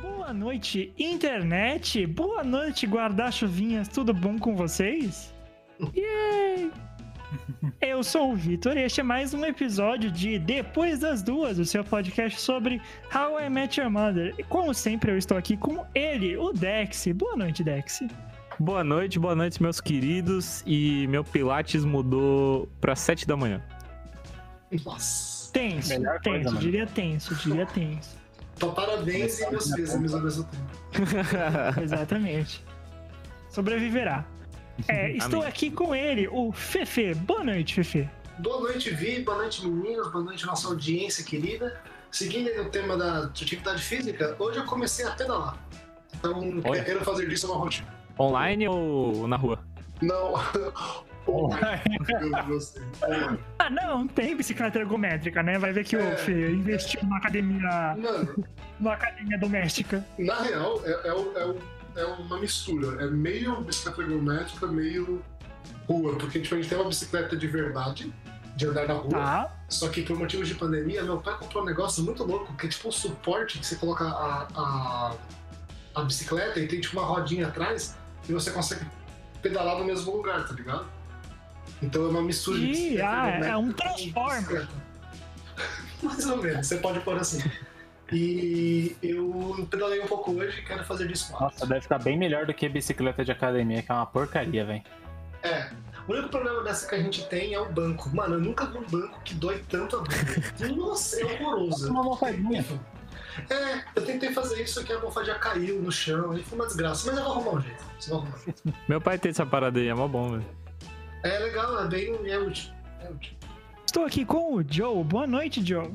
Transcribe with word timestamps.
Boa 0.00 0.32
noite, 0.32 0.94
internet! 0.98 2.06
Boa 2.06 2.42
noite, 2.42 2.86
guarda-chuvinhas! 2.86 3.88
Tudo 3.88 4.14
bom 4.14 4.38
com 4.38 4.56
vocês? 4.56 5.34
Yay! 5.94 6.72
Eu 7.80 8.02
sou 8.04 8.32
o 8.32 8.36
Vitor 8.36 8.76
e 8.76 8.82
este 8.82 9.00
é 9.00 9.02
mais 9.02 9.34
um 9.34 9.44
episódio 9.44 10.10
de 10.10 10.38
Depois 10.38 10.98
das 11.00 11.22
Duas, 11.22 11.58
o 11.58 11.64
seu 11.64 11.82
podcast 11.84 12.40
sobre 12.40 12.80
How 13.14 13.40
I 13.40 13.48
Met 13.48 13.80
Your 13.80 13.90
Mother. 13.90 14.34
E 14.38 14.42
como 14.42 14.72
sempre, 14.74 15.10
eu 15.12 15.18
estou 15.18 15.36
aqui 15.36 15.56
com 15.56 15.84
ele, 15.94 16.36
o 16.36 16.52
Dex. 16.52 17.06
Boa 17.14 17.36
noite, 17.36 17.62
Dex. 17.64 18.00
Boa 18.58 18.82
noite, 18.84 19.18
boa 19.18 19.34
noite, 19.34 19.62
meus 19.62 19.80
queridos. 19.80 20.62
E 20.66 21.06
meu 21.08 21.24
Pilates 21.24 21.84
mudou 21.84 22.68
pra 22.80 22.94
7 22.96 23.26
da 23.26 23.36
manhã. 23.36 23.62
Nossa. 24.84 25.52
Tenso, 25.52 25.88
Melhor 25.88 26.20
coisa, 26.20 26.38
tenso, 26.38 26.48
mano. 26.54 26.58
diria 26.60 26.86
tenso, 26.86 27.34
diria 27.36 27.66
tenso. 27.66 28.16
Então, 28.56 28.74
parabéns 28.74 29.38
e 29.40 29.50
meus 29.50 29.70
pêsames 29.70 30.12
ao 30.14 30.20
mesmo 30.20 30.44
tempo. 30.44 31.80
Exatamente. 31.82 32.62
Sobreviverá. 33.50 34.24
É, 34.88 35.10
estou 35.12 35.40
Amém. 35.40 35.48
aqui 35.48 35.70
com 35.70 35.94
ele, 35.94 36.28
o 36.28 36.52
Fefe. 36.52 37.14
Boa 37.14 37.42
noite, 37.42 37.74
Fefe. 37.74 38.08
Boa 38.38 38.60
noite, 38.60 38.90
Vi. 38.90 39.20
Boa 39.22 39.38
noite, 39.38 39.66
meninos. 39.66 40.10
Boa 40.12 40.22
noite, 40.24 40.44
nossa 40.46 40.68
audiência 40.68 41.24
querida. 41.24 41.80
Seguindo 42.10 42.48
aí 42.48 42.56
no 42.58 42.70
tema 42.70 42.96
da 42.96 43.24
atividade 43.24 43.82
física, 43.82 44.36
hoje 44.38 44.58
eu 44.58 44.64
comecei 44.66 45.06
a 45.06 45.10
pedalar. 45.12 45.56
Então, 46.14 46.62
Olha. 46.64 46.84
quero 46.84 47.02
fazer 47.04 47.28
disso 47.28 47.46
uma 47.50 47.56
rotina. 47.56 47.88
Online 48.18 48.68
ou 48.68 49.26
na 49.26 49.36
rua? 49.36 49.58
Não. 50.02 50.34
Gostei. 52.46 52.82
Ah, 53.58 53.68
não, 53.70 54.06
tem 54.06 54.36
bicicleta 54.36 54.78
ergométrica, 54.78 55.42
né? 55.42 55.58
Vai 55.58 55.72
ver 55.72 55.84
que 55.84 55.96
É. 55.96 55.98
o 55.98 56.16
Fê 56.16 56.50
investiu 56.52 57.00
numa 57.02 57.16
academia, 57.18 57.96
Mano, 57.98 58.44
numa 58.78 58.92
academia 58.94 59.36
doméstica. 59.38 60.04
na 60.18 60.40
real, 60.40 60.80
é, 60.84 61.08
é 61.08 61.12
o- 61.12 61.32
é 61.36 61.46
o- 61.46 61.56
é 61.96 62.04
uma 62.04 62.38
mistura. 62.38 63.02
É 63.04 63.08
meio 63.08 63.60
bicicleta 63.62 64.02
ergométrica, 64.02 64.66
meio 64.66 65.22
rua. 65.88 66.16
Porque 66.16 66.40
tipo, 66.40 66.54
a 66.54 66.58
gente 66.58 66.68
tem 66.68 66.78
uma 66.78 66.88
bicicleta 66.88 67.36
de 67.36 67.46
verdade, 67.46 68.12
de 68.56 68.66
andar 68.66 68.86
na 68.86 68.94
rua. 68.94 69.10
Tá? 69.10 69.56
Só 69.68 69.88
que 69.88 70.02
por 70.02 70.16
motivos 70.16 70.46
de 70.46 70.54
pandemia, 70.54 71.02
meu 71.02 71.18
pai 71.18 71.36
comprou 71.38 71.62
um 71.62 71.66
negócio 71.66 72.04
muito 72.04 72.22
louco, 72.22 72.54
que 72.54 72.66
é 72.66 72.68
tipo 72.68 72.88
um 72.88 72.92
suporte 72.92 73.58
que 73.58 73.66
você 73.66 73.76
coloca 73.76 74.04
a, 74.04 74.46
a, 74.54 75.14
a 75.94 76.02
bicicleta 76.02 76.60
e 76.60 76.68
tem 76.68 76.80
tipo 76.80 76.98
uma 76.98 77.06
rodinha 77.06 77.48
atrás 77.48 77.96
e 78.28 78.32
você 78.32 78.50
consegue 78.50 78.86
pedalar 79.42 79.78
no 79.78 79.84
mesmo 79.84 80.16
lugar, 80.16 80.46
tá 80.46 80.54
ligado? 80.54 80.86
Então 81.82 82.06
é 82.06 82.08
uma 82.08 82.22
mistura 82.22 82.58
de 82.58 82.64
Ih, 82.64 82.70
bicicleta 82.70 83.08
ah, 83.08 83.48
é 83.48 83.56
um 83.56 83.72
Transformer. 83.72 84.68
Mais 86.02 86.26
ou 86.26 86.42
menos, 86.42 86.66
você 86.66 86.76
pode 86.76 87.00
pôr 87.00 87.16
assim. 87.16 87.42
E 88.12 88.96
eu 89.02 89.66
pedalei 89.68 90.00
um 90.00 90.06
pouco 90.06 90.30
hoje 90.32 90.60
e 90.60 90.64
quero 90.64 90.84
fazer 90.84 91.08
disso 91.08 91.32
mais. 91.32 91.42
Nossa, 91.42 91.66
deve 91.66 91.80
ficar 91.80 91.98
bem 91.98 92.16
melhor 92.16 92.46
do 92.46 92.54
que 92.54 92.68
bicicleta 92.68 93.24
de 93.24 93.32
academia, 93.32 93.82
que 93.82 93.90
é 93.90 93.94
uma 93.94 94.06
porcaria, 94.06 94.64
velho. 94.64 94.82
É. 95.42 95.70
O 96.06 96.12
único 96.12 96.28
problema 96.28 96.62
dessa 96.62 96.88
que 96.88 96.94
a 96.94 97.02
gente 97.02 97.26
tem 97.28 97.54
é 97.54 97.60
o 97.60 97.68
banco. 97.68 98.14
Mano, 98.14 98.34
eu 98.34 98.40
nunca 98.40 98.66
vi 98.66 98.78
um 98.78 98.84
banco 98.84 99.20
que 99.24 99.34
dói 99.34 99.60
tanto 99.68 99.96
a 99.96 99.98
bunda. 100.00 100.76
Nossa, 100.76 101.20
é 101.20 101.24
horroroso. 101.24 101.90
Uma 101.90 102.00
almofadinha. 102.00 102.64
É, 103.50 103.84
eu 103.94 104.04
tentei 104.04 104.32
fazer 104.32 104.62
isso 104.62 104.80
aqui, 104.80 104.92
a 104.92 104.96
almofadinha 104.96 105.34
caiu 105.34 105.82
no 105.82 105.92
chão, 105.92 106.30
aí 106.30 106.42
foi 106.42 106.58
uma 106.58 106.66
desgraça, 106.66 107.06
mas 107.08 107.18
eu 107.18 107.24
vou 107.24 107.32
arrumar 107.32 107.58
um 107.58 107.60
jeito. 107.60 107.84
Você 107.98 108.10
vai 108.10 108.18
arrumar. 108.20 108.38
Meu 108.88 109.00
pai 109.00 109.18
tem 109.18 109.30
essa 109.30 109.44
parada 109.44 109.78
aí, 109.78 109.88
é 109.88 109.94
mó 109.94 110.06
bom, 110.06 110.30
velho. 110.30 110.46
É 111.24 111.38
legal, 111.40 111.84
é 111.84 111.88
bem 111.88 112.14
é 112.30 112.38
útil. 112.38 112.72
É 113.00 113.10
útil. 113.10 113.36
Estou 113.84 114.04
aqui 114.04 114.24
com 114.24 114.54
o 114.54 114.64
Joe. 114.66 115.02
Boa 115.02 115.26
noite, 115.26 115.64
Joe. 115.64 115.92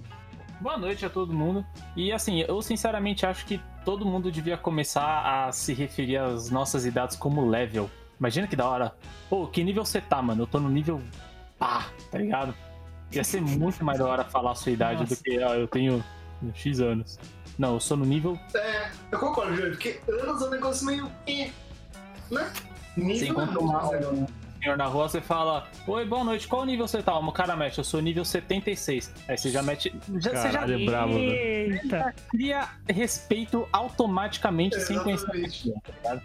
Boa 0.61 0.77
noite 0.77 1.03
a 1.03 1.09
todo 1.09 1.33
mundo. 1.33 1.65
E 1.95 2.11
assim, 2.11 2.41
eu 2.41 2.61
sinceramente 2.61 3.25
acho 3.25 3.47
que 3.47 3.59
todo 3.83 4.05
mundo 4.05 4.31
devia 4.31 4.55
começar 4.55 5.47
a 5.47 5.51
se 5.51 5.73
referir 5.73 6.17
às 6.17 6.51
nossas 6.51 6.85
idades 6.85 7.17
como 7.17 7.49
level. 7.49 7.89
Imagina 8.19 8.45
que 8.45 8.55
da 8.55 8.69
hora. 8.69 8.95
Pô, 9.27 9.47
que 9.47 9.63
nível 9.63 9.83
você 9.83 9.99
tá, 9.99 10.21
mano? 10.21 10.43
Eu 10.43 10.47
tô 10.47 10.59
no 10.59 10.69
nível 10.69 11.01
pá, 11.57 11.87
tá 12.11 12.19
ligado? 12.19 12.53
Ia 13.11 13.23
ser 13.23 13.41
muito 13.41 13.83
mais 13.83 13.97
da 13.97 14.05
hora 14.05 14.23
falar 14.23 14.51
a 14.51 14.55
sua 14.55 14.71
idade 14.71 14.99
Nossa. 15.01 15.15
do 15.15 15.23
que 15.23 15.41
ah, 15.41 15.57
eu 15.57 15.67
tenho 15.67 16.03
X 16.53 16.79
anos. 16.79 17.17
Não, 17.57 17.73
eu 17.73 17.79
sou 17.79 17.97
no 17.97 18.05
nível. 18.05 18.37
É, 18.53 18.91
eu 19.11 19.17
concordo, 19.17 19.55
Júlio, 19.55 19.71
porque 19.71 19.99
anos 20.07 20.43
é 20.43 20.45
um 20.45 20.49
negócio 20.51 20.85
meio. 20.85 21.11
eh, 21.25 21.49
né? 22.29 22.51
Você 22.95 23.01
Nível 23.01 23.39
é 23.39 23.43
encontra 23.45 23.59
um 24.13 24.27
senhor 24.61 24.77
na 24.77 24.85
rua, 24.85 25.09
você 25.09 25.21
fala: 25.21 25.67
Oi, 25.87 26.05
boa 26.05 26.23
noite, 26.23 26.47
qual 26.47 26.65
nível 26.65 26.87
você 26.87 27.01
tá? 27.01 27.17
O 27.17 27.31
cara 27.31 27.55
mete, 27.55 27.77
eu 27.77 27.83
sou 27.83 27.99
nível 28.01 28.23
76. 28.25 29.13
Aí 29.27 29.37
você 29.37 29.49
já 29.49 29.61
mete. 29.63 29.93
Já, 30.19 30.31
você 30.31 30.51
já 30.51 30.59
Caralho, 30.59 30.81
é 30.81 30.85
brabo, 30.85 31.13
velho. 31.13 31.31
Eita. 31.73 32.15
cria 32.29 32.69
respeito 32.89 33.67
automaticamente 33.71 34.79
sem 34.81 34.97
conhecer 34.99 35.25
a 35.31 35.35
Exatamente. 35.35 35.63
pessoa, 35.63 35.81
tá? 36.03 36.21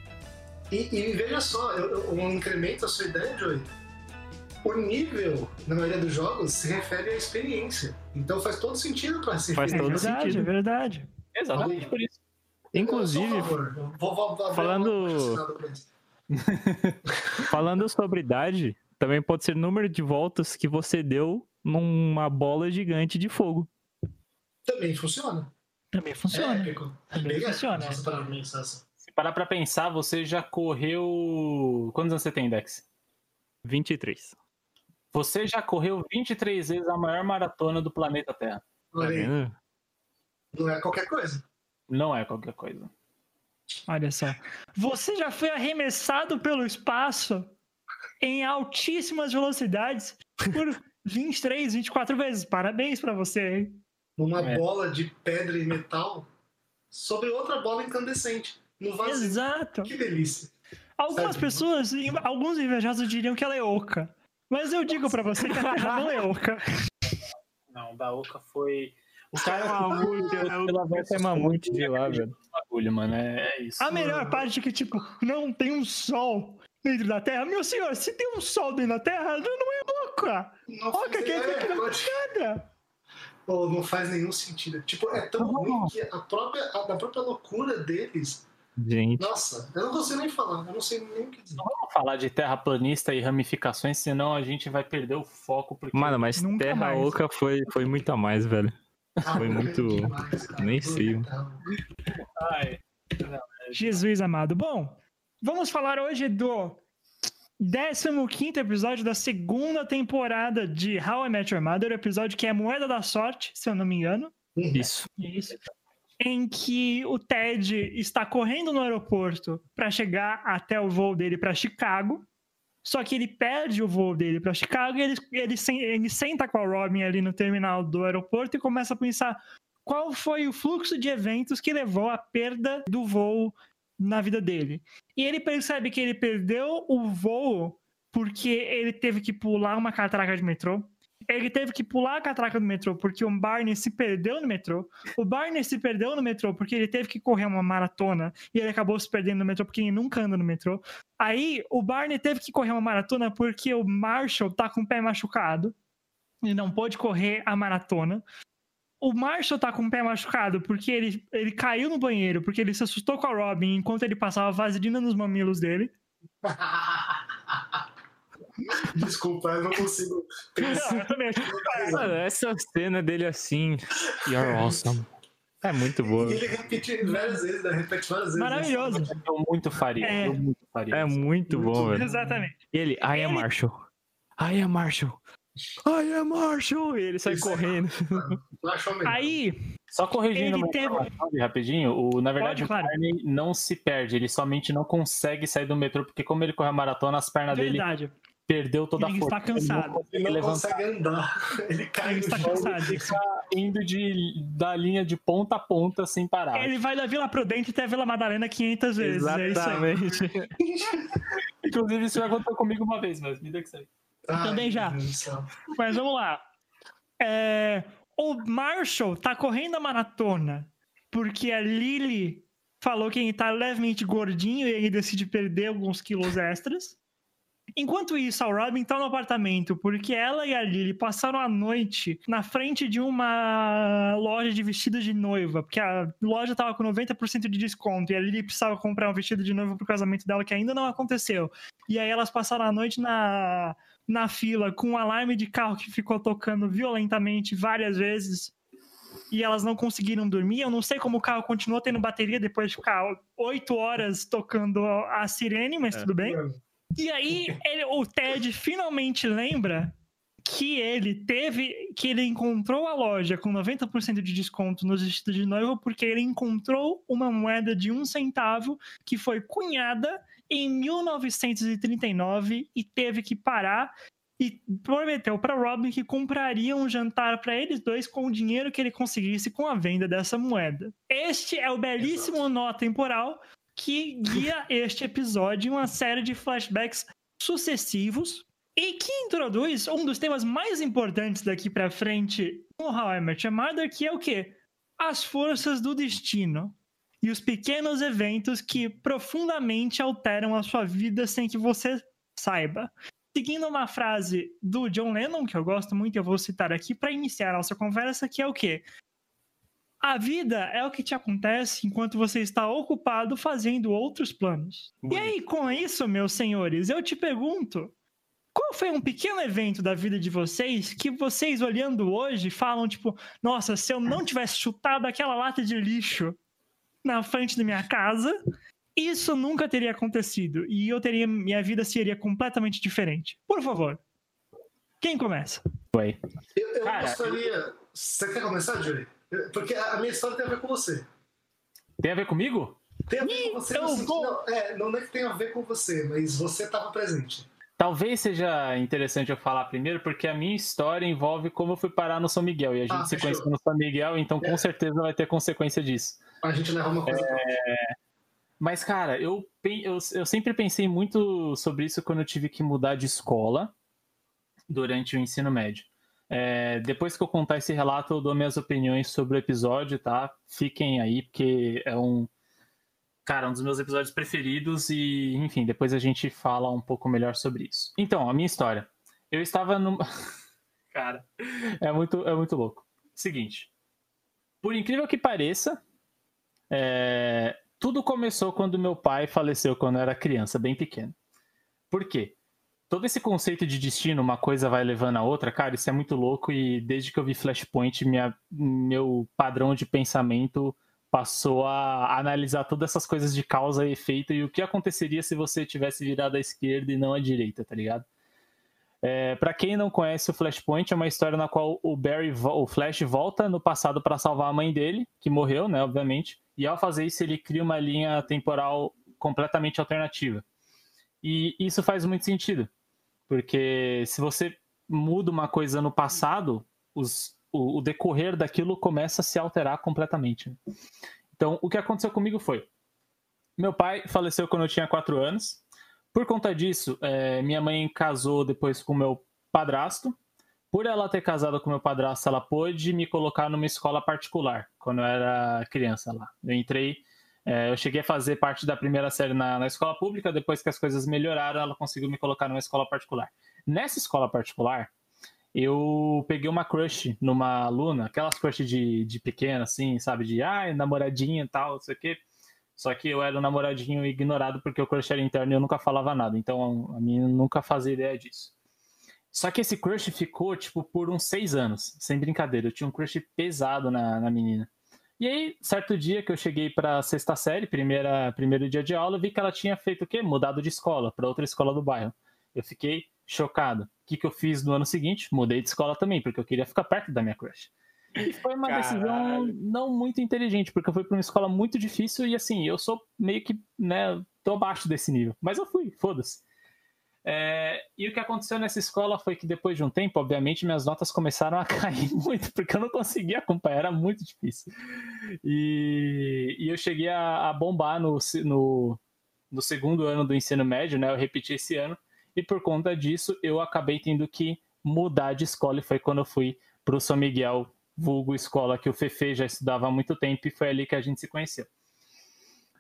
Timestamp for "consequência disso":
355.27-356.19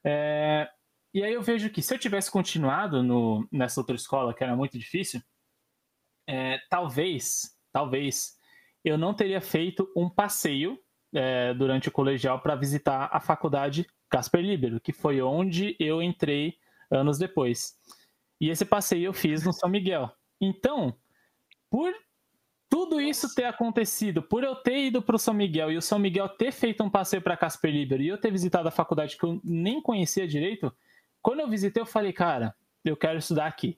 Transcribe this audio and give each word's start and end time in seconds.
É, 0.04 0.68
e 1.16 1.24
aí 1.24 1.32
eu 1.32 1.40
vejo 1.40 1.70
que 1.70 1.80
se 1.80 1.94
eu 1.94 1.98
tivesse 1.98 2.30
continuado 2.30 3.02
no, 3.02 3.48
nessa 3.50 3.80
outra 3.80 3.96
escola, 3.96 4.34
que 4.34 4.44
era 4.44 4.54
muito 4.54 4.78
difícil, 4.78 5.22
é, 6.28 6.58
talvez, 6.68 7.56
talvez, 7.72 8.36
eu 8.84 8.98
não 8.98 9.14
teria 9.14 9.40
feito 9.40 9.90
um 9.96 10.10
passeio 10.10 10.78
é, 11.14 11.54
durante 11.54 11.88
o 11.88 11.90
colegial 11.90 12.42
para 12.42 12.54
visitar 12.54 13.08
a 13.10 13.18
faculdade 13.18 13.86
Casper 14.10 14.42
Libero, 14.42 14.78
que 14.78 14.92
foi 14.92 15.22
onde 15.22 15.74
eu 15.80 16.02
entrei 16.02 16.58
anos 16.90 17.16
depois. 17.16 17.80
E 18.38 18.50
esse 18.50 18.66
passeio 18.66 19.06
eu 19.06 19.14
fiz 19.14 19.42
no 19.42 19.54
São 19.54 19.70
Miguel. 19.70 20.12
Então, 20.38 20.94
por 21.70 21.94
tudo 22.68 23.00
isso 23.00 23.34
ter 23.34 23.44
acontecido, 23.44 24.22
por 24.22 24.44
eu 24.44 24.54
ter 24.54 24.88
ido 24.88 25.00
para 25.00 25.16
o 25.16 25.18
São 25.18 25.32
Miguel 25.32 25.72
e 25.72 25.78
o 25.78 25.82
São 25.82 25.98
Miguel 25.98 26.28
ter 26.28 26.52
feito 26.52 26.84
um 26.84 26.90
passeio 26.90 27.22
para 27.22 27.38
Casper 27.38 27.72
Libero 27.72 28.02
e 28.02 28.08
eu 28.08 28.18
ter 28.18 28.30
visitado 28.30 28.68
a 28.68 28.70
faculdade 28.70 29.16
que 29.16 29.24
eu 29.24 29.40
nem 29.42 29.80
conhecia 29.80 30.28
direito, 30.28 30.70
quando 31.26 31.40
eu 31.40 31.48
visitei 31.48 31.82
eu 31.82 31.86
falei, 31.86 32.12
cara, 32.12 32.54
eu 32.84 32.96
quero 32.96 33.18
estudar 33.18 33.46
aqui. 33.46 33.76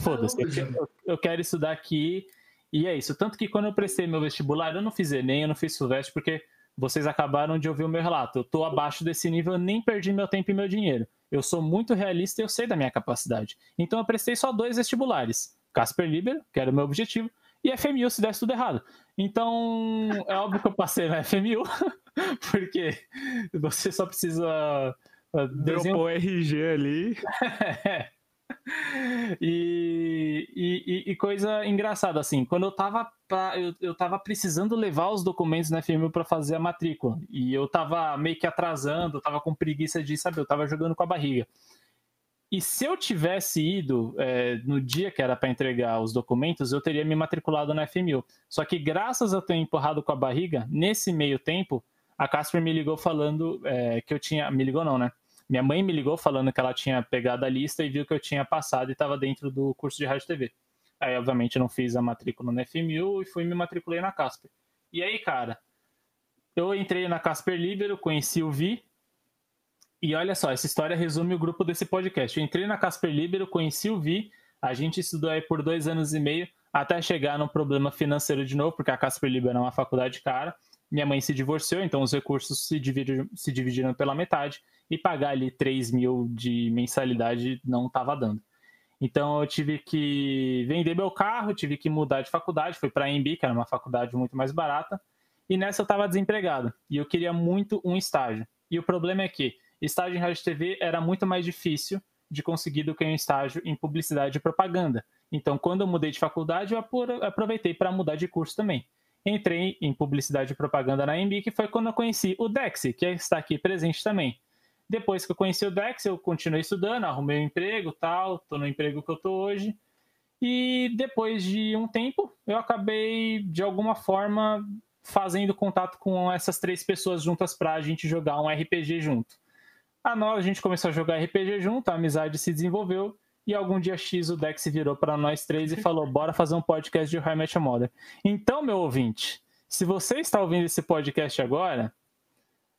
Foda-se, 0.00 0.42
eu, 0.42 0.88
eu, 1.06 1.16
quero 1.16 1.40
estudar 1.40 1.70
aqui 1.70 2.26
e 2.72 2.84
é 2.84 2.96
isso. 2.96 3.14
Tanto 3.14 3.38
que 3.38 3.46
quando 3.46 3.66
eu 3.66 3.72
prestei 3.72 4.08
meu 4.08 4.20
vestibular, 4.20 4.74
eu 4.74 4.82
não 4.82 4.90
fiz 4.90 5.12
Enem, 5.12 5.42
eu 5.42 5.48
não 5.48 5.54
fiz 5.54 5.76
Silvestre, 5.76 6.12
porque 6.12 6.44
vocês 6.76 7.06
acabaram 7.06 7.60
de 7.60 7.68
ouvir 7.68 7.84
o 7.84 7.88
meu 7.88 8.02
relato. 8.02 8.40
Eu 8.40 8.42
estou 8.42 8.64
abaixo 8.64 9.04
desse 9.04 9.30
nível, 9.30 9.52
eu 9.52 9.58
nem 9.60 9.80
perdi 9.80 10.12
meu 10.12 10.26
tempo 10.26 10.50
e 10.50 10.54
meu 10.54 10.66
dinheiro. 10.66 11.06
Eu 11.30 11.44
sou 11.44 11.62
muito 11.62 11.94
realista 11.94 12.42
e 12.42 12.44
eu 12.44 12.48
sei 12.48 12.66
da 12.66 12.74
minha 12.74 12.90
capacidade. 12.90 13.56
Então 13.78 14.00
eu 14.00 14.04
prestei 14.04 14.34
só 14.34 14.50
dois 14.50 14.76
vestibulares. 14.76 15.56
Casper 15.72 16.10
Libero, 16.10 16.40
que 16.52 16.58
era 16.58 16.72
o 16.72 16.74
meu 16.74 16.84
objetivo, 16.84 17.30
e 17.62 17.76
FMU 17.76 18.10
se 18.10 18.20
desse 18.20 18.40
tudo 18.40 18.52
errado. 18.52 18.82
Então, 19.16 20.10
é 20.26 20.34
óbvio 20.34 20.60
que 20.60 20.66
eu 20.66 20.74
passei 20.74 21.08
na 21.08 21.22
FMU, 21.22 21.62
porque 22.50 22.98
você 23.52 23.92
só 23.92 24.06
precisa. 24.06 24.92
Desenho... 25.32 25.94
Dropou 25.94 26.08
RG 26.08 26.62
ali. 26.62 27.16
e, 29.40 30.48
e, 30.54 31.10
e, 31.10 31.16
coisa 31.16 31.64
engraçada, 31.64 32.20
assim, 32.20 32.44
quando 32.44 32.64
eu 32.64 32.72
tava, 32.72 33.10
pra, 33.26 33.58
eu, 33.58 33.74
eu 33.80 33.94
tava 33.94 34.18
precisando 34.18 34.76
levar 34.76 35.08
os 35.08 35.24
documentos 35.24 35.70
na 35.70 35.80
FMU 35.80 36.10
para 36.10 36.24
fazer 36.24 36.56
a 36.56 36.60
matrícula, 36.60 37.18
e 37.30 37.52
eu 37.54 37.66
tava 37.66 38.16
meio 38.18 38.38
que 38.38 38.46
atrasando, 38.46 39.16
eu 39.16 39.22
tava 39.22 39.40
com 39.40 39.54
preguiça 39.54 40.02
de 40.02 40.16
saber, 40.16 40.40
eu 40.40 40.46
tava 40.46 40.66
jogando 40.66 40.94
com 40.94 41.02
a 41.02 41.06
barriga. 41.06 41.46
E 42.50 42.60
se 42.60 42.84
eu 42.84 42.98
tivesse 42.98 43.66
ido 43.66 44.14
é, 44.18 44.56
no 44.66 44.78
dia 44.78 45.10
que 45.10 45.22
era 45.22 45.34
para 45.34 45.48
entregar 45.48 45.98
os 46.02 46.12
documentos, 46.12 46.70
eu 46.70 46.82
teria 46.82 47.02
me 47.02 47.14
matriculado 47.14 47.72
na 47.72 47.86
FMU. 47.86 48.22
Só 48.46 48.62
que 48.62 48.78
graças 48.78 49.32
a 49.32 49.40
ter 49.40 49.54
empurrado 49.54 50.02
com 50.02 50.12
a 50.12 50.16
barriga, 50.16 50.68
nesse 50.70 51.10
meio 51.14 51.38
tempo, 51.38 51.82
a 52.18 52.28
Casper 52.28 52.60
me 52.60 52.70
ligou 52.70 52.98
falando 52.98 53.58
é, 53.64 54.02
que 54.02 54.12
eu 54.12 54.18
tinha. 54.18 54.50
Me 54.50 54.64
ligou 54.64 54.84
não, 54.84 54.98
né? 54.98 55.10
Minha 55.52 55.62
mãe 55.62 55.82
me 55.82 55.92
ligou 55.92 56.16
falando 56.16 56.50
que 56.50 56.58
ela 56.58 56.72
tinha 56.72 57.02
pegado 57.02 57.44
a 57.44 57.48
lista 57.50 57.84
e 57.84 57.90
viu 57.90 58.06
que 58.06 58.14
eu 58.14 58.18
tinha 58.18 58.42
passado 58.42 58.88
e 58.88 58.92
estava 58.92 59.18
dentro 59.18 59.50
do 59.50 59.74
curso 59.74 59.98
de 59.98 60.06
rádio 60.06 60.24
e 60.24 60.26
TV. 60.26 60.52
Aí, 60.98 61.14
obviamente, 61.14 61.56
eu 61.56 61.60
não 61.60 61.68
fiz 61.68 61.94
a 61.94 62.00
matrícula 62.00 62.50
na 62.50 62.64
FMU 62.64 63.20
e 63.20 63.26
fui 63.26 63.44
me 63.44 63.54
matriculei 63.54 64.00
na 64.00 64.10
Casper. 64.10 64.50
E 64.90 65.02
aí, 65.02 65.18
cara, 65.18 65.58
eu 66.56 66.74
entrei 66.74 67.06
na 67.06 67.18
Casper 67.18 67.54
Libero, 67.60 67.98
conheci 67.98 68.42
o 68.42 68.50
Vi, 68.50 68.82
e 70.00 70.14
olha 70.14 70.34
só, 70.34 70.50
essa 70.50 70.64
história 70.64 70.96
resume 70.96 71.34
o 71.34 71.38
grupo 71.38 71.64
desse 71.64 71.84
podcast. 71.84 72.38
Eu 72.38 72.46
entrei 72.46 72.66
na 72.66 72.78
Casper 72.78 73.10
Libero, 73.10 73.46
conheci 73.46 73.90
o 73.90 74.00
Vi, 74.00 74.30
a 74.58 74.72
gente 74.72 75.00
estudou 75.00 75.28
aí 75.28 75.42
por 75.42 75.62
dois 75.62 75.86
anos 75.86 76.14
e 76.14 76.18
meio, 76.18 76.48
até 76.72 77.02
chegar 77.02 77.38
num 77.38 77.46
problema 77.46 77.92
financeiro 77.92 78.42
de 78.46 78.56
novo, 78.56 78.74
porque 78.74 78.90
a 78.90 78.96
Casper 78.96 79.30
Libero 79.30 79.58
é 79.58 79.60
uma 79.60 79.70
faculdade 79.70 80.22
cara. 80.22 80.56
Minha 80.92 81.06
mãe 81.06 81.22
se 81.22 81.32
divorciou, 81.32 81.82
então 81.82 82.02
os 82.02 82.12
recursos 82.12 82.68
se 82.68 82.78
dividiram, 82.78 83.26
se 83.34 83.50
dividiram 83.50 83.94
pela 83.94 84.14
metade, 84.14 84.60
e 84.90 84.98
pagar 84.98 85.30
ali 85.30 85.50
3 85.50 85.90
mil 85.90 86.28
de 86.30 86.70
mensalidade 86.70 87.58
não 87.64 87.86
estava 87.86 88.14
dando. 88.14 88.42
Então 89.00 89.40
eu 89.40 89.46
tive 89.46 89.78
que 89.78 90.66
vender 90.68 90.94
meu 90.94 91.10
carro, 91.10 91.54
tive 91.54 91.78
que 91.78 91.88
mudar 91.88 92.20
de 92.20 92.28
faculdade, 92.28 92.78
fui 92.78 92.90
para 92.90 93.06
a 93.06 93.10
EMB, 93.10 93.38
que 93.38 93.46
era 93.46 93.54
uma 93.54 93.64
faculdade 93.64 94.14
muito 94.14 94.36
mais 94.36 94.52
barata, 94.52 95.00
e 95.48 95.56
nessa 95.56 95.80
eu 95.80 95.84
estava 95.84 96.06
desempregado, 96.06 96.70
e 96.90 96.98
eu 96.98 97.06
queria 97.06 97.32
muito 97.32 97.80
um 97.82 97.96
estágio. 97.96 98.46
E 98.70 98.78
o 98.78 98.82
problema 98.82 99.22
é 99.22 99.28
que 99.28 99.56
estágio 99.80 100.16
em 100.16 100.20
rádio 100.20 100.44
TV 100.44 100.76
era 100.78 101.00
muito 101.00 101.26
mais 101.26 101.42
difícil 101.42 102.02
de 102.30 102.42
conseguir 102.42 102.82
do 102.82 102.94
que 102.94 103.02
um 103.02 103.14
estágio 103.14 103.62
em 103.64 103.74
publicidade 103.74 104.36
e 104.36 104.40
propaganda. 104.40 105.02
Então, 105.30 105.56
quando 105.56 105.80
eu 105.80 105.86
mudei 105.86 106.10
de 106.10 106.18
faculdade, 106.18 106.74
eu 106.74 106.78
aproveitei 107.22 107.72
para 107.72 107.90
mudar 107.90 108.16
de 108.16 108.28
curso 108.28 108.54
também. 108.54 108.86
Entrei 109.24 109.76
em 109.80 109.94
publicidade 109.94 110.52
e 110.52 110.56
propaganda 110.56 111.06
na 111.06 111.16
EMB, 111.18 111.42
que 111.42 111.50
foi 111.50 111.68
quando 111.68 111.86
eu 111.86 111.92
conheci 111.92 112.34
o 112.38 112.48
Dex, 112.48 112.82
que 112.96 113.06
está 113.06 113.38
aqui 113.38 113.56
presente 113.56 114.02
também. 114.02 114.40
Depois 114.88 115.24
que 115.24 115.32
eu 115.32 115.36
conheci 115.36 115.64
o 115.64 115.70
Dex, 115.70 116.04
eu 116.04 116.18
continuei 116.18 116.60
estudando, 116.60 117.04
arrumei 117.04 117.38
um 117.38 117.44
emprego, 117.44 117.92
tal, 117.92 118.36
estou 118.36 118.58
no 118.58 118.66
emprego 118.66 119.02
que 119.02 119.10
eu 119.10 119.14
estou 119.14 119.42
hoje. 119.42 119.74
E 120.40 120.92
depois 120.96 121.44
de 121.44 121.76
um 121.76 121.86
tempo, 121.86 122.36
eu 122.46 122.58
acabei 122.58 123.42
de 123.44 123.62
alguma 123.62 123.94
forma 123.94 124.66
fazendo 125.04 125.54
contato 125.54 125.98
com 125.98 126.30
essas 126.30 126.58
três 126.58 126.82
pessoas 126.82 127.22
juntas 127.22 127.54
para 127.54 127.74
a 127.74 127.80
gente 127.80 128.08
jogar 128.08 128.40
um 128.40 128.48
RPG 128.48 129.00
junto. 129.00 129.36
A 130.02 130.16
nós, 130.16 130.38
a 130.38 130.42
gente 130.42 130.60
começou 130.60 130.88
a 130.88 130.92
jogar 130.92 131.22
RPG 131.22 131.60
junto, 131.60 131.88
a 131.88 131.94
amizade 131.94 132.36
se 132.38 132.52
desenvolveu. 132.52 133.16
E 133.46 133.54
algum 133.54 133.80
dia 133.80 133.96
X 133.96 134.30
o 134.30 134.36
Dex 134.36 134.64
virou 134.66 134.96
para 134.96 135.16
nós 135.16 135.44
três 135.44 135.72
e 135.72 135.76
falou: 135.82 136.06
bora 136.06 136.32
fazer 136.32 136.54
um 136.54 136.62
podcast 136.62 137.10
de 137.10 137.18
High 137.18 137.36
Match 137.36 137.56
Mother. 137.56 137.90
Então, 138.24 138.62
meu 138.62 138.78
ouvinte, 138.78 139.42
se 139.68 139.84
você 139.84 140.20
está 140.20 140.40
ouvindo 140.40 140.64
esse 140.64 140.82
podcast 140.82 141.40
agora, 141.42 141.92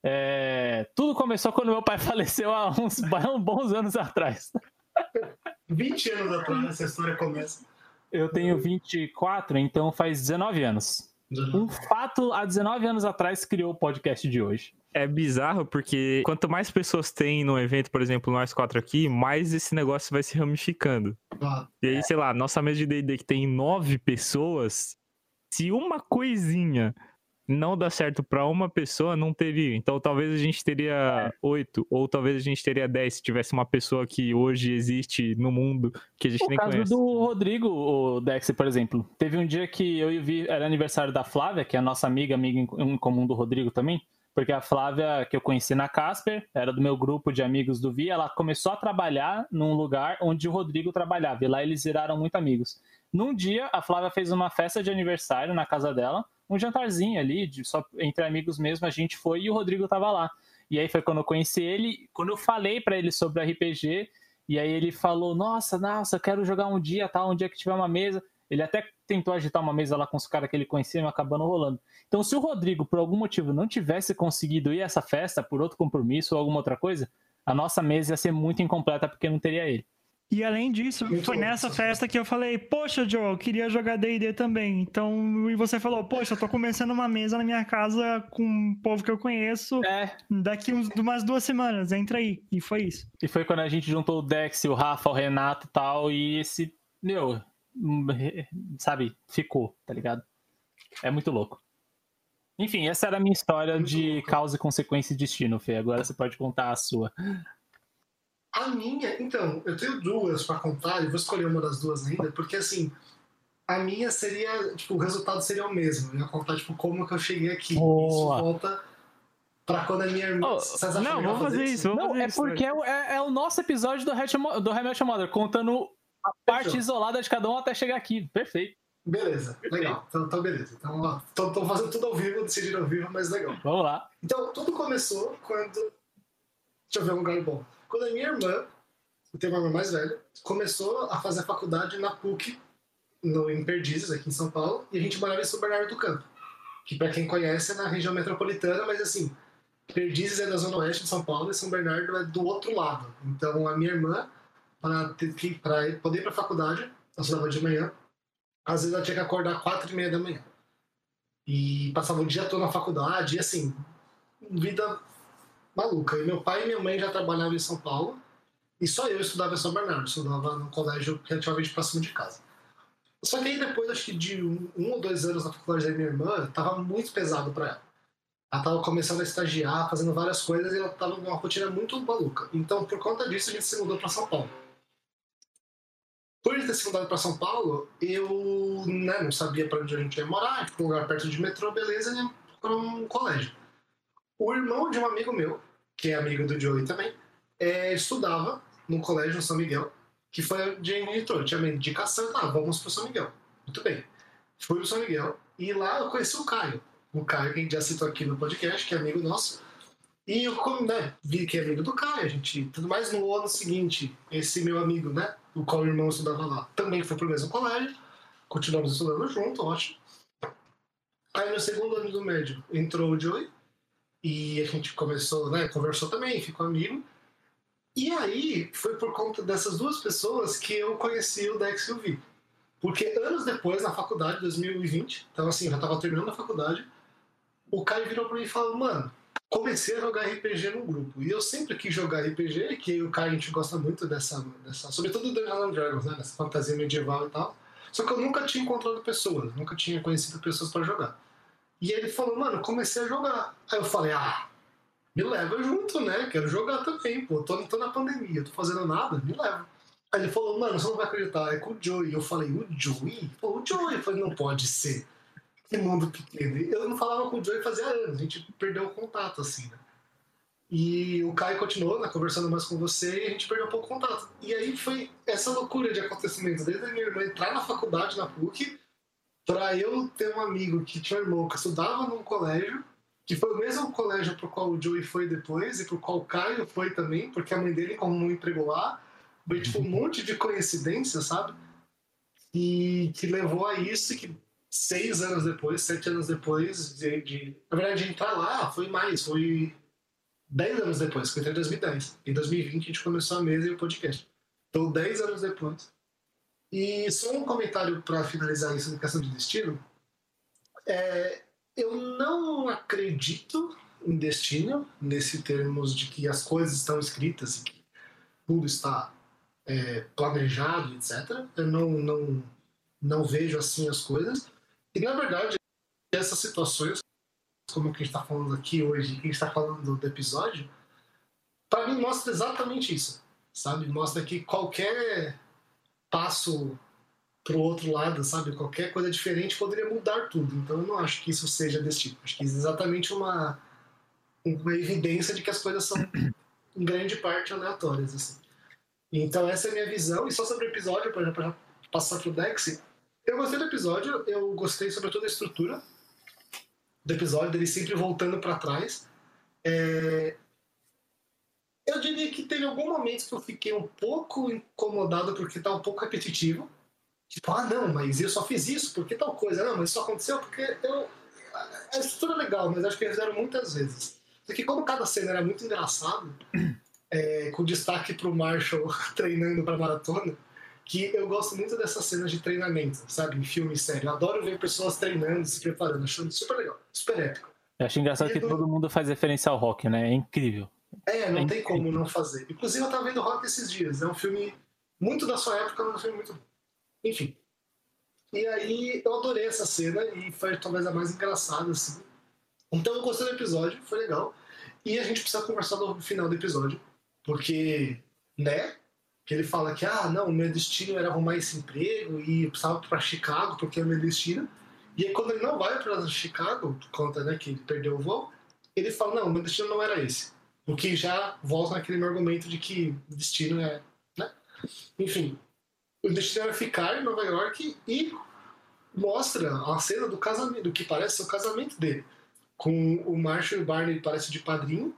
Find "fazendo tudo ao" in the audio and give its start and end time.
131.65-132.13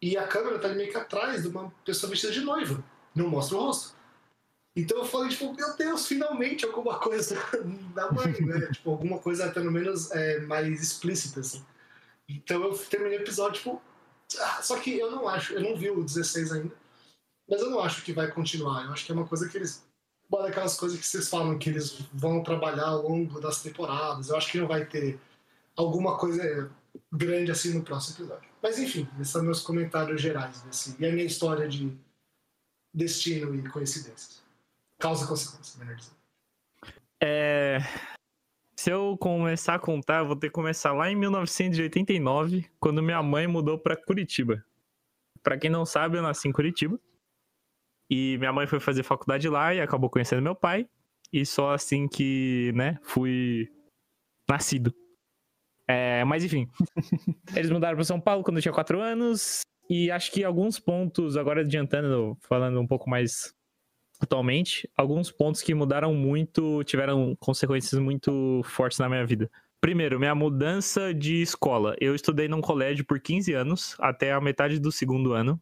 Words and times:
e 0.00 0.16
a 0.16 0.26
câmera 0.26 0.58
tá 0.58 0.68
meio 0.68 0.90
que 0.90 0.96
atrás 0.96 1.42
de 1.42 1.48
uma 1.48 1.70
pessoa 1.84 2.10
vestida 2.10 2.32
de 2.32 2.40
noiva 2.40 2.82
não 3.14 3.28
mostra 3.28 3.56
o 3.56 3.60
rosto. 3.60 3.94
Então 4.76 4.98
eu 4.98 5.04
falei, 5.04 5.28
tipo, 5.28 5.54
meu 5.54 5.76
Deus, 5.76 6.06
finalmente 6.06 6.64
alguma 6.64 6.98
coisa 7.00 7.36
da 7.94 8.10
mãe, 8.10 8.32
né? 8.40 8.68
tipo, 8.72 8.90
alguma 8.90 9.18
coisa 9.18 9.50
pelo 9.50 9.70
menos 9.70 10.10
é, 10.10 10.40
mais 10.40 10.82
explícita, 10.82 11.40
assim. 11.40 11.64
Então 12.28 12.62
eu 12.64 12.76
terminei 12.76 13.18
o 13.18 13.22
episódio, 13.22 13.58
tipo. 13.58 13.82
Ah, 14.40 14.62
só 14.62 14.78
que 14.78 14.98
eu 14.98 15.10
não 15.10 15.28
acho, 15.28 15.54
eu 15.54 15.60
não 15.60 15.76
vi 15.76 15.90
o 15.90 16.02
16 16.02 16.52
ainda, 16.52 16.74
mas 17.48 17.60
eu 17.60 17.70
não 17.70 17.80
acho 17.80 18.02
que 18.04 18.12
vai 18.12 18.30
continuar. 18.30 18.84
Eu 18.84 18.92
acho 18.92 19.04
que 19.04 19.12
é 19.12 19.14
uma 19.14 19.26
coisa 19.26 19.48
que 19.48 19.56
eles. 19.56 19.84
Uma 20.30 20.42
daquelas 20.42 20.76
coisas 20.76 20.98
que 20.98 21.06
vocês 21.06 21.28
falam 21.28 21.58
que 21.58 21.68
eles 21.68 22.00
vão 22.12 22.42
trabalhar 22.42 22.86
ao 22.86 23.02
longo 23.02 23.40
das 23.40 23.62
temporadas. 23.62 24.28
Eu 24.28 24.36
acho 24.36 24.50
que 24.50 24.58
não 24.58 24.66
vai 24.66 24.84
ter 24.84 25.20
alguma 25.76 26.16
coisa 26.16 26.70
grande 27.12 27.50
assim 27.50 27.74
no 27.74 27.82
próximo 27.82 28.16
episódio. 28.16 28.48
Mas 28.62 28.78
enfim, 28.78 29.08
esses 29.20 29.32
são 29.32 29.42
meus 29.42 29.60
comentários 29.60 30.20
gerais 30.20 30.62
desse, 30.62 30.96
e 30.98 31.06
a 31.06 31.12
minha 31.12 31.26
história 31.26 31.68
de 31.68 31.94
destino 32.92 33.54
e 33.54 33.68
coincidências. 33.68 34.42
Causa 34.98 35.24
e 35.24 35.28
consequência, 35.28 35.78
melhor 35.78 35.96
dizendo. 35.96 36.16
É... 37.22 37.78
Se 38.84 38.90
eu 38.90 39.16
começar 39.16 39.76
a 39.76 39.78
contar, 39.78 40.18
eu 40.18 40.26
vou 40.26 40.36
ter 40.36 40.48
que 40.48 40.52
começar 40.52 40.92
lá 40.92 41.10
em 41.10 41.16
1989, 41.16 42.70
quando 42.78 43.02
minha 43.02 43.22
mãe 43.22 43.46
mudou 43.46 43.78
para 43.78 43.96
Curitiba. 43.96 44.62
Para 45.42 45.56
quem 45.56 45.70
não 45.70 45.86
sabe, 45.86 46.18
eu 46.18 46.22
nasci 46.22 46.48
em 46.48 46.52
Curitiba. 46.52 47.00
E 48.10 48.36
minha 48.36 48.52
mãe 48.52 48.66
foi 48.66 48.78
fazer 48.78 49.02
faculdade 49.02 49.48
lá 49.48 49.74
e 49.74 49.80
acabou 49.80 50.10
conhecendo 50.10 50.42
meu 50.42 50.54
pai. 50.54 50.86
E 51.32 51.46
só 51.46 51.72
assim 51.72 52.06
que, 52.06 52.72
né, 52.74 52.98
fui 53.02 53.72
nascido. 54.46 54.94
É, 55.88 56.22
mas 56.24 56.44
enfim. 56.44 56.68
Eles 57.56 57.70
mudaram 57.70 57.96
para 57.96 58.04
São 58.04 58.20
Paulo 58.20 58.44
quando 58.44 58.58
eu 58.58 58.62
tinha 58.62 58.74
4 58.74 59.00
anos. 59.00 59.62
E 59.88 60.10
acho 60.10 60.30
que 60.30 60.44
alguns 60.44 60.78
pontos, 60.78 61.38
agora 61.38 61.62
adiantando, 61.62 62.36
falando 62.42 62.78
um 62.78 62.86
pouco 62.86 63.08
mais 63.08 63.54
atualmente, 64.20 64.88
alguns 64.96 65.30
pontos 65.30 65.62
que 65.62 65.74
mudaram 65.74 66.14
muito, 66.14 66.82
tiveram 66.84 67.36
consequências 67.40 68.00
muito 68.00 68.62
fortes 68.64 68.98
na 68.98 69.08
minha 69.08 69.24
vida. 69.24 69.50
Primeiro, 69.80 70.18
minha 70.18 70.34
mudança 70.34 71.12
de 71.12 71.42
escola. 71.42 71.94
Eu 72.00 72.14
estudei 72.14 72.48
num 72.48 72.60
colégio 72.60 73.04
por 73.04 73.20
15 73.20 73.52
anos, 73.52 73.96
até 74.00 74.32
a 74.32 74.40
metade 74.40 74.78
do 74.78 74.90
segundo 74.90 75.32
ano. 75.32 75.60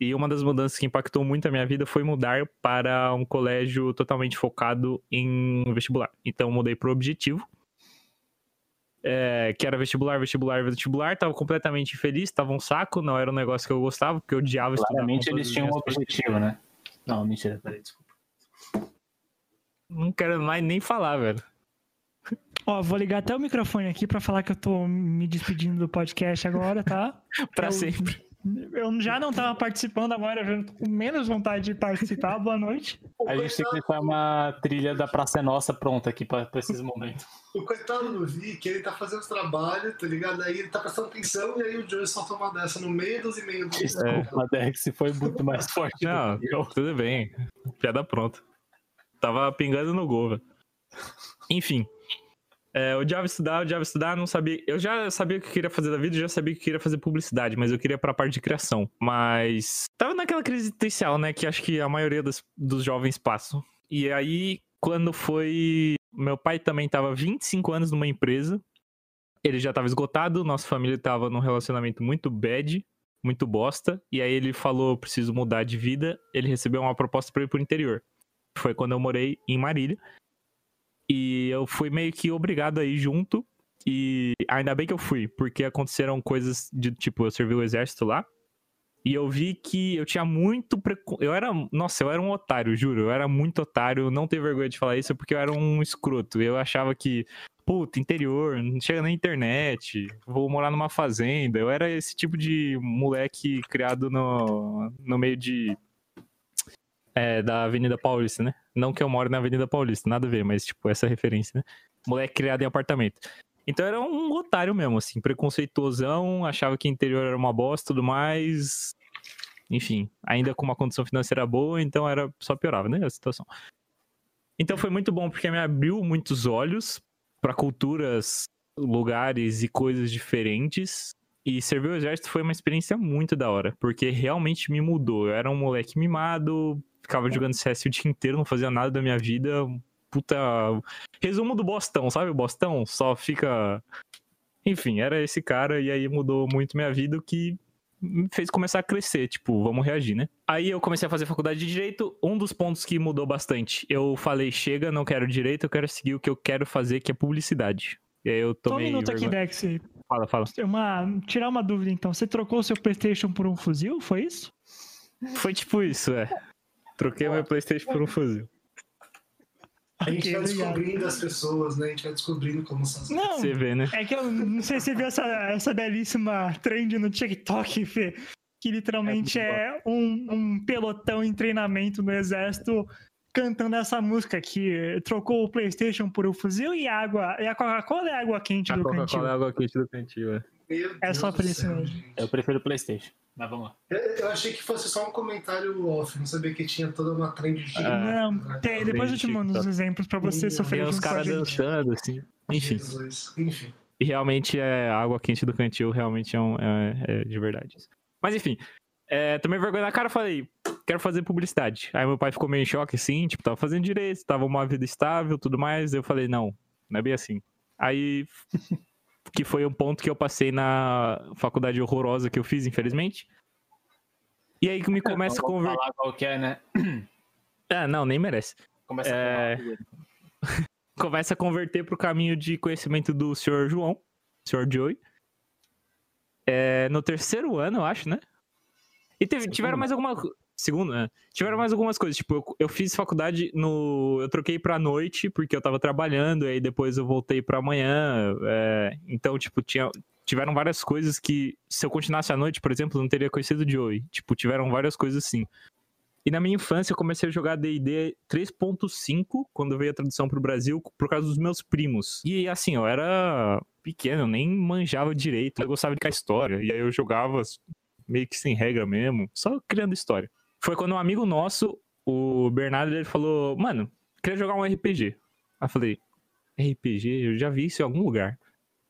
E 0.00 0.14
uma 0.14 0.28
das 0.28 0.42
mudanças 0.42 0.78
que 0.78 0.86
impactou 0.86 1.24
muito 1.24 1.46
a 1.46 1.50
minha 1.50 1.66
vida 1.66 1.86
foi 1.86 2.02
mudar 2.02 2.46
para 2.60 3.12
um 3.14 3.24
colégio 3.24 3.92
totalmente 3.94 4.36
focado 4.36 5.02
em 5.10 5.64
vestibular. 5.72 6.10
Então, 6.24 6.50
mudei 6.50 6.74
para 6.74 6.88
o 6.88 6.92
objetivo, 6.92 7.46
é, 9.02 9.54
que 9.58 9.66
era 9.66 9.76
vestibular, 9.76 10.18
vestibular, 10.18 10.64
vestibular, 10.64 11.16
tava 11.16 11.34
completamente 11.34 11.94
infeliz, 11.94 12.30
tava 12.32 12.52
um 12.52 12.58
saco, 12.58 13.02
não 13.02 13.18
era 13.18 13.30
um 13.30 13.34
negócio 13.34 13.66
que 13.66 13.72
eu 13.72 13.80
gostava, 13.80 14.20
porque 14.20 14.34
eu 14.34 14.38
odiava 14.38 14.74
Claramente 14.76 15.28
eles 15.30 15.50
tinham 15.50 15.68
um 15.68 15.76
objetivo, 15.76 16.38
né? 16.38 16.58
Não, 17.06 17.24
mentira, 17.26 17.60
peraí, 17.62 17.82
desculpa. 17.82 18.04
Não 19.88 20.10
quero 20.12 20.40
mais 20.40 20.62
nem 20.62 20.80
falar, 20.80 21.16
velho. 21.18 21.42
Ó, 22.66 22.82
vou 22.82 22.96
ligar 22.96 23.18
até 23.18 23.36
o 23.36 23.38
microfone 23.38 23.88
aqui 23.88 24.06
para 24.06 24.20
falar 24.20 24.42
que 24.42 24.52
eu 24.52 24.56
tô 24.56 24.88
me 24.88 25.26
despedindo 25.26 25.78
do 25.78 25.88
podcast 25.88 26.48
agora, 26.48 26.82
tá? 26.82 27.20
pra 27.54 27.68
eu, 27.68 27.72
sempre. 27.72 28.23
Eu 28.72 29.00
já 29.00 29.18
não 29.18 29.32
tava 29.32 29.54
participando 29.58 30.12
agora, 30.12 30.42
eu 30.42 30.44
já 30.44 30.64
tô 30.64 30.72
com 30.74 30.88
menos 30.88 31.28
vontade 31.28 31.64
de 31.64 31.74
participar. 31.74 32.38
Boa 32.38 32.58
noite. 32.58 33.00
A 33.26 33.34
gente 33.36 33.56
tem 33.56 33.64
que 33.64 33.72
deixar 33.72 34.00
uma 34.00 34.52
trilha 34.60 34.94
da 34.94 35.08
Praça 35.08 35.38
é 35.38 35.42
Nossa 35.42 35.72
pronta 35.72 36.10
aqui 36.10 36.26
pra, 36.26 36.44
pra 36.44 36.60
esses 36.60 36.80
momentos. 36.82 37.24
O 37.54 37.64
coitado 37.64 38.12
do 38.12 38.26
Vic, 38.26 38.68
ele 38.68 38.80
tá 38.80 38.92
fazendo 38.92 39.20
os 39.20 39.26
trabalhos, 39.26 39.96
tá 39.96 40.06
ligado? 40.06 40.42
Aí 40.42 40.58
ele 40.58 40.68
tá 40.68 40.78
prestando 40.78 41.08
atenção 41.08 41.58
e 41.58 41.62
aí 41.62 41.76
o 41.78 41.88
Joey 41.88 42.06
solta 42.06 42.34
uma 42.34 42.52
dessa 42.52 42.78
no 42.80 42.90
meio 42.90 43.22
dos 43.22 43.38
e-mails 43.38 43.70
do 43.70 43.78
Desculpa, 43.78 44.46
é. 44.52 44.58
Dex, 44.58 44.90
foi 44.94 45.12
muito 45.14 45.42
mais 45.42 45.70
forte. 45.70 46.04
Não, 46.04 46.38
tudo 46.74 46.94
bem. 46.94 47.34
Piada 47.78 48.04
pronta. 48.04 48.40
Tava 49.20 49.50
pingando 49.52 49.94
no 49.94 50.06
gol, 50.06 50.30
velho. 50.30 50.42
Enfim. 51.50 51.86
É, 52.74 52.96
odiava 52.96 53.24
estudar, 53.24 53.62
odiava 53.62 53.84
estudar, 53.84 54.16
não 54.16 54.26
sabia. 54.26 54.60
Eu 54.66 54.80
já 54.80 55.08
sabia 55.08 55.38
o 55.38 55.40
que 55.40 55.46
eu 55.46 55.52
queria 55.52 55.70
fazer 55.70 55.92
da 55.92 55.96
vida, 55.96 56.16
já 56.18 56.28
sabia 56.28 56.52
que 56.52 56.60
eu 56.60 56.64
queria 56.64 56.80
fazer 56.80 56.98
publicidade, 56.98 57.56
mas 57.56 57.70
eu 57.70 57.78
queria 57.78 57.96
pra 57.96 58.12
parte 58.12 58.32
de 58.32 58.40
criação. 58.40 58.90
Mas 59.00 59.84
tava 59.96 60.12
naquela 60.12 60.42
crise 60.42 60.62
existencial, 60.62 61.16
né? 61.16 61.32
Que 61.32 61.46
acho 61.46 61.62
que 61.62 61.80
a 61.80 61.88
maioria 61.88 62.20
dos, 62.20 62.42
dos 62.56 62.82
jovens 62.82 63.16
passam. 63.16 63.62
E 63.88 64.10
aí, 64.10 64.60
quando 64.80 65.12
foi. 65.12 65.94
Meu 66.12 66.36
pai 66.36 66.58
também 66.58 66.88
tava 66.88 67.14
25 67.14 67.72
anos 67.72 67.92
numa 67.92 68.08
empresa. 68.08 68.60
Ele 69.44 69.60
já 69.60 69.72
tava 69.72 69.86
esgotado, 69.86 70.42
nossa 70.42 70.66
família 70.66 70.98
tava 70.98 71.30
num 71.30 71.38
relacionamento 71.38 72.02
muito 72.02 72.28
bad, 72.28 72.84
muito 73.22 73.46
bosta. 73.46 74.02
E 74.10 74.20
aí 74.20 74.32
ele 74.32 74.52
falou: 74.52 74.98
preciso 74.98 75.32
mudar 75.32 75.62
de 75.62 75.78
vida. 75.78 76.18
Ele 76.34 76.48
recebeu 76.48 76.80
uma 76.80 76.94
proposta 76.94 77.30
pra 77.32 77.44
ir 77.44 77.48
pro 77.48 77.60
interior. 77.60 78.02
Foi 78.58 78.74
quando 78.74 78.92
eu 78.92 78.98
morei 78.98 79.38
em 79.48 79.56
Marília. 79.56 79.96
E 81.08 81.48
eu 81.50 81.66
fui 81.66 81.90
meio 81.90 82.12
que 82.12 82.30
obrigado 82.30 82.78
a 82.78 82.84
ir 82.84 82.96
junto. 82.98 83.46
E 83.86 84.32
ainda 84.48 84.74
bem 84.74 84.86
que 84.86 84.92
eu 84.94 84.98
fui, 84.98 85.28
porque 85.28 85.64
aconteceram 85.64 86.20
coisas 86.20 86.70
de 86.72 86.90
tipo, 86.92 87.26
eu 87.26 87.30
servi 87.30 87.54
o 87.54 87.62
exército 87.62 88.04
lá. 88.04 88.24
E 89.04 89.12
eu 89.12 89.28
vi 89.28 89.54
que 89.54 89.96
eu 89.96 90.06
tinha 90.06 90.24
muito 90.24 90.80
preconceito. 90.80 91.22
Eu 91.22 91.34
era. 91.34 91.50
Nossa, 91.70 92.02
eu 92.02 92.10
era 92.10 92.20
um 92.22 92.30
otário, 92.30 92.74
juro. 92.74 93.02
Eu 93.02 93.10
era 93.10 93.28
muito 93.28 93.60
otário. 93.60 94.10
Não 94.10 94.26
tenho 94.26 94.42
vergonha 94.42 94.68
de 94.68 94.78
falar 94.78 94.96
isso 94.96 95.14
porque 95.14 95.34
eu 95.34 95.38
era 95.38 95.52
um 95.52 95.82
escroto. 95.82 96.40
Eu 96.40 96.56
achava 96.56 96.94
que, 96.94 97.26
puta, 97.66 98.00
interior, 98.00 98.62
não 98.62 98.80
chega 98.80 99.02
na 99.02 99.10
internet, 99.10 100.06
vou 100.26 100.48
morar 100.48 100.70
numa 100.70 100.88
fazenda. 100.88 101.58
Eu 101.58 101.68
era 101.68 101.90
esse 101.90 102.16
tipo 102.16 102.34
de 102.38 102.78
moleque 102.80 103.60
criado 103.68 104.08
no, 104.08 104.90
no 105.00 105.18
meio 105.18 105.36
de 105.36 105.76
é, 107.14 107.42
da 107.42 107.64
Avenida 107.64 107.96
Paulista, 107.96 108.42
né? 108.42 108.54
Não 108.74 108.92
que 108.92 109.02
eu 109.02 109.08
moro 109.08 109.30
na 109.30 109.38
Avenida 109.38 109.66
Paulista, 109.66 110.08
nada 110.10 110.26
a 110.26 110.30
ver, 110.30 110.44
mas, 110.44 110.64
tipo, 110.64 110.88
essa 110.88 111.06
referência, 111.06 111.58
né? 111.58 111.64
moleque 112.06 112.34
criado 112.34 112.62
em 112.62 112.66
apartamento. 112.66 113.20
Então 113.66 113.86
era 113.86 114.00
um 114.00 114.30
otário 114.32 114.74
mesmo, 114.74 114.98
assim, 114.98 115.20
preconceituosão, 115.20 116.44
achava 116.44 116.76
que 116.76 116.88
interior 116.88 117.26
era 117.26 117.36
uma 117.36 117.52
bosta 117.52 117.88
tudo 117.88 118.02
mais. 118.02 118.94
Enfim, 119.70 120.10
ainda 120.22 120.54
com 120.54 120.64
uma 120.64 120.76
condição 120.76 121.06
financeira 121.06 121.46
boa, 121.46 121.80
então 121.80 122.08
era 122.08 122.32
só 122.38 122.54
piorava, 122.54 122.88
né, 122.88 123.04
a 123.04 123.10
situação. 123.10 123.46
Então 124.58 124.76
foi 124.76 124.90
muito 124.90 125.10
bom 125.10 125.30
porque 125.30 125.50
me 125.50 125.58
abriu 125.58 126.02
muitos 126.04 126.46
olhos 126.46 127.00
para 127.40 127.54
culturas, 127.54 128.44
lugares 128.78 129.62
e 129.62 129.68
coisas 129.68 130.12
diferentes. 130.12 131.14
E 131.46 131.60
servir 131.60 131.88
o 131.88 131.96
exército 131.96 132.30
foi 132.30 132.42
uma 132.42 132.52
experiência 132.52 132.96
muito 132.96 133.34
da 133.34 133.50
hora, 133.50 133.74
porque 133.80 134.10
realmente 134.10 134.70
me 134.70 134.80
mudou. 134.80 135.28
Eu 135.28 135.34
era 135.34 135.50
um 135.50 135.56
moleque 135.56 135.98
mimado, 135.98 136.82
ficava 137.04 137.30
jogando 137.30 137.54
CS 137.54 137.84
o 137.84 137.90
dia 137.90 138.10
inteiro, 138.10 138.36
não 138.36 138.44
fazia 138.44 138.70
nada 138.70 138.90
da 138.90 139.02
minha 139.02 139.18
vida. 139.18 139.66
Puta. 140.10 140.36
Resumo 141.20 141.54
do 141.54 141.62
Bostão, 141.62 142.10
sabe 142.10 142.30
o 142.30 142.34
Bostão? 142.34 142.84
Só 142.86 143.14
fica. 143.14 143.82
Enfim, 144.66 145.00
era 145.00 145.22
esse 145.22 145.42
cara 145.42 145.80
e 145.80 145.90
aí 145.90 146.08
mudou 146.08 146.48
muito 146.50 146.76
minha 146.76 146.90
vida, 146.92 147.18
o 147.18 147.22
que 147.22 147.56
me 148.00 148.28
fez 148.32 148.50
começar 148.50 148.78
a 148.78 148.82
crescer, 148.82 149.28
tipo, 149.28 149.62
vamos 149.62 149.84
reagir, 149.84 150.14
né? 150.14 150.28
Aí 150.46 150.70
eu 150.70 150.80
comecei 150.80 151.06
a 151.06 151.10
fazer 151.10 151.26
faculdade 151.26 151.60
de 151.60 151.66
direito. 151.66 152.16
Um 152.22 152.36
dos 152.36 152.52
pontos 152.52 152.84
que 152.84 152.98
mudou 152.98 153.26
bastante, 153.26 153.86
eu 153.88 154.16
falei, 154.16 154.50
chega, 154.50 154.92
não 154.92 155.04
quero 155.04 155.26
direito, 155.26 155.64
eu 155.64 155.70
quero 155.70 155.88
seguir 155.88 156.14
o 156.14 156.20
que 156.20 156.28
eu 156.28 156.36
quero 156.36 156.64
fazer, 156.66 157.00
que 157.00 157.10
é 157.10 157.14
publicidade. 157.14 157.98
E 158.24 158.30
aí 158.30 158.38
eu 158.38 158.50
Só 158.50 158.52
um 158.52 158.72
tomei. 158.72 158.86
minuto 158.86 159.10
aqui, 159.10 159.28
vergonha. 159.28 159.46
Dex. 159.46 159.64
Fala, 160.08 160.26
fala. 160.26 160.44
Uma, 160.62 161.20
tirar 161.26 161.48
uma 161.48 161.62
dúvida 161.62 161.90
então. 161.90 162.12
Você 162.12 162.26
trocou 162.26 162.58
o 162.58 162.62
seu 162.62 162.76
PlayStation 162.76 163.32
por 163.32 163.46
um 163.46 163.56
fuzil? 163.56 164.00
Foi 164.00 164.22
isso? 164.24 164.52
Foi 165.36 165.52
tipo 165.52 165.82
isso, 165.82 166.12
é. 166.12 166.28
Troquei 166.96 167.28
meu 167.28 167.44
Playstation 167.44 167.92
por 167.92 168.02
um 168.02 168.06
fuzil. 168.06 168.48
A 170.00 170.10
gente 170.10 170.32
vai 170.32 170.42
descobrindo 170.42 171.06
as 171.06 171.18
pessoas, 171.18 171.78
né? 171.78 171.86
A 171.86 171.90
gente 171.90 172.02
vai 172.04 172.12
descobrindo 172.12 172.62
como 172.64 172.84
são 172.84 173.02
as 173.02 173.10
Não, 173.10 173.38
Você 173.38 173.52
vê, 173.52 173.74
né? 173.74 173.88
é 173.92 174.04
que 174.04 174.14
eu 174.14 174.30
não 174.30 174.62
sei 174.62 174.80
se 174.80 174.86
você 174.86 174.94
viu 174.94 175.06
essa, 175.06 175.24
essa 175.50 175.72
belíssima 175.72 176.52
trend 176.62 176.98
no 176.98 177.08
TikTok, 177.08 177.86
Fê, 177.86 178.14
que 178.60 178.70
literalmente 178.70 179.38
é, 179.38 179.80
um, 179.86 180.26
um 180.30 180.64
pelotão 180.64 181.22
em 181.22 181.32
treinamento 181.32 182.02
no 182.02 182.12
exército 182.12 182.86
cantando 183.32 183.74
essa 183.74 184.00
música 184.00 184.40
que 184.40 185.00
trocou 185.04 185.44
o 185.44 185.48
PlayStation 185.50 186.08
por 186.08 186.24
um 186.26 186.32
fuzil 186.32 186.72
e 186.72 186.86
água. 186.86 187.36
E 187.40 187.46
a 187.46 187.54
Coca-Cola 187.54 188.08
é 188.08 188.14
água 188.14 188.40
quente 188.40 188.72
A 188.72 188.76
do 188.76 188.84
cantinho. 188.84 189.00
Coca-Cola 189.00 189.28
é 189.28 189.32
água 189.32 189.52
quente 189.52 189.76
do 189.76 189.88
cantil, 189.88 190.34
é. 190.34 190.44
Meu 190.70 190.96
É 191.02 191.12
só 191.12 191.30
Deus 191.30 191.36
por 191.36 191.42
do 191.42 191.50
isso 191.50 191.66
mesmo. 191.66 192.04
Eu 192.16 192.28
prefiro 192.28 192.58
o 192.58 192.62
PlayStation. 192.62 193.10
Mas 193.36 193.50
vamos 193.50 193.66
lá. 193.66 193.76
Eu, 193.90 194.28
achei 194.28 194.52
que 194.52 194.62
fosse 194.62 194.88
só 194.88 195.08
um 195.08 195.12
comentário 195.12 195.88
off, 195.88 196.16
não 196.18 196.26
sabia 196.26 196.54
que 196.54 196.64
tinha 196.64 196.92
toda 196.92 197.12
uma 197.12 197.32
trend 197.32 197.60
Ah, 197.60 197.66
gigante. 197.66 198.04
Não, 198.04 198.60
tem, 198.60 198.84
depois 198.84 199.10
eu 199.10 199.18
te 199.18 199.26
mando 199.26 199.58
os 199.58 199.66
exemplos 199.66 200.06
pra 200.06 200.20
você 200.20 200.42
Tem 200.42 200.50
sofrer 200.50 200.86
Tem 200.86 200.96
a 200.96 201.00
caras 201.00 201.26
dançando, 201.26 201.92
assim. 201.92 202.22
Enfim. 202.50 202.78
Jesus. 202.78 203.34
Enfim. 203.36 203.74
E 203.98 204.04
realmente 204.04 204.58
é 204.58 204.88
a 204.88 204.98
água 204.98 205.18
quente 205.18 205.44
do 205.44 205.52
cantil, 205.52 205.90
realmente 205.90 206.36
é, 206.36 206.40
um, 206.40 206.56
é, 206.56 207.04
é 207.08 207.24
de 207.24 207.38
verdade. 207.38 207.76
Mas 208.22 208.34
enfim, 208.34 208.56
é, 209.08 209.38
tomei 209.38 209.58
vergonha 209.58 209.84
na 209.84 209.92
cara 209.92 210.08
falei, 210.08 210.48
quero 210.86 211.00
fazer 211.00 211.22
publicidade. 211.22 211.90
Aí 211.92 212.06
meu 212.06 212.18
pai 212.18 212.32
ficou 212.32 212.48
meio 212.48 212.62
em 212.62 212.66
choque, 212.66 212.96
assim, 212.96 213.26
tipo, 213.26 213.42
tava 213.42 213.56
fazendo 213.56 213.84
direito, 213.84 214.24
tava 214.24 214.44
uma 214.44 214.66
vida 214.66 214.84
estável, 214.84 215.38
tudo 215.38 215.58
mais. 215.58 215.92
Eu 215.92 216.02
falei, 216.02 216.28
não, 216.28 216.54
não 216.88 217.00
é 217.00 217.02
bem 217.02 217.12
assim. 217.12 217.40
Aí, 217.78 218.26
que 219.34 219.44
foi 219.44 219.66
um 219.66 219.72
ponto 219.72 220.02
que 220.02 220.08
eu 220.08 220.14
passei 220.16 220.52
na 220.52 221.20
faculdade 221.34 221.80
horrorosa 221.80 222.30
que 222.30 222.38
eu 222.38 222.44
fiz, 222.44 222.66
infelizmente. 222.66 223.26
E 224.62 224.68
aí 224.68 224.82
que 224.82 224.90
me 224.90 225.00
começa 225.00 225.40
a 225.40 225.42
Vamos 225.42 225.56
converter. 225.58 225.78
falar 225.78 225.92
qual 225.94 226.12
que 226.12 226.24
é, 226.24 226.38
né? 226.38 226.60
Ah, 227.68 227.88
não, 227.88 228.06
nem 228.06 228.18
merece. 228.18 228.54
Começa 228.86 229.10
É. 229.14 229.54
a 229.54 229.58
começa 230.98 231.34
a 231.34 231.36
converter 231.36 231.84
pro 231.84 231.96
caminho 231.98 232.36
de 232.36 232.56
conhecimento 232.56 233.12
do 233.12 233.34
senhor 233.34 233.68
João, 233.68 234.00
senhor 234.48 234.68
Joey. 234.72 234.98
É, 236.46 236.88
no 236.90 237.02
terceiro 237.02 237.56
ano, 237.58 237.78
eu 237.78 237.84
acho, 237.84 238.08
né? 238.08 238.20
E 239.18 239.26
teve, 239.26 239.48
tiveram 239.48 239.78
mais 239.78 239.90
alguma 239.90 240.14
Segundo, 240.56 240.92
né? 240.92 241.08
Tiveram 241.32 241.58
mais 241.58 241.72
algumas 241.72 241.98
coisas. 241.98 242.16
Tipo, 242.16 242.34
eu, 242.36 242.44
eu 242.60 242.68
fiz 242.68 242.94
faculdade 242.94 243.50
no. 243.54 244.18
Eu 244.20 244.28
troquei 244.28 244.58
pra 244.58 244.78
noite, 244.78 245.28
porque 245.28 245.56
eu 245.56 245.60
tava 245.60 245.78
trabalhando, 245.80 246.46
e 246.46 246.48
aí 246.48 246.60
depois 246.60 246.96
eu 246.96 247.06
voltei 247.06 247.42
pra 247.42 247.60
manhã. 247.60 248.34
é, 248.42 248.96
então, 249.08 249.38
tipo, 249.38 249.62
tinha. 249.62 249.90
Tiveram 250.24 250.54
várias 250.54 250.82
coisas 250.82 251.18
que, 251.18 251.54
se 251.68 251.84
eu 251.84 251.90
continuasse 251.90 252.32
à 252.32 252.36
noite, 252.36 252.58
por 252.58 252.72
exemplo, 252.72 252.98
não 252.98 253.08
teria 253.08 253.28
conhecido 253.28 253.62
o 253.62 253.70
Joey. 253.70 254.02
Tipo, 254.10 254.34
tiveram 254.34 254.70
várias 254.70 254.96
coisas 254.96 255.22
assim. 255.22 255.44
E 256.26 256.30
na 256.30 256.40
minha 256.40 256.54
infância 256.54 256.92
eu 256.92 256.96
comecei 256.96 257.28
a 257.28 257.32
jogar 257.32 257.56
D&D 257.56 258.16
3.5, 258.30 259.44
quando 259.52 259.76
veio 259.76 259.90
a 259.90 259.94
tradução 259.94 260.26
pro 260.26 260.40
Brasil, 260.40 260.80
por 260.96 261.10
causa 261.10 261.28
dos 261.28 261.36
meus 261.36 261.60
primos. 261.60 262.22
E 262.24 262.48
assim, 262.48 262.76
eu 262.76 262.86
era 262.86 263.60
pequeno, 263.82 264.22
eu 264.22 264.26
nem 264.26 264.48
manjava 264.48 265.14
direito, 265.14 265.60
eu 265.60 265.68
gostava 265.68 265.94
de 265.94 265.98
ficar 265.98 266.08
história. 266.08 266.62
E 266.64 266.72
aí 266.72 266.78
eu 266.78 266.90
jogava 266.90 267.42
meio 268.08 268.26
que 268.26 268.36
sem 268.36 268.54
regra 268.54 268.86
mesmo, 268.86 269.28
só 269.34 269.60
criando 269.68 269.92
história. 269.92 270.30
Foi 270.64 270.74
quando 270.74 270.92
um 270.92 270.98
amigo 270.98 271.26
nosso, 271.26 271.78
o 272.06 272.50
Bernardo, 272.50 272.94
ele 272.94 273.04
falou, 273.04 273.54
mano, 273.54 273.92
queria 274.22 274.38
jogar 274.38 274.54
um 274.54 274.64
RPG. 274.64 275.14
Aí 275.60 275.66
eu 275.66 275.68
falei, 275.68 275.98
RPG? 276.58 277.06
Eu 277.06 277.36
já 277.36 277.50
vi 277.50 277.66
isso 277.66 277.82
em 277.82 277.84
algum 277.84 278.02
lugar. 278.02 278.38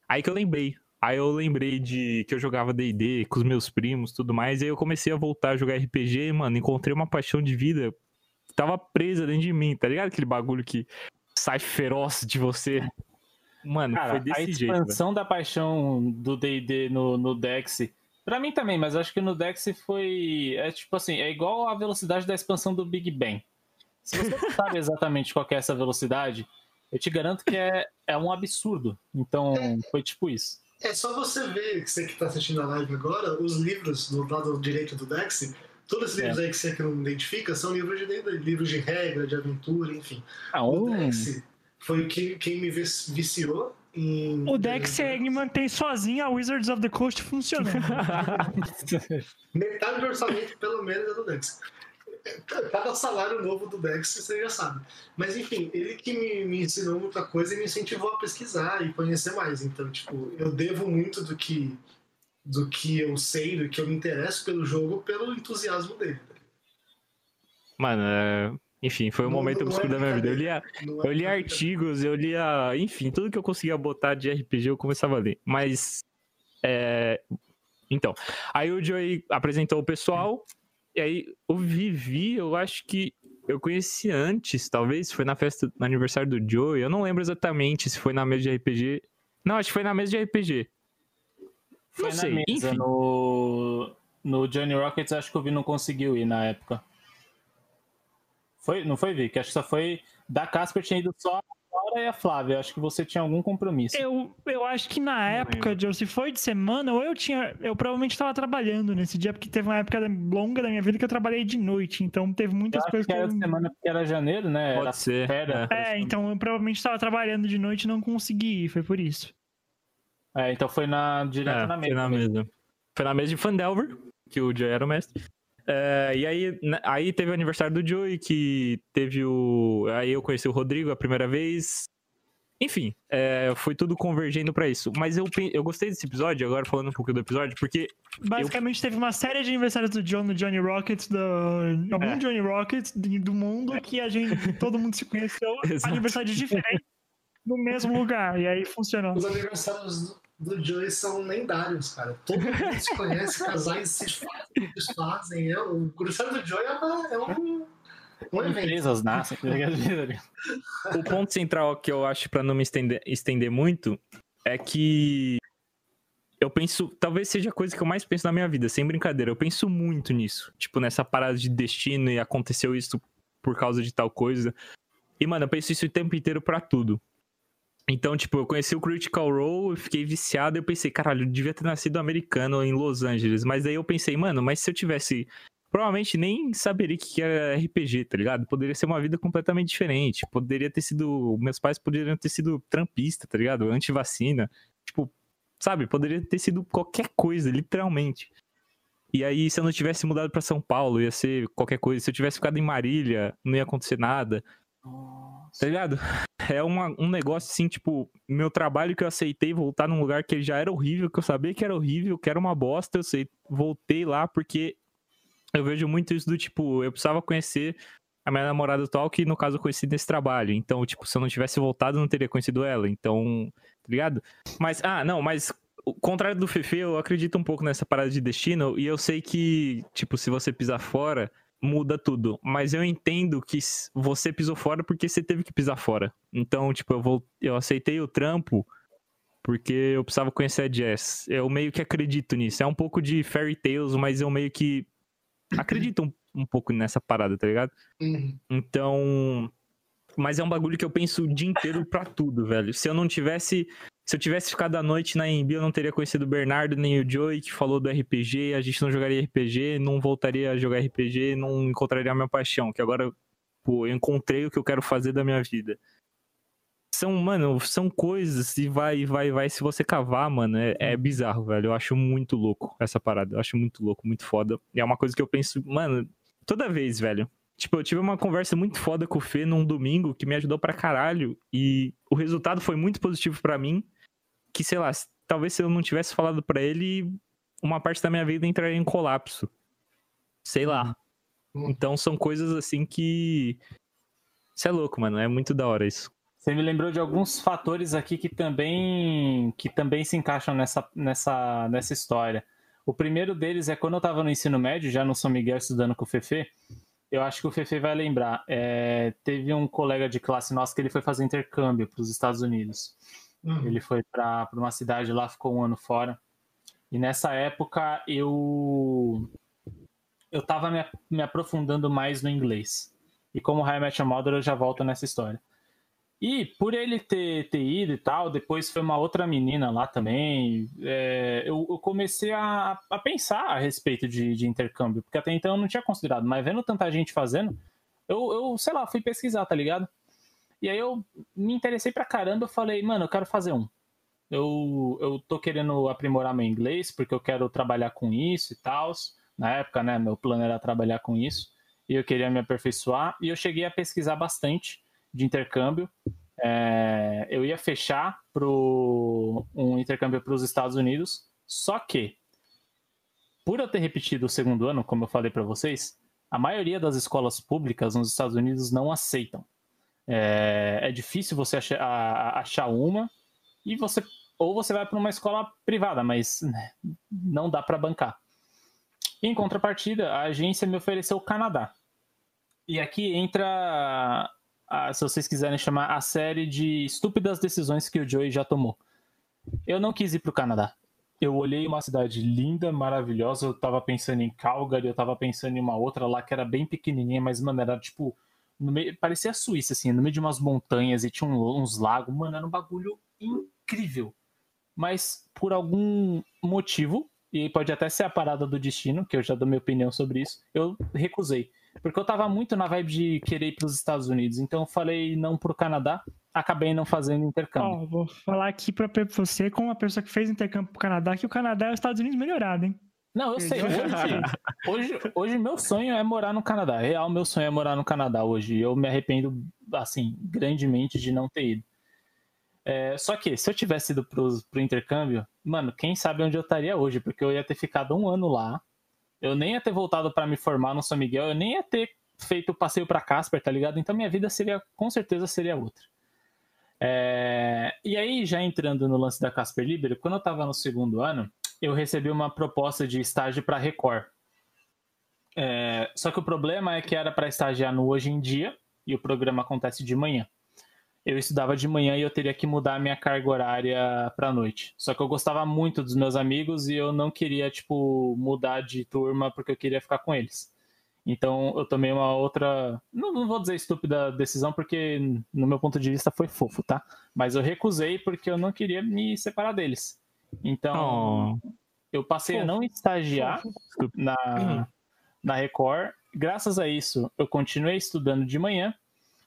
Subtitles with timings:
[0.09, 0.77] Aí que eu lembrei.
[1.03, 4.67] Aí eu lembrei de que eu jogava D&D com os meus primos tudo mais, e
[4.67, 7.91] aí eu comecei a voltar a jogar RPG, e, mano, encontrei uma paixão de vida
[8.47, 10.07] que tava presa dentro de mim, tá ligado?
[10.07, 10.87] Aquele bagulho que
[11.37, 12.89] sai feroz de você.
[13.65, 14.73] Mano, Cara, foi a desse jeito, velho.
[14.73, 17.81] expansão da paixão do D&D no, no Dex,
[18.25, 21.75] pra mim também, mas acho que no Dex foi, é tipo assim, é igual a
[21.75, 23.43] velocidade da expansão do Big Bang.
[24.03, 26.47] Se você não sabe exatamente qual que é essa velocidade,
[26.93, 28.99] eu te garanto que é, é um absurdo.
[29.15, 29.55] Então,
[29.91, 30.59] foi tipo isso.
[30.83, 34.23] É só você ver, que você que tá assistindo a live agora, os livros do
[34.29, 35.55] lado direito do Dex,
[35.89, 36.23] todos É.
[36.23, 38.05] livros aí que você que não identifica são livros de
[38.39, 40.23] livros de regra, de aventura, enfim.
[40.53, 40.99] Ah, O um...
[40.99, 41.43] Dex
[41.79, 44.49] foi quem, quem me vici- viciou em...
[44.49, 47.75] O Dex ele mantém sozinho a Wizards of the Coast funcionando.
[49.55, 51.61] Metade do orçamento, pelo menos, é do Dex.
[52.73, 54.85] Cada salário novo do Dex, você já sabe.
[55.17, 58.93] Mas, enfim, ele que me, me ensinou muita coisa e me incentivou a pesquisar e
[58.93, 59.63] conhecer mais.
[59.63, 61.77] Então, tipo, eu devo muito do que,
[62.45, 66.19] do que eu sei, do que eu me interesso pelo jogo, pelo entusiasmo dele.
[67.79, 68.53] Mano, é,
[68.87, 70.29] enfim, foi um Não- momento não é obscuro da minha vida.
[70.29, 74.31] Eu lia, é eu lia artigos, eu lia, enfim, tudo que eu conseguia botar de
[74.31, 75.39] RPG eu começava a ler.
[75.45, 76.05] Mas,
[76.63, 77.21] é,
[77.91, 78.15] então,
[78.53, 80.45] aí o Joey apresentou o pessoal,
[80.95, 83.13] e aí o Vivi, eu acho que
[83.49, 87.89] eu conheci antes, talvez, foi na festa, no aniversário do Joey, eu não lembro exatamente
[87.91, 89.03] se foi na mesa de RPG.
[89.45, 90.69] Não, acho que foi na mesa de RPG.
[91.93, 92.77] Foi Não sei, na mesa, enfim.
[92.79, 96.83] no, no Johnny Rockets, acho que o Vi não conseguiu ir na época.
[98.65, 99.29] Foi, não foi, Vi?
[99.29, 100.01] Que acho que só foi.
[100.29, 101.43] Da Casper tinha ido só a
[101.77, 102.59] Laura e a Flávia.
[102.59, 103.95] Acho que você tinha algum compromisso.
[103.97, 107.55] Eu, eu acho que na época, Joe, se foi de semana, ou eu tinha.
[107.61, 111.05] Eu provavelmente estava trabalhando nesse dia, porque teve uma época longa da minha vida que
[111.05, 112.03] eu trabalhei de noite.
[112.03, 113.33] Então teve Eu muitas acho coisas que que era eu.
[113.35, 114.73] de semana porque era janeiro, né?
[114.77, 115.27] Era Pode ser.
[115.27, 115.69] férias.
[115.71, 119.35] É, então eu provavelmente estava trabalhando de noite e não consegui ir, foi por isso.
[120.37, 121.95] É, então foi na, direto É, na foi mesa.
[121.95, 122.35] na mesmo.
[122.35, 122.49] mesa.
[122.97, 123.97] Foi na mesa de Fandelver,
[124.31, 125.23] que o Joey era o mestre.
[125.67, 129.87] É, e aí, aí teve o aniversário do Joey, que teve o.
[129.95, 131.85] Aí eu conheci o Rodrigo a primeira vez.
[132.61, 134.93] Enfim, é, foi tudo convergendo pra isso.
[134.97, 137.89] Mas eu, eu gostei desse episódio, agora falando um pouco do episódio, porque
[138.25, 141.19] Basicamente teve uma série de aniversários do John no Johnny Rocket, do,
[141.93, 142.17] algum É.
[142.17, 146.87] Johnny Rocket do do mundo que a gente, todo mundo se conheceu, aniversários diferentes,
[147.45, 148.41] no mesmo lugar.
[148.41, 149.15] E aí funcionou.
[149.15, 152.19] Os aniversários do, Joey são lendários, cara.
[152.25, 155.53] Todo mundo se conhece, casais se fazem, desfazem.
[155.53, 157.67] É, o aniversário do Joey é, uma- é um,
[158.33, 158.59] um evento.
[158.61, 159.37] Empresas nascem.
[159.39, 159.75] tá ligado?
[160.99, 163.99] o ponto central que eu acho pra não me estender, estender muito
[164.45, 165.39] é que
[166.41, 169.31] eu penso, talvez seja a coisa que eu mais penso na minha vida, sem brincadeira.
[169.31, 173.01] Eu penso muito nisso, tipo nessa parada de destino e aconteceu isso
[173.43, 174.55] por causa de tal coisa.
[175.19, 177.01] E mano, eu penso isso o tempo inteiro pra tudo.
[177.89, 181.65] Então, tipo, eu conheci o Critical Role, fiquei viciado, eu pensei, caralho, eu devia ter
[181.65, 183.45] nascido americano em Los Angeles.
[183.45, 185.27] Mas daí eu pensei, mano, mas se eu tivesse
[185.75, 188.47] provavelmente nem saberia o que era RPG, tá ligado?
[188.47, 190.25] Poderia ser uma vida completamente diferente.
[190.31, 191.37] Poderia ter sido.
[191.41, 193.69] Meus pais poderiam ter sido trampista, tá ligado?
[193.73, 194.49] Antivacina.
[194.87, 195.13] Tipo,
[195.59, 195.89] sabe?
[195.89, 198.31] Poderia ter sido qualquer coisa, literalmente.
[199.13, 202.05] E aí, se eu não tivesse mudado pra São Paulo, ia ser qualquer coisa.
[202.05, 204.45] Se eu tivesse ficado em Marília, não ia acontecer nada.
[205.59, 205.97] Tá ligado?
[206.47, 210.43] É uma- um negócio assim, tipo, meu trabalho que eu aceitei voltar num lugar que
[210.43, 213.27] já era horrível, que eu sabia que era horrível, que era uma bosta, eu sei,
[213.49, 214.77] voltei lá porque
[215.55, 217.77] eu vejo muito isso do tipo, eu precisava conhecer
[218.27, 220.53] a minha namorada atual, que no caso eu conheci nesse trabalho.
[220.53, 222.87] Então, tipo, se eu não tivesse voltado, eu não teria conhecido ela.
[222.89, 223.51] Então,
[223.83, 224.23] tá ligado?
[224.61, 225.51] Mas, ah, não, mas
[225.85, 229.23] o contrário do Fefe, eu acredito um pouco nessa parada de destino, e eu sei
[229.23, 231.31] que, tipo, se você pisar fora,
[231.65, 232.39] muda tudo.
[232.43, 233.59] Mas eu entendo que
[233.95, 236.13] você pisou fora porque você teve que pisar fora.
[236.33, 238.67] Então, tipo, eu, vou, eu aceitei o trampo
[239.43, 241.27] porque eu precisava conhecer a Jess.
[241.29, 242.63] Eu meio que acredito nisso.
[242.63, 244.87] É um pouco de fairy tales, mas eu meio que
[245.57, 247.71] acredito um, um pouco nessa parada, tá ligado?
[248.01, 248.39] Uhum.
[248.51, 249.53] Então.
[250.17, 252.73] Mas é um bagulho que eu penso o dia inteiro pra tudo, velho.
[252.73, 253.67] Se eu não tivesse.
[254.07, 257.01] Se eu tivesse ficado à noite na EMB, eu não teria conhecido o Bernardo nem
[257.01, 260.81] o Joey, que falou do RPG, a gente não jogaria RPG, não voltaria a jogar
[260.81, 263.11] RPG, não encontraria a minha paixão, que agora,
[263.65, 265.79] pô, eu encontrei o que eu quero fazer da minha vida.
[266.95, 269.49] São, mano, são coisas e vai, vai, vai.
[269.49, 271.69] Se você cavar, mano, é, é bizarro, velho.
[271.69, 273.35] Eu acho muito louco essa parada.
[273.37, 274.61] Eu acho muito louco, muito foda.
[274.75, 276.07] E é uma coisa que eu penso, mano,
[276.47, 277.29] toda vez, velho.
[277.57, 280.59] Tipo, eu tive uma conversa muito foda com o Fê num domingo que me ajudou
[280.59, 281.39] pra caralho.
[281.53, 283.85] E o resultado foi muito positivo pra mim.
[284.53, 284.91] Que, sei lá,
[285.27, 287.13] talvez se eu não tivesse falado pra ele,
[287.63, 289.49] uma parte da minha vida entraria em colapso.
[290.47, 290.97] Sei lá.
[291.55, 291.71] Uhum.
[291.71, 293.59] Então são coisas assim que.
[294.57, 295.19] Isso é louco, mano.
[295.19, 296.11] É muito da hora isso.
[296.39, 301.69] Você me lembrou de alguns fatores aqui que também que também se encaixam nessa, nessa,
[301.71, 302.45] nessa história.
[302.85, 305.95] O primeiro deles é quando eu estava no ensino médio, já no São Miguel estudando
[305.95, 306.47] com o Fefe.
[307.15, 308.45] Eu acho que o Fefe vai lembrar.
[308.49, 312.43] é, teve um colega de classe nosso que ele foi fazer intercâmbio para os Estados
[312.43, 312.97] Unidos.
[313.45, 313.69] Uhum.
[313.69, 316.19] Ele foi para uma cidade lá, ficou um ano fora.
[316.91, 319.31] E nessa época eu
[320.33, 322.93] eu tava me, me aprofundando mais no inglês.
[323.33, 325.41] E como High Match Mother, eu já volto nessa história.
[326.27, 330.67] E por ele ter, ter ido e tal, depois foi uma outra menina lá também.
[330.81, 335.51] é, eu, eu comecei a, a pensar a respeito de, de intercâmbio, porque até então
[335.51, 337.55] eu não tinha considerado, mas vendo tanta gente fazendo,
[338.09, 339.87] eu, eu sei lá, fui pesquisar, tá ligado?
[340.63, 341.05] E aí eu
[341.37, 343.69] me interessei pra caramba, eu falei, mano, eu quero fazer um.
[344.31, 348.93] Eu, eu tô querendo aprimorar meu inglês, porque eu quero trabalhar com isso e tal.
[349.37, 351.51] Na época, né, meu plano era trabalhar com isso.
[351.87, 353.15] E eu queria me aperfeiçoar.
[353.21, 354.84] E eu cheguei a pesquisar bastante
[355.15, 355.89] de intercâmbio.
[356.43, 361.23] É, eu ia fechar pro, um intercâmbio para os Estados Unidos.
[361.47, 362.17] Só que,
[363.45, 365.97] por eu ter repetido o segundo ano, como eu falei para vocês,
[366.31, 369.45] a maioria das escolas públicas nos Estados Unidos não aceitam.
[370.07, 371.81] É, é difícil você achar,
[372.37, 373.09] achar uma
[373.65, 374.03] e você
[374.37, 376.73] ou você vai para uma escola privada, mas né,
[377.11, 378.19] não dá para bancar.
[379.23, 381.73] Em contrapartida, a agência me ofereceu o Canadá.
[382.67, 384.29] E aqui entra,
[384.89, 388.77] a- se vocês quiserem chamar, a série de estúpidas decisões que o Joey já tomou.
[389.67, 390.75] Eu não quis ir para o Canadá.
[391.21, 393.47] Eu olhei uma cidade linda, maravilhosa.
[393.47, 396.67] Eu tava pensando em Calgary, eu tava pensando em uma outra lá que era bem
[396.67, 398.17] pequenininha, mas, mano, era tipo.
[398.59, 402.15] Meio, parecia a Suíça, assim, no meio de umas montanhas e tinha um- uns lagos.
[402.15, 404.15] Mano, era um bagulho incrível.
[404.77, 409.35] Mas por algum motivo, e pode até ser a parada do destino, que eu já
[409.35, 411.51] dou minha opinião sobre isso, eu recusei.
[411.83, 414.39] Porque eu tava muito na vibe de querer ir pros Estados Unidos.
[414.39, 416.03] Então eu falei não pro Canadá,
[416.33, 417.83] acabei não fazendo intercâmbio.
[417.83, 421.27] Ó, vou falar aqui pra você, como uma pessoa que fez intercâmbio pro Canadá, que
[421.27, 422.79] o Canadá é os Estados Unidos melhorado, hein?
[423.15, 423.63] Não, eu sei.
[423.63, 423.79] Hoje,
[424.67, 426.81] hoje, hoje meu sonho é morar no Canadá.
[426.81, 428.59] Real, meu sonho é morar no Canadá hoje.
[428.59, 429.41] Eu me arrependo,
[429.73, 431.65] assim, grandemente de não ter ido.
[432.65, 436.41] É, só que, se eu tivesse ido pro, pro intercâmbio, mano, quem sabe onde eu
[436.41, 438.61] estaria hoje, porque eu ia ter ficado um ano lá,
[439.25, 441.89] eu nem ia ter voltado para me formar no São Miguel, eu nem ia ter
[442.19, 443.79] feito o passeio para Casper, tá ligado?
[443.79, 445.83] Então minha vida seria, com certeza, seria outra.
[446.79, 447.73] É...
[447.83, 451.33] E aí, já entrando no lance da Casper Libero, quando eu tava no segundo ano,
[451.63, 454.05] eu recebi uma proposta de estágio para Record.
[455.35, 455.91] É...
[455.97, 458.55] Só que o problema é que era para estagiar no Hoje em Dia,
[458.87, 460.29] e o programa acontece de manhã
[461.05, 464.75] eu estudava de manhã e eu teria que mudar a minha carga horária para noite.
[464.79, 468.85] Só que eu gostava muito dos meus amigos e eu não queria, tipo, mudar de
[468.87, 470.53] turma porque eu queria ficar com eles.
[471.07, 472.81] Então eu tomei uma outra.
[472.91, 474.99] Não, não, vou dizer estúpida decisão, porque
[475.33, 476.83] no meu ponto de vista foi fofo, tá?
[477.15, 480.01] Mas eu recusei porque eu não queria me separar deles.
[480.43, 481.53] Então oh.
[481.93, 482.45] eu passei fofo.
[482.45, 483.43] a não estagiar
[483.95, 484.67] na,
[485.23, 485.93] na Record.
[486.15, 488.73] Graças a isso, eu continuei estudando de manhã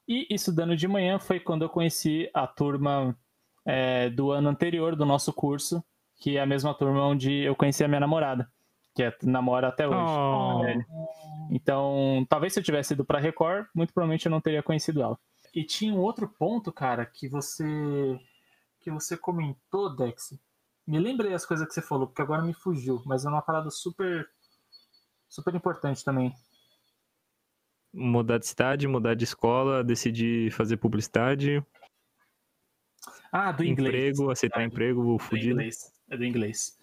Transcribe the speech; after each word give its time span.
e 0.08 0.26
estudando 0.34 0.76
de 0.76 0.88
manhã 0.88 1.20
foi 1.20 1.40
quando 1.40 1.64
eu 1.64 1.70
conheci 1.70 2.30
a 2.34 2.48
turma 2.48 3.18
é, 3.66 4.10
do 4.10 4.32
ano 4.32 4.48
anterior 4.48 4.96
do 4.96 5.06
nosso 5.06 5.34
curso, 5.34 5.84
que 6.16 6.38
é 6.38 6.42
a 6.42 6.46
mesma 6.46 6.74
turma 6.74 7.04
onde 7.06 7.32
eu 7.42 7.56
conheci 7.56 7.84
a 7.84 7.88
minha 7.88 8.00
namorada, 8.00 8.50
que 8.96 9.04
é, 9.04 9.14
namora 9.24 9.68
até 9.68 9.88
hoje. 9.88 9.98
Oh. 10.00 10.64
É. 10.66 10.86
Então, 11.52 12.26
talvez 12.30 12.54
se 12.54 12.60
eu 12.60 12.64
tivesse 12.64 12.94
ido 12.94 13.04
para 13.04 13.20
Record, 13.20 13.68
muito 13.76 13.94
provavelmente 13.94 14.26
eu 14.26 14.32
não 14.32 14.42
teria 14.42 14.64
conhecido 14.64 15.02
ela. 15.02 15.20
E 15.54 15.64
tinha 15.64 15.94
um 15.94 16.00
outro 16.00 16.28
ponto, 16.28 16.72
cara, 16.72 17.06
que 17.06 17.28
você 17.28 17.66
que 18.80 18.92
você 18.92 19.18
comentou, 19.18 19.94
Dex. 19.94 20.40
Me 20.86 21.00
lembrei 21.00 21.34
as 21.34 21.46
coisas 21.46 21.68
que 21.68 21.74
você 21.74 21.82
falou, 21.82 22.08
porque 22.08 22.22
agora 22.22 22.42
me 22.42 22.54
fugiu, 22.54 23.02
mas 23.06 23.26
é 23.26 23.30
uma 23.30 23.42
parada 23.42 23.70
super 23.70 24.26
super 25.28 25.54
importante 25.54 26.06
também 26.06 26.34
mudar 27.94 28.38
de 28.38 28.48
cidade, 28.48 28.88
mudar 28.88 29.16
de 29.16 29.24
escola, 29.24 29.84
decidir 29.84 30.52
fazer 30.52 30.78
publicidade. 30.78 31.64
Ah, 33.32 33.52
do 33.52 33.64
inglês. 33.64 33.94
Emprego, 33.94 34.32
aceitar 34.32 34.62
é, 34.62 34.66
emprego, 34.66 35.18
fudido. 35.20 35.54
Inglês. 35.54 35.92
É 36.10 36.18
do 36.18 36.26
inglês. 36.26 36.78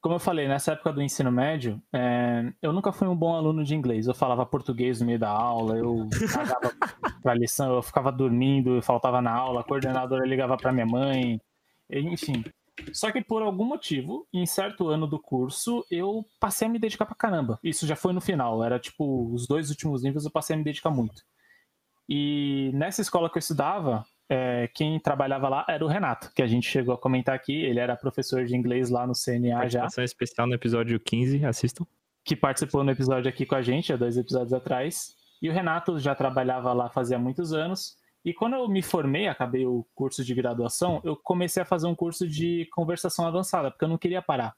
Como 0.00 0.14
eu 0.14 0.20
falei, 0.20 0.46
nessa 0.46 0.72
época 0.72 0.92
do 0.92 1.02
ensino 1.02 1.32
médio, 1.32 1.82
é, 1.92 2.52
eu 2.62 2.72
nunca 2.72 2.92
fui 2.92 3.08
um 3.08 3.16
bom 3.16 3.34
aluno 3.34 3.64
de 3.64 3.74
inglês. 3.74 4.06
Eu 4.06 4.14
falava 4.14 4.46
português 4.46 5.00
no 5.00 5.06
meio 5.06 5.18
da 5.18 5.30
aula, 5.30 5.76
eu 5.76 6.08
pagava 6.32 6.72
pra 7.22 7.34
lição, 7.34 7.74
eu 7.74 7.82
ficava 7.82 8.12
dormindo, 8.12 8.76
eu 8.76 8.82
faltava 8.82 9.20
na 9.20 9.32
aula, 9.32 9.62
a 9.62 9.64
coordenadora 9.64 10.26
ligava 10.26 10.56
para 10.56 10.72
minha 10.72 10.86
mãe, 10.86 11.40
enfim. 11.90 12.44
Só 12.92 13.10
que 13.10 13.22
por 13.22 13.42
algum 13.42 13.64
motivo, 13.64 14.26
em 14.32 14.46
certo 14.46 14.88
ano 14.88 15.06
do 15.06 15.18
curso, 15.18 15.84
eu 15.90 16.24
passei 16.38 16.68
a 16.68 16.70
me 16.70 16.78
dedicar 16.78 17.06
pra 17.06 17.14
caramba. 17.14 17.58
Isso 17.62 17.86
já 17.86 17.96
foi 17.96 18.12
no 18.12 18.20
final, 18.20 18.62
era 18.62 18.78
tipo, 18.78 19.32
os 19.32 19.46
dois 19.46 19.70
últimos 19.70 20.02
níveis 20.02 20.24
eu 20.24 20.30
passei 20.30 20.54
a 20.54 20.58
me 20.58 20.64
dedicar 20.64 20.90
muito. 20.90 21.22
E 22.08 22.70
nessa 22.74 23.00
escola 23.00 23.28
que 23.30 23.38
eu 23.38 23.40
estudava, 23.40 24.04
é, 24.28 24.68
quem 24.74 24.98
trabalhava 24.98 25.48
lá 25.48 25.64
era 25.68 25.84
o 25.84 25.88
Renato, 25.88 26.32
que 26.34 26.42
a 26.42 26.46
gente 26.46 26.68
chegou 26.68 26.94
a 26.94 26.98
comentar 26.98 27.34
aqui. 27.34 27.64
Ele 27.64 27.80
era 27.80 27.96
professor 27.96 28.44
de 28.44 28.56
inglês 28.56 28.90
lá 28.90 29.06
no 29.06 29.12
CNA 29.12 29.48
já. 29.48 29.80
Participação 29.80 30.04
especial 30.04 30.46
no 30.46 30.54
episódio 30.54 30.98
15, 31.00 31.44
assistam. 31.44 31.86
Que 32.24 32.34
participou 32.34 32.82
no 32.82 32.90
episódio 32.90 33.28
aqui 33.28 33.46
com 33.46 33.54
a 33.54 33.62
gente, 33.62 33.92
há 33.92 33.96
dois 33.96 34.16
episódios 34.16 34.52
atrás. 34.52 35.14
E 35.40 35.48
o 35.48 35.52
Renato 35.52 35.98
já 35.98 36.14
trabalhava 36.14 36.72
lá 36.72 36.88
fazia 36.88 37.18
muitos 37.18 37.52
anos. 37.52 37.96
E 38.26 38.34
quando 38.34 38.54
eu 38.54 38.68
me 38.68 38.82
formei, 38.82 39.28
acabei 39.28 39.64
o 39.64 39.86
curso 39.94 40.24
de 40.24 40.34
graduação, 40.34 41.00
eu 41.04 41.14
comecei 41.14 41.62
a 41.62 41.64
fazer 41.64 41.86
um 41.86 41.94
curso 41.94 42.26
de 42.26 42.66
conversação 42.72 43.24
avançada, 43.24 43.70
porque 43.70 43.84
eu 43.84 43.88
não 43.88 43.96
queria 43.96 44.20
parar. 44.20 44.52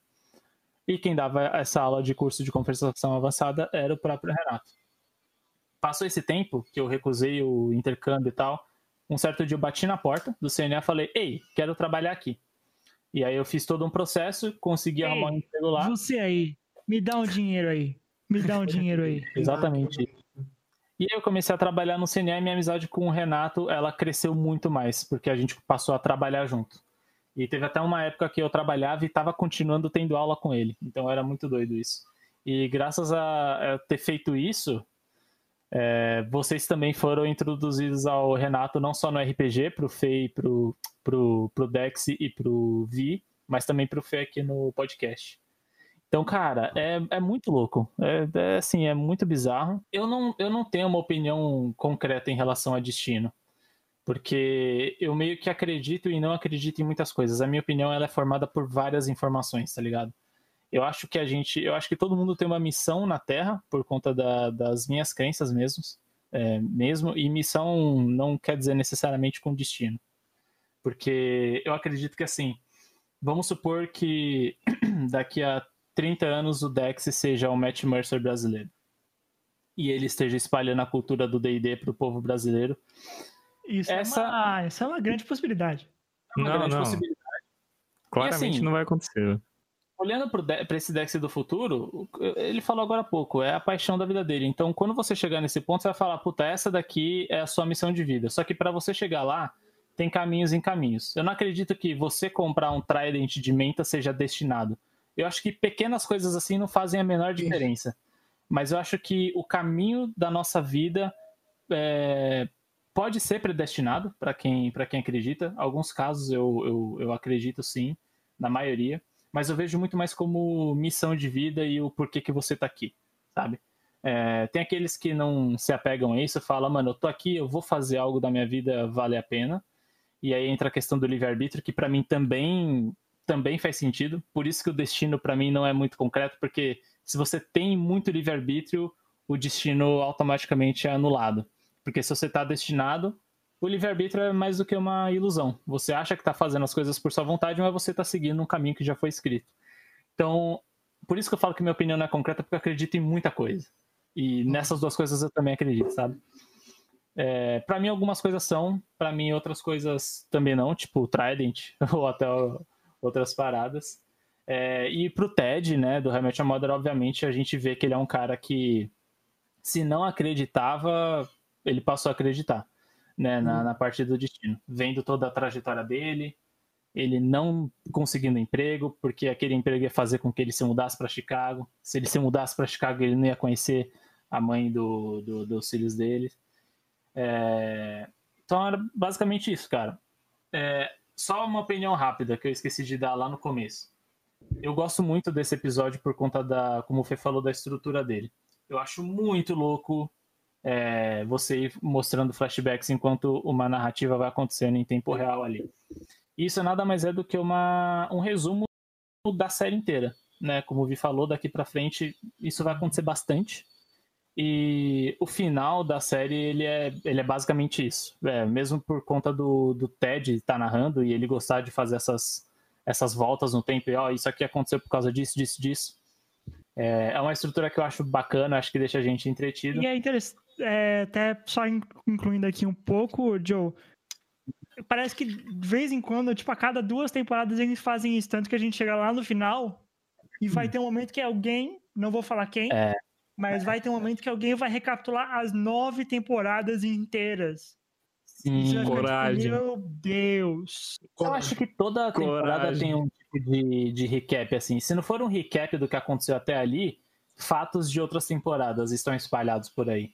E 0.87 0.97
quem 0.97 1.15
dava 1.15 1.45
essa 1.49 1.83
aula 1.83 2.03
de 2.03 2.15
curso 2.15 2.43
de 2.43 2.51
conversação 2.51 3.15
avançada 3.15 3.69
era 3.75 3.93
o 3.93 3.99
próprio 3.99 4.33
Renato. 4.33 4.73
Passou 5.83 6.07
esse 6.07 6.23
tempo 6.23 6.65
que 6.73 6.81
eu 6.81 6.87
recusei 6.87 7.43
o 7.43 7.71
intercâmbio 7.75 8.31
e 8.31 8.33
tal. 8.33 8.59
Um 9.11 9.19
certo 9.19 9.45
dia 9.45 9.55
eu 9.55 9.61
bati 9.61 9.87
na 9.87 9.99
porta 9.99 10.35
do 10.41 10.49
CNA 10.49 10.79
e 10.79 10.83
falei: 10.83 11.13
Ei, 11.15 11.43
quero 11.55 11.75
trabalhar 11.75 12.13
aqui. 12.13 12.41
E 13.13 13.23
aí 13.23 13.37
eu 13.37 13.45
fiz 13.45 13.67
todo 13.67 13.85
um 13.85 13.91
processo, 13.91 14.57
consegui 14.63 15.03
Ei, 15.03 15.09
arrumar 15.09 15.33
um 15.33 15.37
emprego 15.37 15.67
lá. 15.67 15.91
Você 15.91 16.19
aí, 16.19 16.57
me 16.87 17.03
dá 17.03 17.19
um 17.19 17.25
dinheiro 17.25 17.69
aí. 17.69 18.01
Me 18.31 18.43
dá 18.43 18.59
um 18.59 18.65
dinheiro 18.65 19.03
aí. 19.03 19.23
Exatamente. 19.37 20.18
E 20.99 21.07
eu 21.15 21.23
comecei 21.23 21.55
a 21.55 21.59
trabalhar 21.59 21.97
no 21.97 22.07
CNA 22.07 22.39
e 22.39 22.41
minha 22.41 22.55
amizade 22.55 22.89
com 22.89 23.07
o 23.07 23.11
Renato, 23.11 23.71
ela 23.71 23.93
cresceu 23.93 24.35
muito 24.35 24.69
mais, 24.69 25.05
porque 25.05 25.31
a 25.31 25.37
gente 25.37 25.57
passou 25.63 25.95
a 25.95 25.99
trabalhar 25.99 26.45
junto. 26.47 26.83
E 27.37 27.47
teve 27.47 27.65
até 27.65 27.81
uma 27.81 28.03
época 28.03 28.29
que 28.29 28.43
eu 28.43 28.51
trabalhava 28.51 29.05
e 29.05 29.07
estava 29.07 29.33
continuando 29.33 29.89
tendo 29.89 30.17
aula 30.17 30.37
com 30.37 30.53
ele. 30.53 30.77
Então 30.83 31.09
era 31.09 31.23
muito 31.23 31.49
doido 31.49 31.75
isso. 31.75 32.03
E 32.45 32.67
graças 32.69 33.13
a 33.13 33.79
ter 33.87 33.99
feito 33.99 34.37
isso, 34.37 34.85
é, 35.71 36.27
vocês 36.31 36.67
também 36.67 36.93
foram 36.93 37.27
introduzidos 37.27 38.07
ao 38.07 38.35
Renato, 38.35 38.81
não 38.81 38.93
só 38.93 39.13
no 39.13 39.21
RPG, 39.21 39.71
pro 39.71 39.89
Fei, 39.89 40.29
pro, 40.31 40.77
pro, 41.05 41.51
pro 41.55 41.69
Dex 41.69 42.09
e 42.09 42.29
pro 42.29 42.89
Vi, 42.91 43.23
mas 43.47 43.65
também 43.65 43.87
pro 43.87 44.03
Fê 44.03 44.21
aqui 44.21 44.43
no 44.43 44.73
podcast. 44.73 45.39
Então, 46.09 46.25
cara, 46.25 46.73
é, 46.75 47.01
é 47.11 47.21
muito 47.21 47.51
louco. 47.51 47.91
É, 48.01 48.29
é, 48.35 48.57
assim, 48.57 48.87
é 48.87 48.95
muito 48.95 49.27
bizarro. 49.27 49.85
Eu 49.93 50.07
não, 50.07 50.35
eu 50.39 50.49
não 50.49 50.65
tenho 50.65 50.89
uma 50.89 50.99
opinião 50.99 51.73
concreta 51.77 52.31
em 52.31 52.37
relação 52.37 52.75
a 52.75 52.81
destino. 52.81 53.33
Porque 54.07 54.97
eu 54.99 55.15
meio 55.15 55.39
que 55.39 55.51
acredito 55.51 56.11
e 56.11 56.19
não 56.19 56.33
acredito 56.33 56.81
em 56.81 56.85
muitas 56.85 57.13
coisas. 57.13 57.43
A 57.43 57.47
minha 57.47 57.61
opinião 57.61 57.93
ela 57.93 58.07
é 58.07 58.09
formada 58.09 58.47
por 58.47 58.67
várias 58.67 59.07
informações, 59.07 59.75
tá 59.75 59.83
ligado? 59.83 60.13
Eu 60.73 60.83
acho 60.83 61.07
que 61.07 61.19
a 61.19 61.27
gente. 61.27 61.63
Eu 61.63 61.75
acho 61.75 61.89
que 61.89 61.97
todo 61.97 62.17
mundo 62.17 62.35
tem 62.35 62.47
uma 62.47 62.59
missão 62.59 63.07
na 63.07 63.19
Terra, 63.19 63.63
por 63.69 63.85
conta 63.85 64.15
da, 64.15 64.49
das 64.51 64.89
minhas 64.89 65.13
crenças 65.13 65.53
mesmo. 65.53 65.83
É, 66.33 66.59
mesmo. 66.61 67.17
E 67.19 67.29
missão 67.29 68.01
não 68.01 68.39
quer 68.39 68.57
dizer 68.57 68.75
necessariamente 68.75 69.43
com 69.43 69.55
destino. 69.55 70.01
Porque 70.83 71.63
eu 71.67 71.75
acredito 71.75 72.17
que 72.17 72.25
assim. 72.25 72.55
Vamos 73.21 73.47
supor 73.47 73.89
que 73.89 74.57
daqui 75.11 75.43
a 75.43 75.63
30 75.99 76.27
anos 76.27 76.63
o 76.63 76.69
Dex 76.69 77.03
seja 77.11 77.51
o 77.51 77.57
Matt 77.57 77.83
Mercer 77.83 78.21
brasileiro. 78.23 78.71
E 79.77 79.91
ele 79.91 80.07
esteja 80.07 80.37
espalhando 80.37 80.81
a 80.81 80.87
cultura 80.87 81.27
do 81.27 81.41
D&D 81.41 81.75
para 81.75 81.91
o 81.91 81.95
povo 81.95 82.21
brasileiro. 82.21 82.77
Isso, 83.67 83.91
essa... 83.91 84.21
É 84.21 84.25
uma, 84.25 84.63
essa 84.63 84.85
é 84.85 84.87
uma 84.87 85.01
grande 85.01 85.25
possibilidade. 85.25 85.91
É 86.37 86.41
uma 86.41 86.51
não, 86.51 86.59
grande 86.59 86.75
não. 86.77 86.83
possibilidade. 86.85 87.19
Claramente 88.13 88.55
assim, 88.55 88.65
não 88.65 88.71
vai 88.71 88.83
acontecer. 88.85 89.41
Olhando 89.99 90.31
para 90.31 90.77
esse 90.77 90.93
Dex 90.93 91.17
do 91.17 91.29
futuro, 91.29 92.09
ele 92.37 92.61
falou 92.61 92.85
agora 92.85 93.01
há 93.01 93.05
pouco, 93.05 93.43
é 93.43 93.55
a 93.55 93.59
paixão 93.59 93.99
da 93.99 94.07
vida 94.07 94.23
dele. 94.23 94.47
Então, 94.47 94.73
quando 94.73 94.95
você 94.95 95.17
chegar 95.17 95.41
nesse 95.41 95.61
ponto, 95.61 95.83
você 95.83 95.89
vai 95.89 95.99
falar, 95.99 96.19
puta, 96.19 96.45
essa 96.45 96.71
daqui 96.71 97.27
é 97.29 97.41
a 97.41 97.47
sua 97.49 97.67
missão 97.67 97.93
de 97.93 98.05
vida. 98.05 98.31
Só 98.31 98.45
que 98.45 98.55
para 98.55 98.71
você 98.71 98.95
chegar 98.95 99.25
lá, 99.25 99.53
tem 99.97 100.09
caminhos 100.09 100.53
em 100.53 100.61
caminhos. 100.61 101.17
Eu 101.17 101.25
não 101.25 101.33
acredito 101.33 101.75
que 101.75 101.93
você 101.93 102.31
comprar 102.31 102.71
um 102.71 102.81
Trident 102.81 103.39
de 103.39 103.53
menta 103.53 103.83
seja 103.83 104.13
destinado. 104.13 104.79
Eu 105.19 105.27
acho 105.27 105.43
que 105.43 105.51
pequenas 105.51 106.07
coisas 106.07 106.37
assim 106.37 106.57
não 106.57 106.69
fazem 106.69 107.01
a 107.01 107.05
menor 107.05 107.35
diferença. 107.35 107.97
Mas 108.49 108.71
eu 108.71 108.79
acho 108.79 108.97
que 108.97 109.33
o 109.35 109.43
caminho 109.43 110.13
da 110.17 110.31
nossa 110.31 110.63
vida 110.63 111.13
é, 111.71 112.49
pode 112.95 113.19
ser 113.19 113.41
predestinado 113.41 114.15
para 114.21 114.33
quem, 114.33 114.73
quem 114.89 115.01
acredita. 115.01 115.53
Alguns 115.57 115.93
casos 115.93 116.31
eu, 116.31 116.63
eu, 116.65 116.97
eu 117.01 117.13
acredito 117.13 117.65
sim, 117.65 117.97
na 118.39 118.49
maioria. 118.49 119.03
Mas 119.33 119.51
eu 119.51 119.57
vejo 119.57 119.77
muito 119.77 119.97
mais 119.97 120.15
como 120.15 120.73
missão 120.77 121.17
de 121.17 121.29
vida 121.29 121.67
e 121.67 121.81
o 121.81 121.91
porquê 121.91 122.21
que 122.21 122.33
você 122.33 122.55
está 122.55 122.67
aqui, 122.67 122.95
sabe? 123.35 123.61
É, 124.05 124.47
tem 124.47 124.63
aqueles 124.63 124.97
que 124.97 125.13
não 125.13 125.59
se 125.59 125.73
apegam 125.73 126.13
a 126.13 126.23
isso, 126.23 126.41
falam, 126.41 126.71
mano, 126.71 126.91
eu 126.91 126.95
tô 126.95 127.09
aqui, 127.09 127.37
eu 127.37 127.49
vou 127.49 127.61
fazer 127.61 127.99
algo 127.99 128.21
da 128.21 128.31
minha 128.31 128.47
vida 128.47 128.87
vale 128.87 129.17
a 129.17 129.23
pena. 129.23 129.63
E 130.23 130.33
aí 130.33 130.47
entra 130.47 130.69
a 130.69 130.71
questão 130.71 130.97
do 130.97 131.07
livre-arbítrio, 131.07 131.63
que 131.63 131.73
para 131.73 131.89
mim 131.89 132.05
também 132.05 132.97
também 133.29 133.59
faz 133.59 133.77
sentido. 133.77 134.23
Por 134.33 134.47
isso 134.47 134.65
que 134.65 134.71
o 134.71 134.73
destino 134.73 135.19
para 135.19 135.37
mim 135.37 135.51
não 135.51 135.67
é 135.67 135.73
muito 135.73 135.99
concreto, 135.99 136.39
porque 136.41 136.81
se 137.05 137.19
você 137.19 137.39
tem 137.39 137.77
muito 137.77 138.11
livre-arbítrio, 138.11 138.91
o 139.29 139.37
destino 139.37 140.01
automaticamente 140.01 140.89
é 140.89 140.93
anulado. 140.93 141.47
Porque 141.85 142.03
se 142.03 142.09
você 142.09 142.25
está 142.25 142.43
destinado, 142.43 143.21
o 143.61 143.69
livre-arbítrio 143.69 144.25
é 144.25 144.33
mais 144.33 144.57
do 144.57 144.65
que 144.65 144.75
uma 144.75 145.13
ilusão. 145.13 145.61
Você 145.67 145.93
acha 145.93 146.17
que 146.17 146.23
está 146.23 146.33
fazendo 146.33 146.65
as 146.65 146.73
coisas 146.73 146.99
por 146.99 147.13
sua 147.13 147.23
vontade, 147.23 147.61
mas 147.61 147.73
você 147.73 147.91
está 147.91 148.03
seguindo 148.03 148.43
um 148.43 148.47
caminho 148.47 148.75
que 148.75 148.83
já 148.83 148.95
foi 148.95 149.11
escrito. 149.11 149.47
Então, 150.15 150.59
por 151.07 151.19
isso 151.19 151.29
que 151.29 151.35
eu 151.35 151.39
falo 151.39 151.55
que 151.55 151.63
minha 151.63 151.73
opinião 151.73 151.99
não 151.99 152.07
é 152.07 152.09
concreta, 152.09 152.43
porque 152.43 152.55
eu 152.55 152.59
acredito 152.59 152.97
em 152.97 153.01
muita 153.01 153.31
coisa. 153.31 153.69
E 154.17 154.43
nessas 154.45 154.81
duas 154.81 154.97
coisas 154.97 155.23
eu 155.23 155.31
também 155.31 155.53
acredito, 155.53 155.91
sabe? 155.91 156.19
É, 157.15 157.61
para 157.61 157.79
mim, 157.79 157.89
algumas 157.89 158.23
coisas 158.23 158.43
são, 158.43 158.83
para 158.97 159.13
mim, 159.13 159.33
outras 159.33 159.61
coisas 159.61 160.27
também 160.31 160.57
não, 160.57 160.75
tipo 160.75 161.01
o 161.03 161.09
Trident 161.09 161.73
ou 161.93 162.07
até 162.07 162.27
outras 163.01 163.35
paradas. 163.35 164.03
É, 164.47 164.89
e 164.89 165.11
pro 165.11 165.29
Ted, 165.29 165.77
né, 165.77 166.01
do 166.01 166.11
Hamilton 166.11 166.45
Mother, 166.45 166.71
obviamente, 166.71 167.27
a 167.27 167.33
gente 167.33 167.57
vê 167.57 167.77
que 167.77 167.85
ele 167.85 167.95
é 167.95 167.99
um 167.99 168.07
cara 168.07 168.37
que, 168.37 168.91
se 169.63 169.85
não 169.85 170.03
acreditava, 170.03 171.29
ele 171.65 171.81
passou 171.81 172.11
a 172.11 172.13
acreditar, 172.13 172.67
né, 173.17 173.41
na, 173.41 173.59
uhum. 173.59 173.65
na 173.65 173.75
parte 173.75 174.05
do 174.05 174.17
destino. 174.17 174.59
Vendo 174.67 175.03
toda 175.03 175.27
a 175.27 175.31
trajetória 175.31 175.85
dele, 175.85 176.37
ele 176.95 177.21
não 177.21 177.71
conseguindo 177.93 178.39
emprego, 178.39 178.97
porque 179.01 179.29
aquele 179.29 179.55
emprego 179.55 179.85
ia 179.85 179.91
fazer 179.91 180.19
com 180.19 180.33
que 180.33 180.43
ele 180.43 180.53
se 180.53 180.65
mudasse 180.65 180.97
para 180.97 181.09
Chicago. 181.09 181.69
Se 181.83 181.99
ele 181.99 182.07
se 182.07 182.19
mudasse 182.19 182.57
para 182.57 182.67
Chicago, 182.67 183.03
ele 183.03 183.15
não 183.15 183.27
ia 183.27 183.37
conhecer 183.37 183.93
a 184.31 184.41
mãe 184.41 184.71
do, 184.71 185.21
do 185.23 185.47
dos 185.47 185.71
filhos 185.71 185.95
dele. 185.95 186.31
É... 187.15 188.09
Então 188.45 188.67
era 188.67 188.81
basicamente 188.95 189.53
isso, 189.53 189.69
cara. 189.69 189.99
É... 190.53 190.91
Só 191.19 191.45
uma 191.45 191.59
opinião 191.59 191.97
rápida 191.97 192.37
que 192.37 192.47
eu 192.47 192.53
esqueci 192.53 192.85
de 192.85 192.97
dar 192.97 193.17
lá 193.17 193.29
no 193.29 193.37
começo. 193.37 193.89
Eu 194.63 194.73
gosto 194.73 195.03
muito 195.03 195.33
desse 195.33 195.57
episódio 195.57 196.01
por 196.01 196.15
conta 196.15 196.45
da, 196.45 196.85
como 196.87 197.01
o 197.01 197.05
Fê 197.05 197.17
falou, 197.17 197.43
da 197.43 197.51
estrutura 197.51 198.05
dele. 198.05 198.31
Eu 198.69 198.79
acho 198.79 199.03
muito 199.03 199.53
louco 199.53 200.09
é, 200.63 201.25
você 201.25 201.65
ir 201.65 201.75
mostrando 201.83 202.33
flashbacks 202.33 202.89
enquanto 202.91 203.41
uma 203.41 203.69
narrativa 203.69 204.17
vai 204.17 204.29
acontecendo 204.29 204.77
em 204.77 204.85
tempo 204.85 205.13
real 205.13 205.43
ali. 205.43 205.69
Isso 206.37 206.63
nada 206.63 206.85
mais 206.85 207.05
é 207.05 207.13
do 207.13 207.25
que 207.25 207.37
uma, 207.37 208.09
um 208.13 208.21
resumo 208.21 208.65
da 209.37 209.49
série 209.49 209.75
inteira, 209.75 210.15
né? 210.41 210.63
Como 210.63 210.83
o 210.83 210.87
Vi 210.87 210.95
falou, 210.95 211.27
daqui 211.27 211.49
para 211.49 211.65
frente 211.65 212.17
isso 212.39 212.63
vai 212.63 212.75
acontecer 212.75 213.03
bastante. 213.03 213.67
E 214.41 215.17
o 215.19 215.27
final 215.27 215.83
da 215.83 215.99
série, 215.99 216.37
ele 216.37 216.63
é, 216.63 216.95
ele 217.05 217.19
é 217.19 217.25
basicamente 217.25 217.85
isso. 217.85 218.17
É, 218.25 218.47
mesmo 218.47 218.81
por 218.81 219.05
conta 219.05 219.33
do, 219.33 219.75
do 219.75 219.89
Ted 219.89 220.33
estar 220.33 220.53
tá 220.53 220.59
narrando 220.61 221.03
e 221.03 221.13
ele 221.13 221.27
gostar 221.27 221.61
de 221.61 221.73
fazer 221.73 221.97
essas, 221.97 222.49
essas 222.87 223.13
voltas 223.13 223.53
no 223.53 223.65
tempo, 223.65 223.91
e 223.91 223.97
ó, 223.97 224.13
isso 224.13 224.29
aqui 224.29 224.45
aconteceu 224.45 224.79
por 224.79 224.89
causa 224.89 225.13
disso, 225.13 225.37
disso, 225.37 225.61
disso. 225.61 225.99
É, 226.77 227.15
é 227.15 227.21
uma 227.21 227.33
estrutura 227.33 227.69
que 227.69 227.81
eu 227.81 227.85
acho 227.85 228.05
bacana, 228.05 228.59
acho 228.59 228.71
que 228.71 228.79
deixa 228.79 228.99
a 228.99 229.03
gente 229.03 229.29
entretido. 229.29 229.83
E 229.83 229.87
é 229.87 229.97
interessante, 229.97 230.41
é, 230.61 231.03
até 231.03 231.43
só 231.45 231.63
incluindo 232.07 232.47
aqui 232.47 232.65
um 232.65 232.75
pouco, 232.75 233.37
Joe, 233.45 233.73
parece 234.89 235.17
que 235.17 235.25
de 235.25 235.69
vez 235.69 235.91
em 235.91 236.01
quando, 236.01 236.33
tipo, 236.33 236.53
a 236.53 236.57
cada 236.57 236.81
duas 236.81 237.11
temporadas 237.11 237.59
eles 237.59 237.81
fazem 237.81 238.17
isso, 238.17 238.29
tanto 238.29 238.49
que 238.49 238.55
a 238.55 238.61
gente 238.61 238.77
chega 238.77 238.95
lá 238.95 239.13
no 239.13 239.25
final 239.25 239.85
e 240.41 240.47
vai 240.47 240.69
hum. 240.69 240.71
ter 240.71 240.79
um 240.79 240.85
momento 240.85 241.13
que 241.13 241.21
alguém, 241.21 241.81
não 241.93 242.13
vou 242.13 242.23
falar 242.23 242.47
quem, 242.47 242.73
é. 242.73 242.95
Mas 243.39 243.63
vai 243.63 243.81
ter 243.81 243.89
um 243.89 243.93
momento 243.93 244.21
que 244.21 244.29
alguém 244.29 244.57
vai 244.57 244.69
recapitular 244.69 245.39
as 245.39 245.53
nove 245.53 246.05
temporadas 246.05 246.83
inteiras. 246.83 247.79
Sim, 248.25 248.85
coragem. 248.85 249.53
Meu 249.53 249.77
Deus. 249.79 250.99
Eu 251.21 251.33
acho 251.33 251.55
que 251.55 251.65
toda 251.65 252.11
temporada 252.11 252.67
coragem. 252.67 252.81
tem 252.81 252.95
um 252.95 253.09
tipo 253.09 253.51
de, 253.51 253.93
de 253.93 254.07
recap, 254.07 254.57
assim. 254.57 254.81
Se 254.81 254.93
não 254.93 255.03
for 255.05 255.23
um 255.23 255.29
recap 255.29 255.77
do 255.79 255.87
que 255.87 255.95
aconteceu 255.95 256.35
até 256.35 256.57
ali, 256.57 256.99
fatos 257.37 257.89
de 257.89 258.01
outras 258.01 258.27
temporadas 258.27 258.91
estão 258.91 259.15
espalhados 259.15 259.69
por 259.69 259.89
aí. 259.89 260.11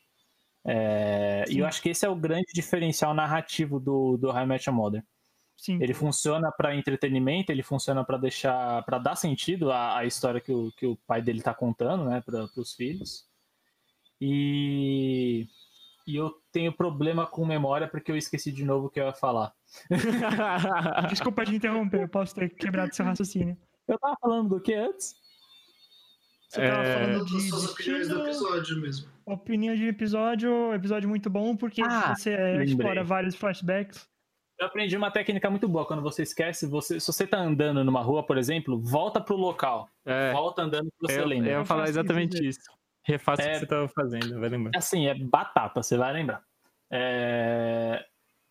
É, 0.67 1.45
e 1.49 1.59
eu 1.59 1.67
acho 1.67 1.81
que 1.81 1.91
esse 1.91 2.05
é 2.05 2.09
o 2.09 2.17
grande 2.17 2.53
diferencial 2.55 3.15
narrativo 3.15 3.81
do, 3.81 4.19
do 4.19 4.31
High 4.31 4.47
Match 4.47 4.67
Modern. 4.69 5.05
Sim. 5.65 5.79
Ele 5.81 5.95
funciona 5.95 6.53
para 6.53 6.77
entretenimento, 6.77 7.51
ele 7.51 7.63
funciona 7.63 8.05
para 8.05 8.19
deixar, 8.19 8.85
para 8.85 8.99
dar 8.99 9.17
sentido 9.17 9.73
à, 9.73 9.97
à, 9.97 10.05
história 10.05 10.39
que 10.39 10.53
o, 10.53 10.71
que 10.73 10.85
o 10.85 10.95
pai 11.07 11.23
dele 11.23 11.39
está 11.39 11.55
contando, 11.55 12.05
né, 12.05 12.21
para 12.21 12.45
os 12.59 12.75
filhos. 12.75 13.27
E, 14.21 15.49
e 16.07 16.17
eu 16.17 16.35
tenho 16.53 16.71
problema 16.71 17.27
com 17.27 17.47
memória 17.47 17.89
porque 17.89 18.13
eu 18.13 18.17
esqueci 18.19 18.53
de 18.53 18.63
novo 18.63 18.89
o 18.89 18.91
que 18.91 19.01
eu 19.01 19.07
ia 19.07 19.15
falar. 19.15 19.55
Desculpa 21.09 21.47
te 21.47 21.55
interromper, 21.55 22.03
eu 22.03 22.09
posso 22.11 22.35
ter 22.35 22.51
quebrado 22.51 22.95
seu 22.95 23.07
raciocínio. 23.07 23.57
Eu 23.89 23.99
tava 23.99 24.19
falando 24.21 24.51
do 24.51 24.61
que 24.61 24.75
antes? 24.75 25.15
Você 26.51 26.61
é... 26.61 26.71
tava 26.71 26.85
falando 26.85 27.25
de, 27.25 27.41
suas 27.49 27.65
opiniões 27.71 28.09
do 28.09 28.21
episódio 28.21 28.81
mesmo. 28.83 29.09
Opinião 29.25 29.75
de 29.75 29.87
episódio, 29.87 30.75
episódio 30.75 31.09
muito 31.09 31.31
bom, 31.31 31.57
porque 31.57 31.81
ah, 31.81 32.15
você 32.15 32.37
lembrei. 32.37 32.67
explora 32.67 33.03
vários 33.03 33.35
flashbacks. 33.35 34.07
Eu 34.59 34.67
aprendi 34.67 34.97
uma 34.97 35.11
técnica 35.11 35.51
muito 35.51 35.69
boa 35.69 35.85
quando 35.85 36.03
você 36.03 36.23
esquece, 36.23 36.67
você, 36.67 37.01
se 37.01 37.07
você 37.07 37.27
tá 37.27 37.39
andando 37.39 37.83
numa 37.83 38.03
rua, 38.03 38.25
por 38.25 38.39
exemplo, 38.39 38.81
volta 38.81 39.21
pro 39.21 39.37
local. 39.37 39.89
É, 40.05 40.33
volta 40.33 40.63
andando 40.63 40.87
que 40.87 41.09
você 41.09 41.21
eu, 41.21 41.27
lembra. 41.27 41.51
Eu 41.51 41.59
ia 41.61 41.65
falar 41.65 41.89
exatamente 41.89 42.47
isso. 42.47 42.61
Refaça 43.03 43.43
é, 43.43 43.47
o 43.47 43.53
que 43.53 43.59
você 43.61 43.67
tava 43.67 43.89
fazendo, 43.89 44.41
vai 44.41 44.49
lembrar. 44.49 44.79
Assim, 44.79 45.07
é 45.07 45.15
batata, 45.15 45.83
você 45.83 45.97
vai 45.97 46.13
lembrar. 46.13 46.43
É... 46.91 48.05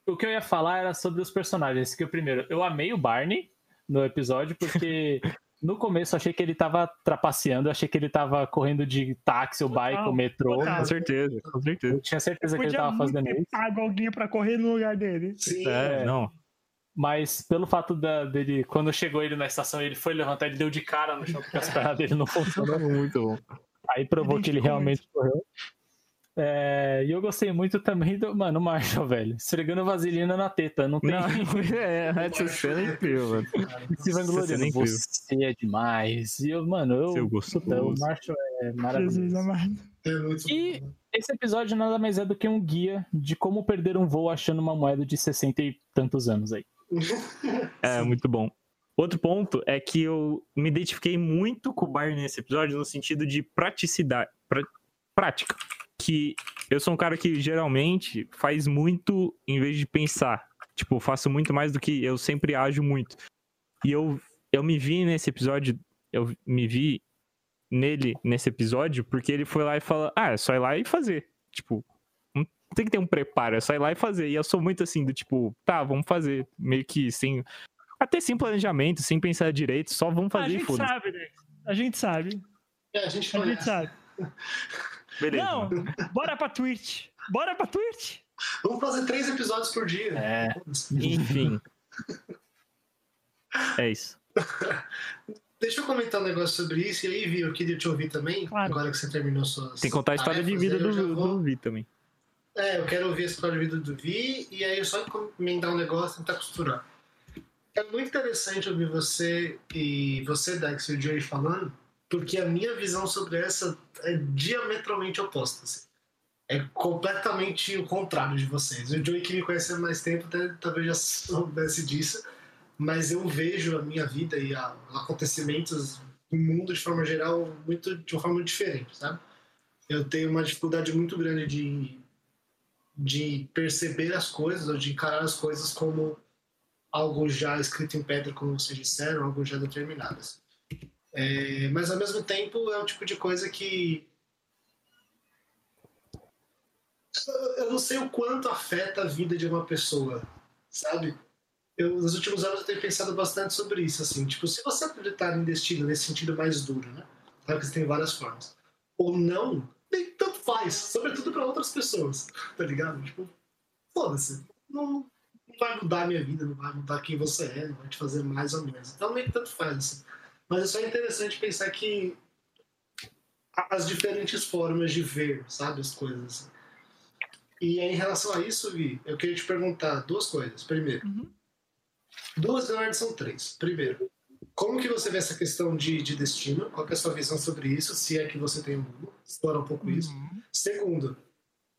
O 0.06 0.18
que 0.18 0.26
eu 0.26 0.32
ia 0.32 0.42
falar 0.42 0.80
era 0.80 0.94
sobre 0.94 1.22
os 1.22 1.32
personagens. 1.32 1.96
Que 1.96 2.04
o 2.04 2.10
primeiro, 2.10 2.46
eu 2.50 2.62
amei 2.62 2.92
o 2.92 2.98
Barney 2.98 3.50
no 3.88 4.04
episódio, 4.04 4.56
porque 4.58 5.22
No 5.64 5.78
começo 5.78 6.14
achei 6.14 6.34
que 6.34 6.44
ele 6.44 6.54
tava 6.54 6.86
trapaceando, 7.06 7.70
achei 7.70 7.88
que 7.88 7.98
ele 7.98 8.10
tava 8.10 8.46
correndo 8.46 8.86
de 8.86 9.16
táxi 9.24 9.64
ou 9.64 9.70
bike 9.70 10.02
ou 10.02 10.14
metrô. 10.14 10.58
Com 10.58 10.86
certeza, 10.86 11.42
com 11.42 11.62
certeza. 11.62 11.96
Eu 11.96 12.02
tinha 12.02 12.20
certeza 12.20 12.60
que 12.60 12.66
ele 12.66 12.76
tava 12.76 12.98
fazendo 12.98 13.30
isso. 13.30 13.46
pago 13.50 13.80
alguém 13.80 14.12
pra 14.12 14.28
correr 14.28 14.58
no 14.58 14.74
lugar 14.74 14.98
dele. 14.98 15.34
Sim. 15.38 15.66
É, 15.66 16.02
é. 16.02 16.06
não. 16.06 16.30
Mas 16.94 17.42
pelo 17.42 17.66
fato 17.66 17.96
da, 17.96 18.26
dele, 18.26 18.66
quando 18.66 18.92
chegou 18.92 19.24
ele 19.24 19.38
na 19.38 19.46
estação, 19.46 19.82
ele 19.82 19.96
foi 19.96 20.14
levantar, 20.14 20.48
ele 20.48 20.58
deu 20.58 20.70
de 20.70 20.82
cara 20.82 21.16
no 21.16 21.26
chão 21.26 21.42
porque 21.42 21.58
as 21.58 21.70
pernas 21.70 21.98
dele 21.98 22.14
não 22.14 22.28
funcionaram 22.28 22.90
muito 22.90 23.22
bom. 23.22 23.38
Aí 23.90 24.06
provou 24.06 24.42
que 24.42 24.50
ele 24.50 24.60
realmente 24.60 25.08
correu. 25.14 25.46
É, 26.36 27.04
e 27.06 27.12
eu 27.12 27.22
gostei 27.22 27.52
muito 27.52 27.80
também 27.80 28.18
do, 28.18 28.36
mano, 28.36 28.60
o 28.60 28.62
Marshall, 28.62 29.08
velho. 29.08 29.36
Esfregando 29.36 29.86
vaselina 29.86 30.36
na 30.36 30.50
teta. 30.50 30.88
Não 30.88 31.00
tem. 31.00 31.12
Não, 31.12 31.20
é, 31.78 32.12
essa 32.26 32.48
cena 32.48 32.82
é 32.82 32.86
incrível, 32.86 33.30
mano. 33.30 33.48
Se 34.00 34.12
vangloriando. 34.12 34.72
Você 34.72 35.44
é 35.44 35.54
demais. 35.54 36.40
E 36.40 36.50
eu, 36.50 36.66
mano, 36.66 36.96
eu. 36.96 37.12
Seu 37.12 37.30
gosto. 37.30 37.60
O 37.60 37.94
Marshall 38.00 38.38
é 38.62 38.74
maravilhoso. 38.74 39.36
É 40.06 40.52
e 40.52 40.84
esse 41.14 41.32
episódio 41.32 41.78
nada 41.78 42.00
mais 42.00 42.18
é 42.18 42.26
do 42.26 42.36
que 42.36 42.48
um 42.48 42.60
guia 42.60 43.06
de 43.14 43.36
como 43.36 43.64
perder 43.64 43.96
um 43.96 44.08
voo 44.08 44.30
achando 44.30 44.60
uma 44.60 44.76
moeda 44.76 45.06
de 45.06 45.16
60 45.16 45.62
e 45.62 45.80
tantos 45.94 46.28
anos 46.28 46.52
aí. 46.52 46.66
É, 47.82 48.02
muito 48.02 48.28
bom. 48.28 48.50
Outro 48.96 49.20
ponto 49.20 49.62
é 49.66 49.80
que 49.80 50.02
eu 50.02 50.44
me 50.56 50.70
identifiquei 50.70 51.18
muito 51.18 51.74
com 51.74 51.86
o 51.86 51.90
Barney 51.90 52.16
nesse 52.16 52.40
episódio 52.40 52.78
no 52.78 52.86
sentido 52.86 53.26
de 53.26 53.44
praticidade. 53.44 54.30
Pra, 54.48 54.62
prática 55.14 55.56
que 56.00 56.36
eu 56.70 56.80
sou 56.80 56.94
um 56.94 56.98
cara 56.98 57.18
que 57.18 57.40
geralmente 57.40 58.28
faz 58.34 58.68
muito 58.68 59.36
em 59.48 59.60
vez 59.60 59.78
de 59.78 59.86
pensar. 59.86 60.48
Tipo, 60.76 61.00
faço 61.00 61.30
muito 61.30 61.54
mais 61.54 61.72
do 61.72 61.80
que 61.80 62.04
eu 62.04 62.18
sempre 62.18 62.56
ajo 62.56 62.82
muito. 62.82 63.16
E 63.86 63.92
eu, 63.92 64.20
eu 64.52 64.64
me 64.64 64.78
vi 64.78 65.06
nesse 65.06 65.30
episódio, 65.30 65.80
eu 66.12 66.34
me 66.46 66.68
vi 66.68 67.02
nele 67.70 68.14
nesse 68.24 68.50
episódio 68.50 69.04
porque 69.04 69.32
ele 69.32 69.46
foi 69.46 69.64
lá 69.64 69.78
e 69.78 69.82
falou: 69.82 70.12
Ah, 70.16 70.32
é 70.32 70.38
só 70.38 70.54
ir 70.54 70.60
lá 70.60 70.78
e 70.78 70.86
fazer. 70.86 71.28
Tipo, 71.52 71.86
não 72.36 72.46
tem 72.76 72.86
que 72.86 72.92
ter 72.92 72.98
um 72.98 73.08
preparo, 73.08 73.56
é 73.56 73.62
só 73.62 73.74
ir 73.74 73.80
lá 73.80 73.92
e 73.92 73.96
fazer. 73.96 74.30
E 74.30 74.36
eu 74.36 74.44
sou 74.44 74.62
muito 74.62 74.84
assim, 74.84 75.06
do 75.06 75.14
tipo, 75.14 75.56
tá, 75.66 75.84
vamos 75.84 76.06
fazer. 76.08 76.48
Meio 76.58 76.86
que 76.86 77.12
sem. 77.12 77.44
Até 78.00 78.20
sem 78.20 78.38
planejamento, 78.38 79.02
sem 79.02 79.20
pensar 79.20 79.54
direito, 79.54 79.94
só 79.94 80.10
vamos 80.10 80.32
fazer 80.32 80.56
a 80.56 80.60
gente 80.60 80.76
sabe, 80.76 81.12
né? 81.12 81.28
A 81.66 81.74
gente 81.74 81.98
sabe. 81.98 82.42
É, 82.94 83.06
a 83.06 83.10
gente, 83.10 83.38
a 83.38 83.46
gente 83.46 83.64
sabe. 83.64 83.92
Beleza. 85.20 85.44
Não, 85.44 85.70
bora 86.12 86.36
pra 86.36 86.50
Twitch. 86.50 87.08
Bora 87.30 87.56
pra 87.56 87.66
Twitch. 87.66 88.20
Vamos 88.64 88.80
fazer 88.80 89.06
três 89.06 89.30
episódios 89.30 89.72
por 89.72 89.86
dia. 89.86 90.18
É. 90.18 90.56
Enfim. 90.92 91.60
é 93.78 93.92
isso. 93.92 94.18
Deixa 95.60 95.82
eu 95.82 95.86
comentar 95.86 96.20
um 96.20 96.26
negócio 96.26 96.64
sobre 96.64 96.82
isso. 96.82 97.06
E 97.06 97.10
aí, 97.10 97.30
Vi, 97.30 97.42
eu 97.42 97.54
queria 97.54 97.78
te 97.78 97.88
ouvir 97.88 98.10
também. 98.10 98.46
Claro. 98.48 98.72
Agora 98.72 98.92
que 98.92 98.98
você 98.98 99.10
terminou 99.10 99.46
suas. 99.46 99.80
Tem 99.80 99.90
que 99.90 99.96
contar 99.96 100.14
a 100.14 100.16
história 100.16 100.44
de 100.44 100.58
vida 100.58 100.78
do, 100.78 101.16
vou... 101.16 101.28
do 101.38 101.42
Vi 101.42 101.56
também. 101.56 101.86
É, 102.56 102.80
eu 102.80 102.86
quero 102.86 103.08
ouvir 103.08 103.24
a 103.24 103.28
história 103.28 103.58
de 103.58 103.66
vida 103.66 103.78
do 103.78 103.96
Vi. 103.96 104.48
E 104.52 104.64
aí, 104.64 104.78
eu 104.78 104.86
só 104.86 105.02
encomendar 105.02 105.72
um 105.72 105.78
negócio 105.78 106.16
e 106.16 106.26
tentar 106.26 106.36
costurar. 106.36 106.86
É 107.76 107.84
muito 107.86 108.10
interessante 108.10 108.70
ouvir 108.70 108.88
você 108.90 109.58
e 109.74 110.22
você, 110.28 110.60
Dex 110.60 110.90
e 110.90 110.94
o 110.96 111.02
Joey 111.02 111.22
falando 111.22 111.74
porque 112.14 112.38
a 112.38 112.46
minha 112.46 112.76
visão 112.76 113.08
sobre 113.08 113.40
essa 113.40 113.76
é 114.04 114.16
diametralmente 114.18 115.20
oposta. 115.20 115.64
Assim. 115.64 115.88
É 116.48 116.60
completamente 116.72 117.76
o 117.76 117.88
contrário 117.88 118.38
de 118.38 118.46
vocês. 118.46 118.92
O 118.92 119.04
Joey 119.04 119.22
que 119.22 119.34
me 119.34 119.42
conhece 119.42 119.74
há 119.74 119.80
mais 119.80 120.04
tempo 120.04 120.28
até, 120.28 120.50
talvez 120.62 120.86
já 120.86 120.94
soubesse 120.94 121.84
disso, 121.84 122.24
mas 122.78 123.12
eu 123.12 123.28
vejo 123.28 123.80
a 123.80 123.82
minha 123.82 124.06
vida 124.06 124.38
e 124.38 124.54
a, 124.54 124.76
os 124.88 124.96
acontecimentos 124.96 126.00
do 126.30 126.38
mundo 126.38 126.72
de 126.72 126.80
forma 126.80 127.04
geral 127.04 127.52
muito 127.66 127.98
de 127.98 128.14
uma 128.14 128.22
forma 128.22 128.44
diferente, 128.44 128.96
sabe? 128.96 129.20
Eu 129.90 130.04
tenho 130.08 130.30
uma 130.30 130.44
dificuldade 130.44 130.94
muito 130.94 131.18
grande 131.18 131.48
de 131.48 132.00
de 132.96 133.50
perceber 133.56 134.14
as 134.14 134.30
coisas 134.30 134.70
ou 134.70 134.78
de 134.78 134.92
encarar 134.92 135.24
as 135.24 135.34
coisas 135.34 135.74
como 135.74 136.16
algo 136.92 137.28
já 137.28 137.60
escrito 137.60 137.98
em 137.98 138.04
pedra, 138.04 138.32
como 138.32 138.60
vocês 138.60 138.78
disseram, 138.78 139.24
algo 139.24 139.44
já 139.44 139.58
determinado. 139.58 140.20
Assim. 140.20 140.43
É, 141.14 141.70
mas 141.70 141.92
ao 141.92 141.98
mesmo 141.98 142.24
tempo 142.24 142.72
é 142.72 142.78
o 142.80 142.86
tipo 142.86 143.06
de 143.06 143.16
coisa 143.16 143.50
que. 143.50 144.08
eu 147.58 147.72
não 147.72 147.78
sei 147.78 148.00
o 148.00 148.10
quanto 148.10 148.50
afeta 148.50 149.04
a 149.04 149.08
vida 149.08 149.38
de 149.38 149.48
uma 149.48 149.66
pessoa, 149.66 150.24
sabe? 150.70 151.18
Eu, 151.78 151.96
nos 152.02 152.16
últimos 152.16 152.44
anos 152.44 152.62
eu 152.62 152.66
tenho 152.66 152.82
pensado 152.82 153.14
bastante 153.14 153.54
sobre 153.54 153.84
isso, 153.84 154.02
assim, 154.02 154.26
tipo, 154.26 154.48
se 154.48 154.64
você 154.64 154.86
acreditar 154.86 155.38
em 155.38 155.44
destino 155.44 155.86
nesse 155.86 156.06
sentido 156.06 156.36
mais 156.36 156.66
duro, 156.66 156.92
né? 156.92 157.06
Claro 157.46 157.62
que 157.62 157.72
tem 157.72 157.86
várias 157.86 158.14
formas. 158.14 158.56
Ou 158.98 159.18
não, 159.18 159.68
nem 159.92 160.12
tanto 160.12 160.40
faz, 160.40 160.74
sobretudo 160.74 161.32
para 161.32 161.46
outras 161.46 161.72
pessoas, 161.72 162.28
tá 162.58 162.66
ligado? 162.66 163.02
Tipo, 163.04 163.30
foda-se. 163.94 164.46
Não, 164.70 165.06
não 165.48 165.58
vai 165.60 165.80
mudar 165.80 166.04
a 166.04 166.08
minha 166.08 166.24
vida, 166.24 166.46
não 166.46 166.56
vai 166.56 166.74
mudar 166.74 167.02
quem 167.02 167.18
você 167.18 167.46
é, 167.46 167.68
não 167.68 167.76
vai 167.76 167.88
te 167.88 167.98
fazer 167.98 168.24
mais 168.24 168.54
ou 168.54 168.64
menos. 168.64 168.94
Então 168.96 169.14
nem 169.14 169.30
tanto 169.30 169.50
faz, 169.50 169.78
assim. 169.78 170.04
Mas 170.54 170.64
é 170.64 170.68
só 170.68 170.86
interessante 170.86 171.40
pensar 171.40 171.70
que 171.72 172.16
as 173.72 173.88
diferentes 173.88 174.44
formas 174.46 174.92
de 174.92 175.02
ver, 175.02 175.44
sabe, 175.50 175.82
as 175.82 175.96
coisas. 175.96 176.52
E 177.60 177.80
em 177.80 177.96
relação 177.96 178.34
a 178.34 178.40
isso, 178.40 178.72
Vi, 178.72 179.02
eu 179.04 179.18
queria 179.18 179.36
te 179.36 179.44
perguntar 179.46 180.02
duas 180.02 180.28
coisas. 180.28 180.64
Primeiro, 180.64 181.08
Uhum. 181.08 181.28
duas, 182.38 182.70
na 182.70 182.76
verdade, 182.76 182.98
são 182.98 183.14
três. 183.14 183.56
Primeiro, 183.58 184.12
como 184.54 184.80
que 184.80 184.88
você 184.88 185.10
vê 185.10 185.18
essa 185.18 185.36
questão 185.36 185.76
de, 185.76 186.04
de 186.04 186.16
destino? 186.16 186.70
Qual 186.70 186.88
é 186.88 186.94
a 186.94 186.96
sua 186.96 187.14
visão 187.16 187.38
sobre 187.38 187.70
isso? 187.70 187.96
Se 187.96 188.20
é 188.20 188.28
que 188.28 188.38
você 188.38 188.62
tem 188.62 188.78
um 188.78 188.86
explora 189.26 189.60
um 189.60 189.66
pouco 189.66 189.90
isso. 189.90 190.12
Uhum. 190.12 190.42
Segundo, 190.52 191.18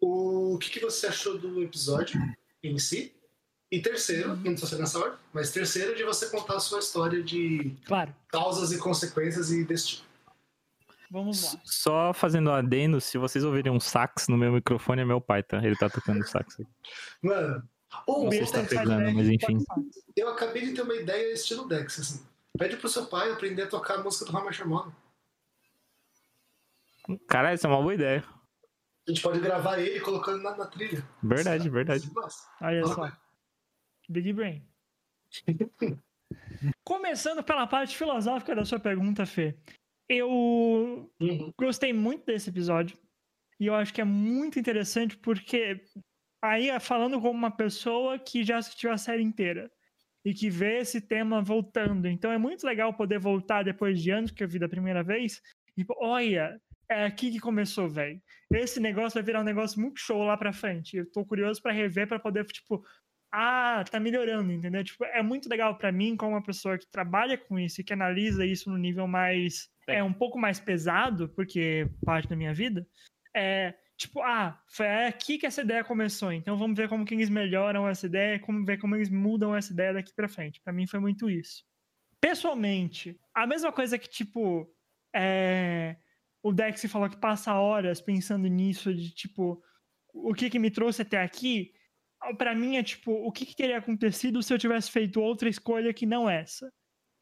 o 0.01 0.59
que, 0.59 0.71
que 0.71 0.81
você 0.81 1.07
achou 1.07 1.39
do 1.39 1.63
episódio 1.63 2.21
em 2.61 2.77
si? 2.79 3.15
E 3.75 3.83
terceiro, 3.83 4.29
não 4.29 4.41
precisa 4.41 4.67
ser 4.69 4.79
nessa 4.79 5.01
ordem, 5.01 5.19
mas 5.33 5.51
terceiro, 5.51 5.97
de 5.97 6.05
você 6.05 6.31
contar 6.31 6.55
a 6.55 6.61
sua 6.61 6.79
história 6.79 7.21
de 7.21 7.75
Claro, 7.85 8.15
causas 8.29 8.71
e 8.71 8.79
consequências 8.79 9.51
e 9.51 9.65
destino. 9.65 10.07
vamos 11.11 11.43
lá. 11.43 11.61
Só 11.65 12.13
fazendo 12.13 12.51
um 12.51 12.55
adendo, 12.55 13.01
se 13.01 13.19
vocês 13.19 13.43
ouvirem 13.43 13.73
um 13.73 13.81
sax 13.81 14.29
no 14.29 14.39
meu 14.39 14.53
microfone, 14.53 15.03
é 15.03 15.05
meu 15.05 15.21
pai, 15.21 15.43
tá? 15.43 15.59
Ele 15.59 15.75
tá 15.75 15.91
tocando 15.91 16.25
sax 16.25 16.55
aqui. 16.55 16.71
Mano, 17.21 17.69
ou 18.07 18.31
se 18.31 18.53
tá 18.53 18.63
pegando, 18.63 19.13
mas 19.13 19.29
enfim. 19.29 19.59
Eu 20.17 20.29
acabei 20.29 20.67
de 20.67 20.75
ter 20.75 20.83
uma 20.83 20.95
ideia 20.95 21.33
estilo 21.33 21.67
Dex, 21.67 21.99
assim. 21.99 22.25
Pede 22.57 22.77
pro 22.77 22.89
seu 22.89 23.07
pai 23.07 23.33
aprender 23.33 23.63
a 23.63 23.67
tocar 23.67 23.95
a 23.95 24.03
música 24.05 24.31
do 24.31 24.39
Hammer 24.39 24.53
Sherman. 24.53 24.93
Caralho, 27.27 27.57
isso 27.57 27.67
é 27.67 27.71
uma 27.71 27.83
boa 27.83 27.95
ideia. 27.95 28.23
A 29.09 29.11
gente 29.11 29.21
pode 29.21 29.41
gravar 29.41 29.81
ele 29.81 29.99
colocando 29.99 30.41
na, 30.45 30.57
na 30.57 30.65
trilha. 30.65 31.05
Verdade, 31.21 31.69
verdade. 31.69 32.09
Nossa. 32.15 32.47
Olha 32.63 32.87
Fala, 32.87 33.11
só. 33.11 33.24
Big 34.09 34.33
Brain. 34.33 34.63
Começando 36.85 37.43
pela 37.43 37.67
parte 37.67 37.97
filosófica 37.97 38.55
da 38.55 38.65
sua 38.65 38.79
pergunta, 38.79 39.27
Fê. 39.27 39.57
Eu 40.09 40.29
Uhum. 41.21 41.53
gostei 41.59 41.93
muito 41.93 42.25
desse 42.27 42.51
episódio. 42.51 42.97
E 43.59 43.67
eu 43.67 43.75
acho 43.75 43.93
que 43.95 44.01
é 44.01 44.05
muito 44.05 44.59
interessante 44.59 45.17
porque 45.17 45.81
aí 46.43 46.69
é 46.69 46.79
falando 46.81 47.21
como 47.21 47.33
uma 47.39 47.51
pessoa 47.51 48.19
que 48.19 48.45
já 48.45 48.59
assistiu 48.59 48.91
a 48.93 48.99
série 48.99 49.23
inteira 49.23 49.71
e 50.25 50.35
que 50.35 50.51
vê 50.51 50.79
esse 50.79 51.01
tema 51.01 51.41
voltando. 51.43 52.07
Então 52.07 52.31
é 52.33 52.39
muito 52.39 52.67
legal 52.67 52.93
poder 52.95 53.19
voltar 53.19 53.63
depois 53.63 54.01
de 54.03 54.11
anos 54.11 54.31
que 54.31 54.43
eu 54.43 54.49
vi 54.49 54.59
da 54.59 54.69
primeira 54.69 55.03
vez 55.03 55.41
e 55.77 55.85
olha, 55.99 56.61
é 56.89 57.05
aqui 57.07 57.31
que 57.31 57.41
começou, 57.41 57.89
velho. 57.89 58.21
Esse 58.53 58.79
negócio 58.81 59.15
vai 59.15 59.23
virar 59.23 59.41
um 59.41 59.45
negócio 59.45 59.81
muito 59.81 59.99
show 60.01 60.23
lá 60.23 60.37
pra 60.37 60.53
frente. 60.53 60.97
Eu 60.99 61.11
tô 61.11 61.25
curioso 61.25 61.63
pra 61.63 61.73
rever 61.73 62.07
pra 62.07 62.19
poder 62.19 62.45
tipo 62.47 62.85
ah, 63.37 63.85
tá 63.91 63.99
melhorando, 63.99 64.53
entendeu? 64.53 64.85
Tipo, 64.85 65.05
é 65.07 65.21
muito 65.23 65.49
legal 65.49 65.77
pra 65.77 65.91
mim 65.91 66.17
como 66.17 66.33
uma 66.33 66.43
pessoa 66.43 66.79
que 66.79 66.87
trabalha 66.87 67.37
com 67.37 67.59
isso 67.59 67.81
e 67.81 67.85
que 67.85 67.93
analisa 67.93 68.47
isso 68.47 68.71
no 68.71 68.79
nível 68.79 69.09
mais 69.09 69.69
é 69.89 70.03
um 70.03 70.13
pouco 70.13 70.39
mais 70.39 70.61
pesado, 70.61 71.29
porque 71.31 71.89
parte 72.05 72.29
da 72.29 72.37
minha 72.37 72.55
vida, 72.55 72.87
é 73.35 73.75
tipo, 73.97 74.23
ah, 74.23 74.59
foi 74.69 74.87
aqui 75.07 75.37
que 75.37 75.47
essa 75.47 75.63
ideia 75.63 75.85
começou, 75.85 76.33
então 76.33 76.57
vamos 76.57 76.77
ver 76.77 76.89
como 76.89 77.05
que 77.05 77.15
eles 77.15 77.29
melhoram 77.29 77.89
essa 77.89 78.07
ideia, 78.07 78.39
como 78.39 78.65
ver 78.65 78.79
como 78.79 78.95
eles 78.95 79.11
mudam 79.11 79.55
essa 79.55 79.73
ideia 79.73 79.93
daqui 79.93 80.15
pra 80.15 80.29
frente. 80.29 80.61
Pra 80.63 80.73
mim 80.73 80.87
foi 80.87 81.01
muito 81.01 81.29
isso. 81.29 81.65
Pessoalmente, 82.21 83.19
a 83.35 83.47
mesma 83.47 83.73
coisa 83.73 83.99
que, 83.99 84.09
tipo, 84.09 84.67
é, 85.15 85.97
o 86.43 86.53
Dex 86.53 86.85
falou 86.87 87.11
que 87.11 87.17
passa 87.17 87.53
horas 87.55 88.01
pensando 88.01 88.47
nisso, 88.47 88.95
de 88.95 89.11
tipo, 89.11 89.61
o 90.13 90.33
que 90.33 90.49
que 90.49 90.59
me 90.59 90.71
trouxe 90.71 91.03
até 91.03 91.21
aqui, 91.21 91.74
Pra 92.39 92.55
mim 92.55 92.77
é 92.77 92.83
tipo, 92.83 93.13
o 93.13 93.31
que, 93.31 93.45
que 93.47 93.57
teria 93.57 93.79
acontecido 93.79 94.43
se 94.43 94.53
eu 94.53 94.59
tivesse 94.59 94.91
feito 94.91 95.21
outra 95.21 95.49
escolha 95.49 95.93
que 95.93 96.07
não 96.07 96.29
essa? 96.29 96.73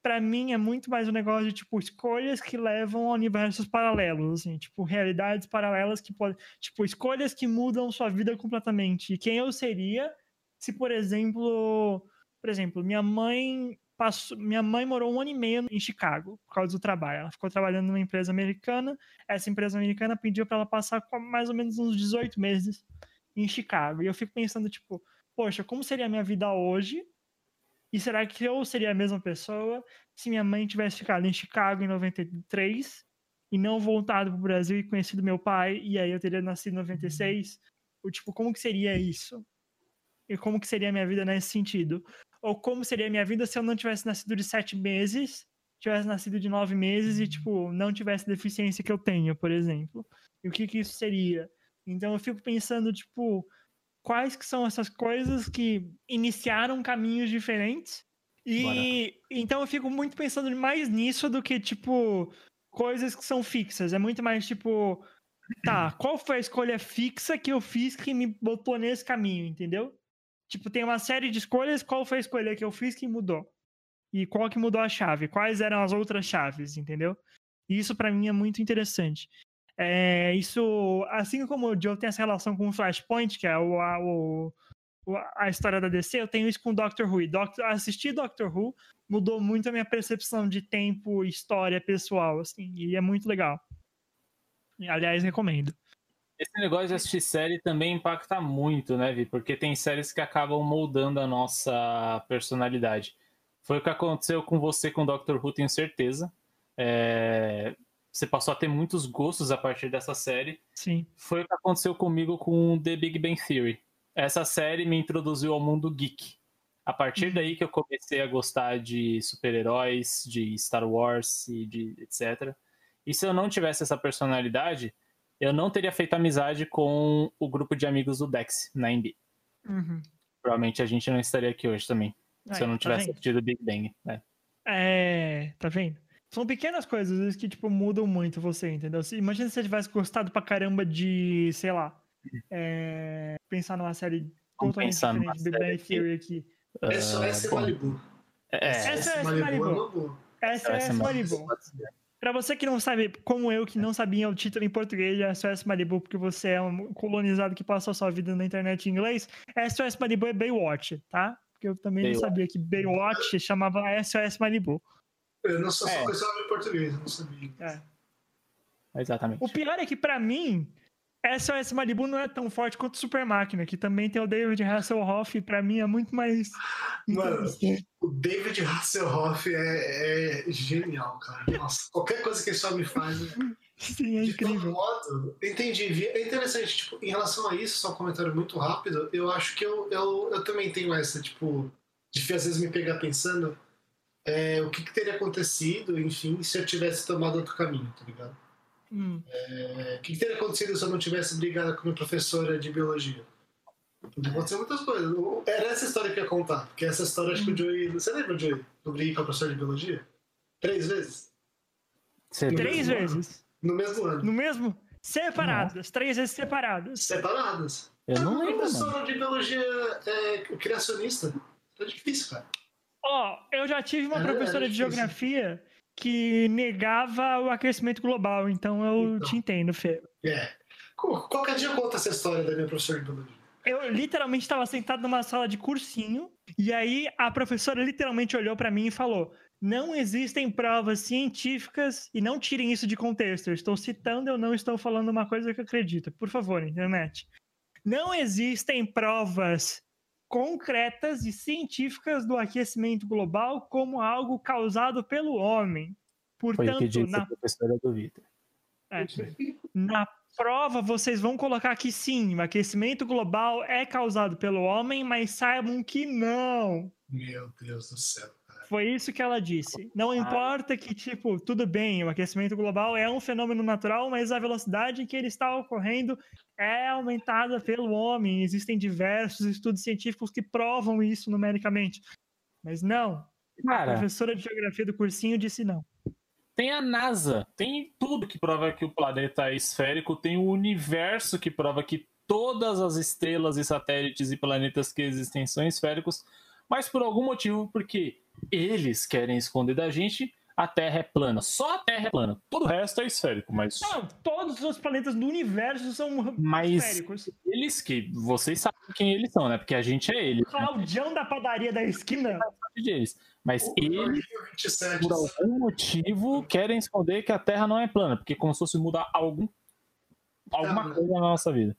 Pra 0.03 0.21
mim 0.21 0.53
é 0.53 0.57
muito 0.57 0.91
mais 0.91 1.09
um 1.09 1.13
negócio 1.13 1.47
de 1.47 1.53
tipo 1.53 1.79
escolhas 1.79 2.41
que 2.41 2.57
levam 2.57 3.11
a 3.11 3.15
universos 3.15 3.67
paralelos, 3.67 4.41
assim, 4.41 4.59
tipo 4.59 4.83
realidades 4.83 5.47
paralelas 5.47 6.01
que 6.01 6.13
podem, 6.13 6.37
tipo 6.61 6.85
escolhas 6.85 7.33
que 7.33 7.47
mudam 7.47 7.91
sua 7.93 8.09
vida 8.09 8.37
completamente. 8.37 9.15
E 9.15 9.19
quem 9.19 9.37
eu 9.39 9.53
seria 9.53 10.13
se, 10.59 10.73
por 10.73 10.91
exemplo, 10.91 12.05
por 12.41 12.51
exemplo, 12.51 12.85
minha 12.85 13.03
mãe 13.03 13.79
passou, 13.97 14.37
minha 14.37 14.63
mãe 14.63 14.85
morou 14.85 15.13
um 15.15 15.21
ano 15.21 15.31
e 15.31 15.35
meio 15.35 15.67
em 15.71 15.81
Chicago 15.81 16.39
por 16.47 16.55
causa 16.55 16.77
do 16.77 16.81
trabalho. 16.81 17.21
Ela 17.21 17.31
ficou 17.31 17.49
trabalhando 17.51 17.87
numa 17.87 18.01
empresa 18.01 18.33
americana. 18.33 18.99
Essa 19.29 19.51
empresa 19.51 19.79
americana 19.79 20.17
pediu 20.17 20.45
para 20.45 20.59
ela 20.59 20.67
passar 20.67 21.01
mais 21.31 21.49
ou 21.49 21.55
menos 21.55 21.79
uns 21.79 21.97
18 21.97 22.41
meses 22.41 22.85
em 23.37 23.49
Chicago. 23.49 24.03
E 24.03 24.07
eu 24.07 24.14
fico 24.14 24.33
pensando, 24.33 24.68
tipo, 24.68 25.03
poxa, 25.37 25.64
como 25.64 25.83
seria 25.83 26.07
a 26.07 26.09
minha 26.09 26.22
vida 26.22 26.53
hoje? 26.53 27.03
E 27.93 28.01
será 28.01 28.26
que 28.26 28.45
eu 28.45 28.64
seria 28.64 28.91
a 28.91 28.95
mesma 28.95 29.20
pessoa 29.20 29.85
se 30.16 30.30
minha 30.30 30.45
mãe 30.45 30.66
tivesse 30.66 30.99
ficado 30.99 31.26
em 31.26 31.33
Chicago 31.33 31.83
em 31.83 31.89
93 31.89 33.05
e 33.51 33.59
não 33.59 33.78
voltado 33.78 34.30
pro 34.30 34.41
Brasil 34.41 34.78
e 34.78 34.89
conhecido 34.89 35.22
meu 35.22 35.39
pai, 35.39 35.78
e 35.78 35.99
aí 35.99 36.11
eu 36.11 36.18
teria 36.18 36.41
nascido 36.41 36.72
em 36.72 36.76
96? 36.76 37.59
Ou, 38.03 38.11
tipo, 38.11 38.33
como 38.33 38.53
que 38.53 38.59
seria 38.59 38.99
isso? 38.99 39.45
E 40.28 40.37
como 40.39 40.59
que 40.59 40.66
seria 40.66 40.89
a 40.89 40.93
minha 40.93 41.07
vida 41.07 41.24
nesse 41.24 41.51
sentido? 41.51 42.03
Ou 42.41 42.59
como 42.59 42.85
seria 42.85 43.07
a 43.07 43.11
minha 43.11 43.24
vida 43.24 43.47
se 43.47 43.59
eu 43.59 43.62
não 43.62 43.76
tivesse 43.76 44.07
nascido 44.07 44.35
de 44.35 44.43
sete 44.43 44.74
meses, 44.74 45.47
tivesse 45.78 46.09
nascido 46.09 46.41
de 46.41 46.49
nove 46.49 46.74
meses 46.74 47.18
e, 47.18 47.28
tipo, 47.28 47.70
não 47.72 47.93
tivesse 47.93 48.26
deficiência 48.26 48.83
que 48.83 48.91
eu 48.91 48.99
tenho, 48.99 49.37
por 49.37 49.51
exemplo? 49.51 50.07
E 50.43 50.49
o 50.49 50.53
que 50.53 50.66
que 50.66 50.78
isso 50.78 50.95
seria? 50.95 51.51
Então 51.87 52.12
eu 52.12 52.18
fico 52.18 52.43
pensando, 52.43 52.93
tipo, 52.93 53.47
quais 54.03 54.37
que 54.37 54.45
são 54.45 54.66
essas 54.66 54.89
coisas 54.89 55.49
que 55.49 55.91
iniciaram 56.09 56.83
caminhos 56.83 57.30
diferentes. 57.30 58.05
E 58.45 59.14
então 59.30 59.61
eu 59.61 59.66
fico 59.66 59.89
muito 59.89 60.16
pensando 60.16 60.55
mais 60.57 60.89
nisso 60.89 61.30
do 61.30 61.43
que, 61.43 61.61
tipo, 61.61 62.33
coisas 62.70 63.14
que 63.14 63.24
são 63.24 63.43
fixas. 63.43 63.93
É 63.93 63.99
muito 63.99 64.22
mais 64.22 64.47
tipo, 64.47 65.05
tá, 65.64 65.93
qual 65.93 66.18
foi 66.18 66.37
a 66.37 66.41
escolha 66.41 66.78
fixa 66.78 67.39
que 67.39 67.53
eu 67.53 67.61
fiz 67.61 67.95
que 67.95 68.12
me 68.12 68.26
botou 68.41 68.78
nesse 68.78 69.05
caminho, 69.05 69.47
entendeu? 69.47 69.97
Tipo, 70.49 70.68
tem 70.70 70.85
uma 70.85 70.99
série 70.99 71.30
de 71.30 71.39
escolhas, 71.39 71.83
qual 71.83 72.05
foi 72.05 72.18
a 72.18 72.20
escolha 72.20 72.57
que 72.57 72.64
eu 72.64 72.72
fiz 72.72 72.95
que 72.95 73.07
mudou? 73.07 73.49
E 74.12 74.26
qual 74.26 74.51
que 74.51 74.59
mudou 74.59 74.80
a 74.80 74.89
chave? 74.89 75.28
Quais 75.28 75.61
eram 75.61 75.83
as 75.83 75.93
outras 75.93 76.26
chaves, 76.26 76.76
entendeu? 76.76 77.16
Isso 77.68 77.95
para 77.95 78.11
mim 78.11 78.28
é 78.28 78.33
muito 78.33 78.61
interessante. 78.61 79.28
É, 79.79 80.35
isso, 80.35 81.05
assim 81.11 81.47
como 81.47 81.68
o 81.68 81.81
Joe 81.81 81.97
tem 81.97 82.09
essa 82.09 82.23
relação 82.23 82.57
com 82.57 82.68
o 82.68 82.73
Flashpoint, 82.73 83.39
que 83.39 83.47
é 83.47 83.57
o, 83.57 83.81
a, 83.81 83.99
o, 84.01 84.53
a 85.37 85.49
história 85.49 85.81
da 85.81 85.89
DC, 85.89 86.20
eu 86.20 86.29
tenho 86.29 86.49
isso 86.49 86.61
com 86.62 86.75
Doctor 86.75 87.12
Who. 87.12 87.27
Doctor, 87.29 87.64
assistir 87.66 88.12
Doctor 88.12 88.57
Who 88.57 88.75
mudou 89.09 89.41
muito 89.41 89.68
a 89.68 89.73
minha 89.73 89.85
percepção 89.85 90.49
de 90.49 90.62
tempo, 90.62 91.25
história 91.25 91.81
pessoal, 91.81 92.41
assim, 92.41 92.73
e 92.75 92.97
é 92.97 93.01
muito 93.01 93.29
legal. 93.29 93.61
Aliás, 94.89 95.23
recomendo. 95.23 95.75
Esse 96.39 96.61
negócio 96.61 96.89
de 96.89 96.95
assistir 96.95 97.20
série 97.20 97.61
também 97.61 97.95
impacta 97.95 98.41
muito, 98.41 98.97
né, 98.97 99.12
Vi? 99.12 99.27
Porque 99.27 99.57
tem 99.57 99.77
séries 99.77 100.12
que 100.12 100.20
acabam 100.20 100.62
moldando 100.62 101.20
a 101.20 101.27
nossa 101.27 102.25
personalidade. 102.29 103.14
Foi 103.62 103.79
o 103.79 103.83
que 103.83 103.91
aconteceu 103.91 104.43
com 104.43 104.59
você 104.59 104.91
com 104.91 105.07
Doctor 105.07 105.45
Who, 105.45 105.53
tenho 105.53 105.68
certeza. 105.68 106.33
É... 106.77 107.77
Você 108.13 108.27
passou 108.27 108.53
a 108.53 108.55
ter 108.57 108.69
muitos 108.69 109.07
gostos 109.07 109.51
a 109.51 109.57
partir 109.57 109.89
dessa 109.91 110.15
série. 110.15 110.61
Sim. 110.75 111.07
Foi 111.17 111.41
o 111.43 111.49
que 111.49 111.55
aconteceu 111.55 111.95
comigo 111.95 112.37
com 112.37 112.79
The 112.79 112.95
Big 112.95 113.19
Bang 113.19 113.41
Theory. 113.47 113.81
Essa 114.15 114.45
série 114.45 114.85
me 114.85 114.97
introduziu 114.99 115.55
ao 115.55 115.61
mundo 115.61 115.91
geek. 115.91 116.35
A 116.85 116.93
partir 116.93 117.29
Uhum. 117.29 117.35
daí 117.35 117.57
que 117.57 117.65
eu 117.65 117.69
comecei 117.69 118.21
a 118.21 118.27
gostar 118.27 118.79
de 118.79 119.23
super-heróis, 119.23 120.25
de 120.27 120.59
Star 120.59 120.85
Wars 120.87 121.49
e 121.49 121.65
de 121.65 121.95
etc. 122.01 122.55
E 123.07 123.15
se 123.15 123.27
eu 123.27 123.33
não 123.33 123.49
tivesse 123.49 123.83
essa 123.83 123.97
personalidade, 123.97 124.93
eu 125.41 125.53
não 125.53 125.71
teria 125.71 125.91
feito 125.93 126.13
amizade 126.15 126.67
com 126.67 127.33
o 127.39 127.49
grupo 127.49 127.75
de 127.75 127.87
amigos 127.87 128.19
do 128.19 128.27
Dex 128.27 128.71
na 128.75 128.91
MB. 128.93 129.17
Uhum. 129.69 130.03
Provavelmente 130.43 130.83
a 130.83 130.87
gente 130.87 131.09
não 131.11 131.21
estaria 131.21 131.49
aqui 131.51 131.67
hoje 131.69 131.87
também, 131.87 132.15
se 132.53 132.61
eu 132.63 132.67
não 132.67 132.75
Aí, 132.75 132.79
tá 132.79 132.83
tivesse 132.83 133.07
vendo? 133.07 133.11
assistido 133.13 133.41
Big 133.43 133.63
Bang. 133.63 133.95
né? 134.05 134.21
É, 134.67 135.55
tá 135.59 135.69
vendo? 135.69 135.99
São 136.33 136.47
pequenas 136.47 136.87
coisas, 136.87 137.12
às 137.12 137.18
vezes, 137.24 137.37
que, 137.37 137.49
tipo, 137.49 137.68
mudam 137.68 138.07
muito 138.07 138.41
você, 138.41 138.70
entendeu? 138.70 139.03
Se- 139.03 139.16
Imagina 139.16 139.49
se 139.49 139.55
você 139.55 139.62
tivesse 139.62 139.89
gostado 139.91 140.30
pra 140.30 140.41
caramba 140.41 140.85
de, 140.85 141.51
sei 141.53 141.72
lá, 141.72 141.95
é, 142.51 143.37
pensar 143.51 143.76
numa 143.76 143.93
série 143.95 144.33
totalmente 144.59 144.93
diferente 144.95 145.43
de 145.43 145.51
Big 145.51 145.85
Theory 145.85 146.14
aqui. 146.14 146.47
É 146.83 147.01
só 147.01 147.18
Ah, 147.22 147.61
Malibu. 147.61 148.01
é, 148.51 148.68
Essa 148.68 148.89
é 148.89 148.93
essa 148.95 149.22
Malibu 149.24 149.39
é 149.39 149.45
Malibu. 149.45 149.91
boa. 149.91 150.18
Essa 150.41 150.49
é 150.72 150.76
essa 150.76 150.87
essa 150.87 150.93
é 150.93 150.97
Malibu. 150.97 151.47
Malibu. 151.47 151.55
Pra 152.18 152.33
você 152.33 152.55
que 152.57 152.64
não 152.64 152.78
sabe, 152.80 153.09
como 153.24 153.51
eu, 153.53 153.66
que 153.66 153.78
não 153.78 153.93
sabia 153.93 154.28
o 154.28 154.35
título 154.35 154.64
em 154.64 154.70
português 154.70 155.18
de 155.18 155.24
SOS 155.35 155.64
Malibu, 155.64 156.01
porque 156.01 156.16
você 156.16 156.51
é 156.51 156.62
um 156.62 156.95
colonizado 156.95 157.55
que 157.55 157.64
passou 157.64 157.93
sua 157.93 158.11
vida 158.11 158.35
na 158.37 158.45
internet 158.45 158.87
em 158.89 158.93
inglês, 158.93 159.28
SOS 159.68 159.97
Malibu 159.99 160.26
é 160.28 160.33
Baywatch, 160.33 161.03
tá? 161.11 161.37
Porque 161.53 161.68
eu 161.68 161.76
também 161.76 162.05
Baywatch. 162.05 162.22
não 162.22 162.28
sabia 162.28 162.47
que 162.47 162.59
Baywatch 162.59 163.39
chamava 163.41 163.83
SOS 164.03 164.39
Malibu. 164.39 164.80
Eu 165.45 165.59
não 165.61 165.70
sou 165.70 165.88
só 165.88 165.95
É. 165.95 166.05
em 166.45 166.49
português, 166.49 166.93
eu 166.95 167.01
não 167.01 167.09
sabia. 167.09 167.51
É. 167.61 167.80
Exatamente. 169.01 169.43
O 169.43 169.49
pior 169.49 169.78
é 169.78 169.86
que, 169.86 169.97
pra 169.97 170.20
mim, 170.20 170.70
SOS 171.38 171.72
Malibu 171.72 172.07
não 172.07 172.18
é 172.18 172.28
tão 172.28 172.51
forte 172.51 172.76
quanto 172.76 172.99
Super 172.99 173.24
Máquina, 173.24 173.64
que 173.64 173.76
também 173.76 174.11
tem 174.11 174.20
o 174.20 174.26
David 174.26 174.62
Hasselhoff, 174.62 175.38
e 175.38 175.40
pra 175.40 175.62
mim 175.62 175.78
é 175.80 175.86
muito 175.86 176.14
mais. 176.14 176.51
Mano, 177.09 177.47
o 178.01 178.09
David 178.09 178.61
Hasselhoff 178.62 179.49
é, 179.55 180.40
é 180.49 180.53
genial, 180.53 181.18
cara. 181.20 181.45
Nossa, 181.59 181.88
qualquer 181.90 182.22
coisa 182.22 182.43
que 182.43 182.51
esse 182.51 182.66
homem 182.66 182.84
faz. 182.84 183.20
né? 183.36 183.57
Sim, 183.78 184.18
é 184.18 184.22
De 184.24 184.34
todo 184.36 184.51
incrível. 184.51 184.72
modo, 184.72 185.36
entendi. 185.43 186.07
É 186.09 186.26
interessante, 186.26 186.76
tipo, 186.76 186.99
em 187.03 187.09
relação 187.11 187.49
a 187.49 187.55
isso, 187.55 187.78
só 187.78 187.93
um 187.93 187.95
comentário 187.97 188.34
muito 188.34 188.59
rápido, 188.59 189.09
eu 189.12 189.30
acho 189.30 189.57
que 189.57 189.64
eu, 189.64 189.90
eu, 189.90 190.30
eu 190.32 190.45
também 190.45 190.70
tenho 190.70 190.93
essa, 190.95 191.20
tipo, 191.20 191.72
de 192.12 192.20
às 192.20 192.45
vezes 192.45 192.59
me 192.61 192.68
pegar 192.68 192.99
pensando 192.99 193.59
é, 194.25 194.62
o 194.62 194.70
que, 194.70 194.83
que 194.83 194.93
teria 194.93 195.14
acontecido, 195.14 195.99
enfim, 195.99 196.43
se 196.43 196.59
eu 196.59 196.66
tivesse 196.66 197.07
tomado 197.07 197.37
outro 197.37 197.57
caminho, 197.57 197.93
tá 197.99 198.05
ligado? 198.07 198.37
Hum. 198.91 199.23
É, 199.27 199.97
o 199.99 200.03
que, 200.03 200.12
que 200.12 200.18
teria 200.18 200.37
acontecido 200.37 200.77
se 200.77 200.85
eu 200.85 200.91
não 200.91 200.99
tivesse 200.99 201.37
brigado 201.37 201.75
com 201.77 201.85
minha 201.85 201.95
professora 201.95 202.59
de 202.59 202.70
biologia? 202.70 203.25
Podia 204.14 204.33
acontecer 204.33 204.57
muitas 204.57 204.81
coisas. 204.81 205.14
Era 205.47 205.68
essa 205.68 205.85
história 205.85 206.12
que 206.12 206.18
eu 206.18 206.25
ia 206.25 206.31
contar, 206.31 206.66
porque 206.66 206.85
essa 206.85 207.05
história 207.05 207.33
acho 207.33 207.45
que 207.45 207.53
o 207.53 207.57
Joey. 207.57 207.89
Você 207.89 208.12
lembra, 208.12 208.39
Joey? 208.39 208.64
Do 208.85 208.93
briguei 208.93 209.14
com 209.14 209.23
a 209.23 209.25
professora 209.25 209.53
de 209.53 209.57
biologia? 209.57 210.07
Três 210.61 210.89
vezes? 210.89 211.33
No 212.43 212.57
Três 212.57 212.89
mesmo 212.89 212.95
ano. 212.95 213.09
vezes. 213.09 213.45
No 213.62 213.75
mesmo 213.75 214.07
ano. 214.07 214.23
No 214.25 214.33
mesmo? 214.33 214.77
Separadas. 215.01 215.91
Três 215.91 216.16
vezes 216.16 216.35
separadas. 216.35 217.03
Separadas. 217.03 217.93
Eu 218.07 218.20
não 218.23 218.39
lembro, 218.39 218.59
professora 218.59 219.05
de 219.05 219.12
biologia 219.12 219.64
é, 220.07 220.39
criacionista. 220.57 221.33
É 221.79 221.85
difícil, 221.85 222.31
cara. 222.31 222.47
Ó, 223.05 223.39
eu 223.53 223.67
já 223.67 223.83
tive 223.83 224.07
uma 224.07 224.21
É, 224.21 224.23
professora 224.23 224.69
de 224.69 224.75
geografia 224.75 225.63
que 225.97 226.49
negava 226.49 227.39
o 227.41 227.51
aquecimento 227.51 228.01
global, 228.01 228.49
então 228.49 228.85
eu 228.85 229.17
Então. 229.17 229.29
te 229.29 229.37
entendo, 229.37 229.75
Fê. 229.75 230.01
É. 230.25 230.49
Qu- 230.97 231.29
Qualquer 231.29 231.57
dia 231.57 231.69
eu 231.69 231.75
conto 231.75 231.97
essa 231.97 232.09
história 232.11 232.45
da 232.45 232.53
minha 232.55 232.67
professora 232.67 233.01
de 233.01 233.05
biologia. 233.05 233.33
Eu 233.65 233.91
literalmente 233.91 234.43
estava 234.45 234.65
sentado 234.67 235.03
numa 235.03 235.23
sala 235.23 235.47
de 235.47 235.57
cursinho 235.57 236.31
e 236.59 236.73
aí 236.73 237.09
a 237.19 237.31
professora 237.31 237.83
literalmente 237.85 238.37
olhou 238.37 238.57
para 238.57 238.71
mim 238.71 238.87
e 238.87 238.91
falou: 238.91 239.33
"Não 239.61 239.95
existem 239.95 240.51
provas 240.51 241.01
científicas 241.01 242.09
e 242.15 242.21
não 242.21 242.39
tirem 242.41 242.73
isso 242.73 242.87
de 242.87 242.97
contexto. 242.97 243.49
Eu 243.49 243.55
estou 243.55 243.77
citando, 243.77 244.29
eu 244.31 244.39
não 244.39 244.53
estou 244.55 244.77
falando 244.79 245.11
uma 245.11 245.29
coisa 245.29 245.53
que 245.55 245.61
eu 245.61 245.65
acredito. 245.65 246.11
Por 246.13 246.29
favor, 246.29 246.63
internet. 246.63 247.29
Não 247.85 248.13
existem 248.15 248.85
provas 248.85 249.81
concretas 250.33 251.26
e 251.26 251.33
científicas 251.33 252.24
do 252.24 252.39
aquecimento 252.39 253.07
global 253.07 253.61
como 253.68 254.01
algo 254.01 254.39
causado 254.39 255.05
pelo 255.05 255.35
homem. 255.35 255.95
Foi 256.41 256.55
o 256.55 256.57
que 256.57 256.64
Portanto, 256.64 256.89
disse 256.89 257.14
a 257.14 257.18
na 257.18 257.26
professora 257.26 257.78
do 257.83 257.93
Vitor. 257.93 258.24
é. 258.91 259.05
Na 259.74 260.09
prova, 260.35 260.80
vocês 260.80 261.20
vão 261.20 261.37
colocar 261.37 261.76
que 261.76 261.93
sim, 261.93 262.35
o 262.35 262.41
aquecimento 262.41 263.05
global 263.05 263.62
é 263.64 263.85
causado 263.85 264.39
pelo 264.39 264.62
homem, 264.62 265.05
mas 265.05 265.33
saibam 265.33 265.85
que 265.85 266.07
não. 266.07 266.91
Meu 267.11 267.53
Deus 267.61 267.91
do 267.91 267.99
céu. 267.99 268.30
Foi 268.73 268.89
isso 268.89 269.12
que 269.12 269.20
ela 269.20 269.39
disse. 269.39 269.93
Não 269.95 270.14
importa 270.14 270.79
que, 270.79 270.95
tipo, 270.95 271.39
tudo 271.39 271.66
bem, 271.66 272.03
o 272.03 272.09
aquecimento 272.09 272.57
global 272.57 272.97
é 272.97 273.07
um 273.11 273.20
fenômeno 273.20 273.62
natural, 273.62 274.09
mas 274.09 274.33
a 274.33 274.39
velocidade 274.39 275.05
que 275.05 275.14
ele 275.14 275.27
está 275.27 275.55
ocorrendo 275.59 276.18
é 276.59 276.89
aumentada 276.89 277.61
pelo 277.61 277.93
homem. 277.93 278.43
Existem 278.43 278.79
diversos 278.79 279.45
estudos 279.45 279.83
científicos 279.83 280.31
que 280.31 280.41
provam 280.41 281.03
isso 281.03 281.31
numericamente. 281.31 282.01
Mas 282.64 282.81
não. 282.81 283.23
A 283.62 283.68
Cara, 283.68 283.93
professora 283.93 284.35
de 284.35 284.43
geografia 284.43 284.87
do 284.87 284.95
cursinho 284.95 285.37
disse 285.37 285.64
não. 285.64 285.85
tem 286.57 286.70
a 286.70 286.81
NASA, 286.81 287.47
tem 287.55 287.93
tudo 287.99 288.27
que 288.27 288.39
prova 288.39 288.73
que 288.73 288.87
o 288.87 288.91
planeta 288.91 289.51
é 289.51 289.55
esférico, 289.55 290.16
tem 290.16 290.39
o 290.39 290.45
universo 290.45 291.39
que 291.39 291.51
prova 291.51 291.85
que 291.85 292.09
todas 292.27 292.81
as 292.81 292.97
estrelas 292.97 293.59
e 293.59 293.64
satélites 293.66 294.33
e 294.33 294.37
planetas 294.39 294.95
que 294.95 295.03
existem 295.03 295.47
são 295.47 295.66
esféricos, 295.66 296.25
mas 296.73 296.89
por 296.89 297.03
algum 297.03 297.23
motivo, 297.27 297.68
porque 297.70 298.23
eles 298.51 299.05
querem 299.07 299.37
esconder 299.37 299.75
da 299.75 299.91
gente, 299.91 300.33
a 300.57 300.66
Terra 300.66 301.01
é 301.01 301.03
plana. 301.03 301.43
Só 301.43 301.75
a 301.75 301.79
Terra 301.81 302.07
é 302.07 302.11
plana. 302.11 302.41
Todo 302.49 302.64
o 302.64 302.66
resto 302.66 303.03
é 303.03 303.07
esférico, 303.07 303.53
mas 303.55 303.79
Não, 303.81 304.09
todos 304.23 304.59
os 304.62 304.79
planetas 304.79 305.14
do 305.14 305.27
universo 305.27 305.93
são 305.93 306.35
Mas- 306.39 306.70
esféricos. 306.73 307.29
eles 307.45 307.83
que 307.83 308.11
vocês 308.14 308.59
sabem 308.59 308.79
quem 308.95 309.12
eles 309.12 309.31
são, 309.33 309.51
né? 309.51 309.59
Porque 309.59 309.75
a 309.75 309.83
gente 309.83 310.11
é 310.16 310.25
eles, 310.25 310.45
né? 310.51 310.51
Claudião 310.51 311.12
da 311.12 311.27
padaria 311.27 311.73
da 311.75 311.83
esquina. 311.85 312.39
de 312.75 312.91
eles. 312.91 313.14
Mas 313.45 313.66
O 313.68 313.75
eles, 313.77 314.25
27, 314.53 315.07
por 315.07 315.12
algum 315.12 315.59
motivo, 315.59 316.43
querem 316.45 316.79
esconder 316.79 317.23
que 317.23 317.33
a 317.33 317.39
Terra 317.39 317.66
não 317.68 317.79
é 317.79 317.87
plana, 317.87 318.16
porque 318.16 318.35
como 318.35 318.55
se 318.55 318.61
fosse 318.61 318.79
mudar 318.79 319.11
algum, 319.12 319.47
alguma 320.51 320.85
Tá, 320.89 320.95
coisa 320.95 321.12
na 321.14 321.20
nossa 321.20 321.53
vida. 321.53 321.77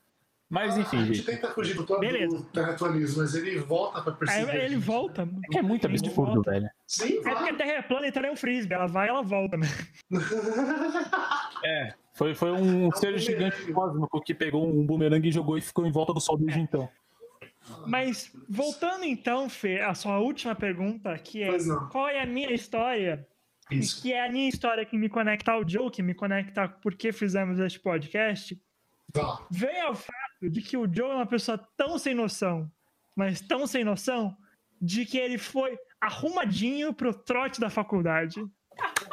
Mas 0.54 0.78
enfim, 0.78 0.98
a 0.98 1.04
gente 1.06 1.14
gente. 1.16 1.26
tenta 1.26 1.48
fugir 1.50 1.74
do, 1.74 1.84
plano 1.84 2.00
Beleza. 2.00 2.36
do 2.36 2.44
terraplanismo, 2.44 3.22
mas 3.22 3.34
ele 3.34 3.58
volta 3.58 4.00
pra 4.00 4.12
perceber. 4.12 4.64
ele 4.64 4.76
volta. 4.76 5.22
É 5.22 5.48
que 5.48 5.58
é 5.58 5.62
muito 5.62 5.84
absurdo, 5.84 6.42
velho. 6.42 6.70
Sim, 6.86 7.18
É 7.18 7.34
porque 7.34 7.50
a. 7.50 7.54
Terra 7.56 7.72
é 7.72 7.82
plana, 7.82 8.06
então 8.06 8.20
ela 8.20 8.28
é 8.28 8.32
um 8.32 8.36
frisbee. 8.36 8.72
Ela 8.72 8.86
vai, 8.86 9.08
ela 9.08 9.22
volta. 9.22 9.56
Né? 9.56 9.66
É. 11.64 11.94
Foi, 12.12 12.34
foi 12.34 12.52
um 12.52 12.92
ser 12.92 13.06
bumerangue. 13.06 13.18
gigante 13.18 13.72
cósmico 13.72 14.20
que 14.20 14.32
pegou 14.34 14.68
um 14.68 14.86
bumerangue 14.86 15.28
e 15.28 15.32
jogou 15.32 15.58
e 15.58 15.60
ficou 15.60 15.84
em 15.86 15.90
volta 15.90 16.12
do 16.12 16.20
sol 16.20 16.36
desde 16.36 16.60
então. 16.60 16.88
Mas 17.86 18.30
voltando 18.48 19.04
então, 19.04 19.48
Fê, 19.48 19.80
a 19.80 19.94
sua 19.94 20.18
última 20.20 20.54
pergunta, 20.54 21.16
que 21.18 21.42
é 21.42 21.56
qual 21.90 22.06
é 22.06 22.22
a 22.22 22.26
minha 22.26 22.52
história? 22.52 23.26
Isso. 23.70 24.02
Que 24.02 24.12
é 24.12 24.26
a 24.26 24.30
minha 24.30 24.48
história 24.48 24.84
que 24.84 24.96
me 24.96 25.08
conecta 25.08 25.52
ao 25.52 25.68
Joe, 25.68 25.90
que 25.90 26.02
me 26.02 26.14
conecta 26.14 26.68
por 26.68 26.94
que 26.94 27.10
fizemos 27.10 27.58
este 27.58 27.80
podcast. 27.80 28.56
Vá. 29.12 29.46
Vem 29.50 29.80
ao 29.80 29.94
fato 29.94 30.23
de 30.42 30.60
que 30.62 30.76
o 30.76 30.92
Joe 30.92 31.10
é 31.10 31.14
uma 31.14 31.26
pessoa 31.26 31.58
tão 31.76 31.98
sem 31.98 32.14
noção, 32.14 32.70
mas 33.16 33.40
tão 33.40 33.66
sem 33.66 33.84
noção, 33.84 34.36
de 34.80 35.04
que 35.06 35.18
ele 35.18 35.38
foi 35.38 35.78
arrumadinho 36.00 36.92
pro 36.92 37.14
trote 37.14 37.60
da 37.60 37.70
faculdade. 37.70 38.44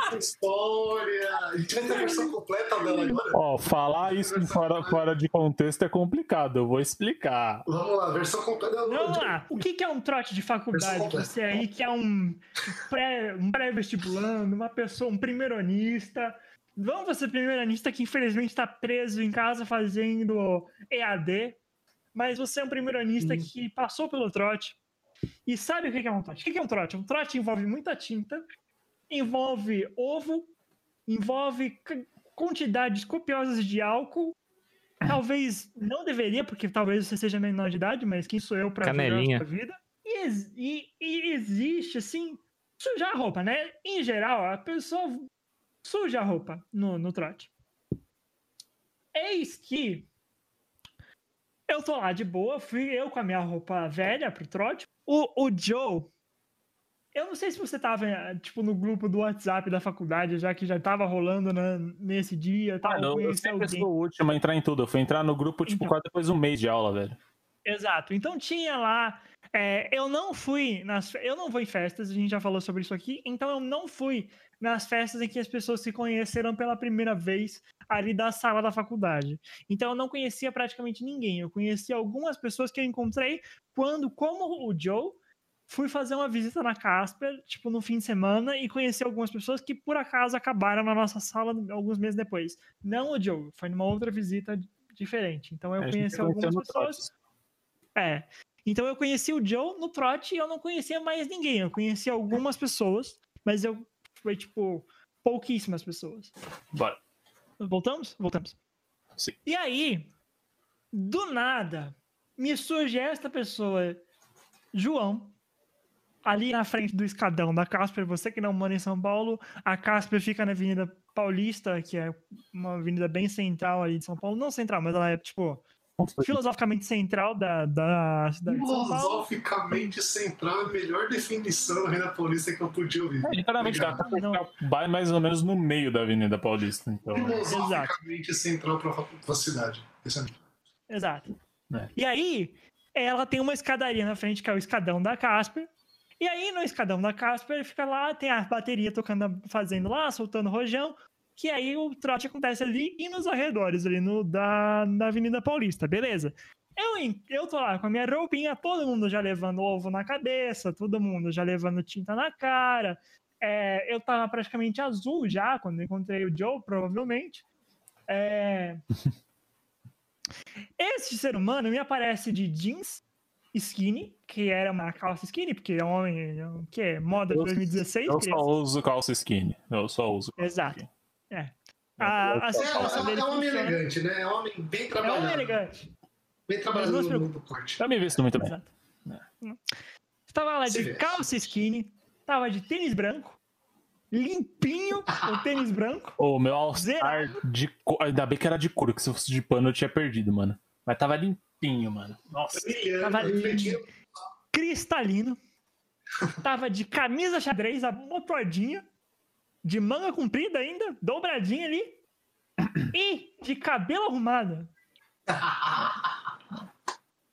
Essa 0.08 0.18
história. 0.18 1.38
A 1.52 1.58
gente 1.58 1.76
vai 1.76 1.84
ter 1.86 1.94
a 1.94 1.98
versão 2.00 2.32
completa 2.32 2.80
dela 2.84 3.04
agora. 3.06 3.32
Ó, 3.36 3.58
falar 3.60 4.14
isso 4.16 4.46
fora, 4.48 4.84
fora 4.84 5.16
de 5.16 5.30
contexto 5.30 5.84
é 5.86 5.90
complicado, 5.90 6.58
eu 6.58 6.68
vou 6.68 6.80
explicar. 6.82 7.64
Vamos 7.68 7.96
lá, 7.98 8.10
versão 8.12 8.42
completa. 8.42 8.76
Não, 8.76 8.90
Vamos 8.90 9.18
lá, 9.20 9.46
o 9.50 9.58
que 9.58 9.82
é 9.84 9.88
um 9.88 10.02
trote 10.02 10.34
de 10.34 10.42
faculdade? 10.42 11.16
Você 11.16 11.44
aí 11.44 11.68
que 11.68 11.84
é 11.84 11.90
um 11.90 12.36
pré- 12.90 13.36
um 13.36 13.52
pré-vestibulando, 13.52 14.56
uma 14.56 14.68
pessoa, 14.70 15.12
um 15.12 15.18
primeironista. 15.18 16.36
Vamos 16.84 17.06
você 17.06 17.28
primeironista 17.28 17.92
que 17.92 18.04
infelizmente 18.04 18.50
está 18.50 18.66
preso 18.66 19.22
em 19.22 19.32
casa 19.32 19.66
fazendo 19.66 20.66
EAD, 20.90 21.56
mas 22.14 22.38
você 22.38 22.62
é 22.62 22.64
um 22.64 22.70
primeironista 22.70 23.34
Hum. 23.34 23.38
que 23.38 23.70
passou 23.70 24.10
pelo 24.10 24.30
trote 24.32 24.76
e 25.46 25.56
sabe 25.58 25.90
o 25.90 25.92
que 25.92 26.08
é 26.08 26.12
um 26.12 26.24
trote. 26.24 26.42
O 26.50 26.52
que 26.54 26.58
é 26.58 26.62
um 26.62 26.68
trote? 26.68 26.98
Um 26.98 27.04
trote 27.04 27.38
envolve 27.38 27.66
muita 27.66 27.96
tinta, 27.96 28.44
envolve 29.10 29.88
ovo, 29.98 30.46
envolve 31.08 31.78
quantidades 32.36 33.06
copiosas 33.06 33.64
de 33.66 33.82
álcool. 33.82 34.36
Talvez 35.00 35.72
não 35.76 36.04
deveria, 36.06 36.44
porque 36.44 36.70
talvez 36.70 37.08
você 37.08 37.18
seja 37.18 37.40
menor 37.40 37.70
de 37.70 37.76
idade, 37.78 38.06
mas 38.06 38.28
quem 38.28 38.40
sou 38.40 38.58
eu 38.58 38.72
para 38.72 38.86
Canelinha. 38.86 39.38
a 39.38 39.40
sua 39.40 39.48
vida? 39.48 39.76
E, 40.06 40.28
e- 40.56 40.86
e 41.02 41.32
existe, 41.34 41.98
assim, 41.98 42.38
sujar 42.80 43.12
a 43.14 43.18
roupa, 43.18 43.44
né? 43.44 43.72
Em 43.86 44.04
geral, 44.04 44.46
a 44.46 44.58
pessoa 44.58 45.20
suja 45.86 46.20
a 46.22 46.24
roupa 46.24 46.64
no, 46.72 46.98
no 46.98 47.12
trote. 47.12 47.52
Eis 49.16 49.58
que 49.58 50.08
eu 51.70 51.82
tô 51.84 51.98
lá 51.98 52.12
de 52.12 52.24
boa, 52.24 52.60
fui 52.60 52.84
eu 52.92 53.10
com 53.10 53.20
a 53.20 53.24
minha 53.24 53.40
roupa 53.40 53.88
velha 53.88 54.32
pro 54.32 54.46
trote. 54.48 54.86
O, 55.06 55.46
o 55.46 55.50
Joe, 55.58 56.04
eu 57.14 57.26
não 57.26 57.36
sei 57.36 57.52
se 57.52 57.58
você 57.60 57.80
tava, 57.80 58.08
eh, 58.08 58.36
tipo, 58.36 58.62
no 58.64 58.76
grupo 58.76 59.08
do 59.10 59.20
WhatsApp 59.20 59.70
da 59.70 59.80
faculdade, 59.80 60.38
já 60.38 60.54
que 60.54 60.66
já 60.66 60.80
tava 60.80 61.06
rolando 61.06 61.54
né, 61.54 61.78
nesse 62.00 62.36
dia, 62.38 62.80
tava 62.80 62.96
Mano, 62.96 63.22
eu 63.22 63.34
sempre 63.34 63.64
alguém. 63.66 63.80
sou 63.80 63.90
o 63.90 63.98
último 64.00 64.32
a 64.32 64.36
entrar 64.36 64.56
em 64.56 64.62
tudo. 64.62 64.84
Eu 64.84 64.88
fui 64.88 65.00
entrar 65.02 65.24
no 65.24 65.36
grupo, 65.36 65.66
tipo, 65.66 65.84
Então. 65.84 65.88
quase 65.88 66.04
depois 66.04 66.26
de 66.28 66.32
um 66.32 66.38
mês 66.38 66.60
de 66.60 66.68
aula, 66.70 66.94
velho. 66.94 67.18
Exato. 67.66 68.14
Então 68.14 68.38
tinha 68.38 68.78
lá. 68.78 69.22
é, 69.54 69.90
eu 69.96 70.08
não 70.10 70.34
fui 70.34 70.84
nas. 70.84 71.14
Eu 71.16 71.36
não 71.36 71.50
vou 71.50 71.62
em 71.62 71.66
festas, 71.66 72.10
a 72.10 72.14
gente 72.14 72.30
já 72.30 72.40
falou 72.40 72.60
sobre 72.62 72.82
isso 72.82 72.94
aqui. 72.94 73.22
Então 73.26 73.50
eu 73.50 73.60
não 73.60 73.88
fui 73.88 74.30
nas 74.62 74.86
festas 74.86 75.20
em 75.22 75.28
que 75.28 75.40
as 75.40 75.48
pessoas 75.48 75.82
se 75.82 75.92
conheceram 75.92 76.56
pela 76.56 76.78
primeira 76.78 77.16
vez 77.16 77.64
ali 77.90 78.14
da 78.14 78.32
sala 78.32 78.62
da 78.62 78.72
faculdade. 78.72 79.40
Então 79.68 79.90
eu 79.90 79.96
não 79.96 80.08
conhecia 80.08 80.52
praticamente 80.52 81.04
ninguém. 81.04 81.40
Eu 81.40 81.50
conhecia 81.50 81.96
algumas 81.96 82.38
pessoas 82.38 82.72
que 82.72 82.80
eu 82.80 82.84
encontrei 82.84 83.42
quando, 83.76 84.10
como 84.10 84.70
o 84.70 84.80
Joe, 84.80 85.12
fui 85.68 85.90
fazer 85.90 86.16
uma 86.16 86.30
visita 86.30 86.62
na 86.62 86.76
Casper, 86.76 87.42
tipo, 87.46 87.70
no 87.70 87.82
fim 87.82 87.98
de 87.98 88.04
semana, 88.04 88.56
e 88.58 88.70
conheci 88.70 89.04
algumas 89.04 89.32
pessoas 89.32 89.62
que 89.62 89.74
por 89.74 89.98
acaso 89.98 90.38
acabaram 90.38 90.84
na 90.84 90.94
nossa 90.94 91.20
sala 91.20 91.54
alguns 91.72 91.98
meses 91.98 92.16
depois. 92.16 92.58
Não 92.84 93.14
o 93.14 93.22
Joe, 93.22 93.50
foi 93.54 93.70
numa 93.70 93.86
outra 93.86 94.12
visita 94.12 94.60
diferente. 94.94 95.56
Então 95.56 95.76
eu 95.76 95.84
gente 95.84 95.94
conheci 95.94 96.22
algumas 96.22 96.56
pessoas. 96.56 97.12
É. 97.96 98.24
Então 98.66 98.86
eu 98.86 98.96
conheci 98.96 99.34
o 99.34 99.44
Joe 99.44 99.80
no 99.80 99.90
trote 99.90 100.36
e 100.36 100.38
eu 100.38 100.48
não 100.48 100.60
conhecia 100.60 101.00
mais 101.00 101.28
ninguém. 101.28 101.60
Eu 101.60 101.72
conheci 101.72 102.10
algumas 102.10 102.56
pessoas, 102.56 103.20
mas 103.44 103.64
eu 103.64 103.84
foi 104.22 104.36
tipo 104.36 104.86
pouquíssimas 105.24 105.84
pessoas. 105.84 106.32
Bora. 106.74 106.98
Voltamos? 107.60 108.16
Voltamos. 108.20 108.58
Sim. 109.18 109.34
E 109.46 109.56
aí, 109.56 110.10
do 110.92 111.32
nada, 111.32 111.96
me 112.38 112.56
surge 112.58 112.98
esta 112.98 113.30
pessoa, 113.30 113.96
João, 114.74 115.32
ali 116.24 116.52
na 116.52 116.64
frente 116.64 116.96
do 116.96 117.04
escadão 117.04 117.54
da 117.54 117.66
Casper. 117.66 118.06
Você 118.06 118.32
que 118.32 118.42
não 118.42 118.54
mora 118.54 118.74
em 118.74 118.80
São 118.80 119.00
Paulo, 119.00 119.40
a 119.64 119.78
Casper 119.78 120.22
fica 120.22 120.46
na 120.46 120.52
Avenida 120.52 120.88
Paulista, 121.14 121.82
que 121.82 121.98
é 121.98 122.14
uma 122.54 122.76
avenida 122.76 123.08
bem 123.08 123.28
central 123.28 123.84
ali 123.84 124.00
de 124.00 124.06
São 124.06 124.16
Paulo. 124.16 124.38
Não 124.38 124.50
central, 124.50 124.82
mas 124.82 124.96
ela 124.96 125.10
é, 125.10 125.18
tipo, 125.18 125.64
filosoficamente 126.24 126.86
central 126.86 127.36
da, 127.36 127.66
da 127.66 128.32
cidade 128.32 128.60
de 128.60 128.68
São 128.68 128.88
Paulo. 128.88 129.02
Filosoficamente 129.02 130.02
central 130.02 130.62
é 130.62 130.66
a 130.66 130.70
melhor 130.70 131.10
definição 131.10 131.84
da 131.84 131.90
Avenida 131.90 132.10
Paulista 132.10 132.54
que 132.54 132.62
eu 132.62 132.70
podia 132.70 133.04
ouvir. 133.04 133.26
É, 133.26 133.36
literalmente, 133.36 133.80
dá 133.80 133.94
pra 133.94 134.10
vai 134.70 134.88
mais 134.88 135.12
ou 135.12 135.20
menos 135.20 135.44
no 135.44 135.56
meio 135.56 135.92
da 135.92 136.02
Avenida 136.02 136.38
Paulista. 136.38 136.92
Então, 136.92 137.16
Filosoficamente 137.16 138.34
central 138.34 138.80
pra, 138.80 139.04
pra 139.26 139.36
cidade. 139.36 139.84
Esse 140.06 140.20
é 140.20 140.26
Exato. 140.90 141.40
É. 141.74 141.88
E 141.96 142.06
aí, 142.06 142.54
ela 142.94 143.26
tem 143.26 143.40
uma 143.40 143.54
escadaria 143.54 144.06
na 144.06 144.16
frente, 144.16 144.44
que 144.44 144.50
é 144.50 144.54
o 144.54 144.58
escadão 144.58 145.02
da 145.02 145.16
Casper. 145.16 145.68
E 146.20 146.28
aí, 146.28 146.52
no 146.52 146.62
escadão 146.62 147.02
da 147.02 147.14
Casper, 147.14 147.66
fica 147.66 147.86
lá, 147.86 148.14
tem 148.14 148.30
a 148.30 148.42
bateria 148.42 148.92
tocando, 148.92 149.42
fazendo 149.48 149.90
lá, 149.90 150.12
soltando 150.12 150.50
rojão. 150.50 150.96
Que 151.36 151.50
aí 151.50 151.76
o 151.76 151.94
trote 151.96 152.28
acontece 152.28 152.62
ali 152.64 152.96
e 153.00 153.10
nos 153.10 153.26
arredores, 153.26 153.86
ali 153.86 154.00
no, 154.00 154.24
da, 154.24 154.86
da 154.86 155.08
Avenida 155.08 155.42
Paulista, 155.42 155.88
beleza? 155.88 156.34
Eu, 156.78 157.14
eu 157.30 157.48
tô 157.48 157.58
lá 157.60 157.78
com 157.80 157.88
a 157.88 157.90
minha 157.90 158.06
roupinha, 158.06 158.56
todo 158.56 158.86
mundo 158.88 159.10
já 159.10 159.20
levando 159.20 159.60
ovo 159.62 159.90
na 159.90 160.04
cabeça, 160.04 160.72
todo 160.74 161.00
mundo 161.02 161.32
já 161.32 161.44
levando 161.44 161.82
tinta 161.84 162.16
na 162.16 162.32
cara. 162.32 162.98
É, 163.42 163.94
eu 163.94 164.00
tava 164.00 164.30
praticamente 164.30 164.80
azul 164.82 165.28
já 165.28 165.58
quando 165.60 165.82
encontrei 165.82 166.24
o 166.26 166.36
Joe, 166.38 166.62
provavelmente. 166.64 167.44
É, 168.08 168.78
Esse 170.78 171.18
ser 171.18 171.36
humano 171.36 171.70
me 171.70 171.78
aparece 171.78 172.32
de 172.32 172.48
jeans 172.48 173.04
skinny, 173.54 174.16
que 174.26 174.50
era 174.50 174.72
uma 174.72 174.94
calça 174.94 175.26
skinny, 175.26 175.54
porque 175.54 175.74
é 175.74 175.84
homem, 175.84 176.40
é 176.40 176.46
que 176.72 176.82
é 176.82 177.00
moda 177.00 177.34
de 177.34 177.40
Eu- 177.40 177.46
2016. 177.46 178.08
eu 178.08 178.22
só 178.22 178.38
uso 178.38 178.82
calça 178.82 179.12
skinny. 179.12 179.56
Eu 179.70 179.90
só 179.90 180.12
uso. 180.14 180.32
calça 180.32 180.46
Exato. 180.54 180.80
skinny. 180.80 180.90
É. 181.32 181.50
A, 182.00 182.46
a 182.46 182.48
É, 182.48 182.54
situação 182.54 183.04
é, 183.04 183.06
dele 183.06 183.22
é 183.22 183.24
homem 183.26 183.50
funciona. 183.50 183.70
elegante, 183.72 184.02
né? 184.04 184.22
É 184.22 184.28
homem 184.28 184.54
bem 184.58 184.82
É 184.84 184.88
trabalhado. 184.90 185.22
homem 185.22 185.34
elegante. 185.34 185.94
Bem 186.48 186.60
trabalhado 186.62 187.02
no, 187.02 187.20
no 187.20 187.42
corte. 187.42 187.78
Tá 187.78 187.88
me 187.88 187.98
vestindo 188.00 188.24
muito 188.24 188.38
bem. 188.40 188.48
Exato. 188.48 188.72
Estava 190.28 190.58
lá 190.60 190.68
de 190.68 190.94
calça 190.96 191.36
skinny, 191.36 191.92
tava 192.26 192.50
de 192.50 192.62
tênis 192.62 192.94
branco, 192.94 193.38
limpinho 194.12 195.00
o 195.00 195.04
tênis 195.44 195.72
branco. 195.72 196.14
O 196.18 196.40
meu 196.40 196.54
All-Star 196.56 197.30
de 197.50 197.68
couro. 197.84 198.04
Ainda 198.04 198.26
bem 198.26 198.38
que 198.38 198.48
era 198.48 198.58
de 198.58 198.70
couro, 198.70 198.94
que 198.94 199.02
se 199.02 199.12
fosse 199.12 199.32
de 199.32 199.42
pano 199.42 199.70
eu 199.70 199.74
tinha 199.74 199.90
perdido, 199.90 200.32
mano. 200.34 200.58
Mas 200.86 200.98
tava 200.98 201.16
limpinho, 201.16 201.92
mano. 201.92 202.18
Nossa. 202.32 202.60
Brilhando, 202.62 203.02
Tava 203.12 203.28
refletindo. 203.28 203.86
cristalino. 204.52 205.38
Tava 206.44 206.70
de 206.70 206.84
camisa 206.86 207.40
xadrez 207.40 207.84
amontoadinha, 207.84 208.86
de 209.64 209.80
manga 209.80 210.12
comprida 210.12 210.60
ainda, 210.60 210.96
dobradinha 211.02 211.66
ali, 211.66 211.82
e 212.96 213.36
de 213.44 213.56
cabelo 213.56 214.06
arrumado. 214.06 214.68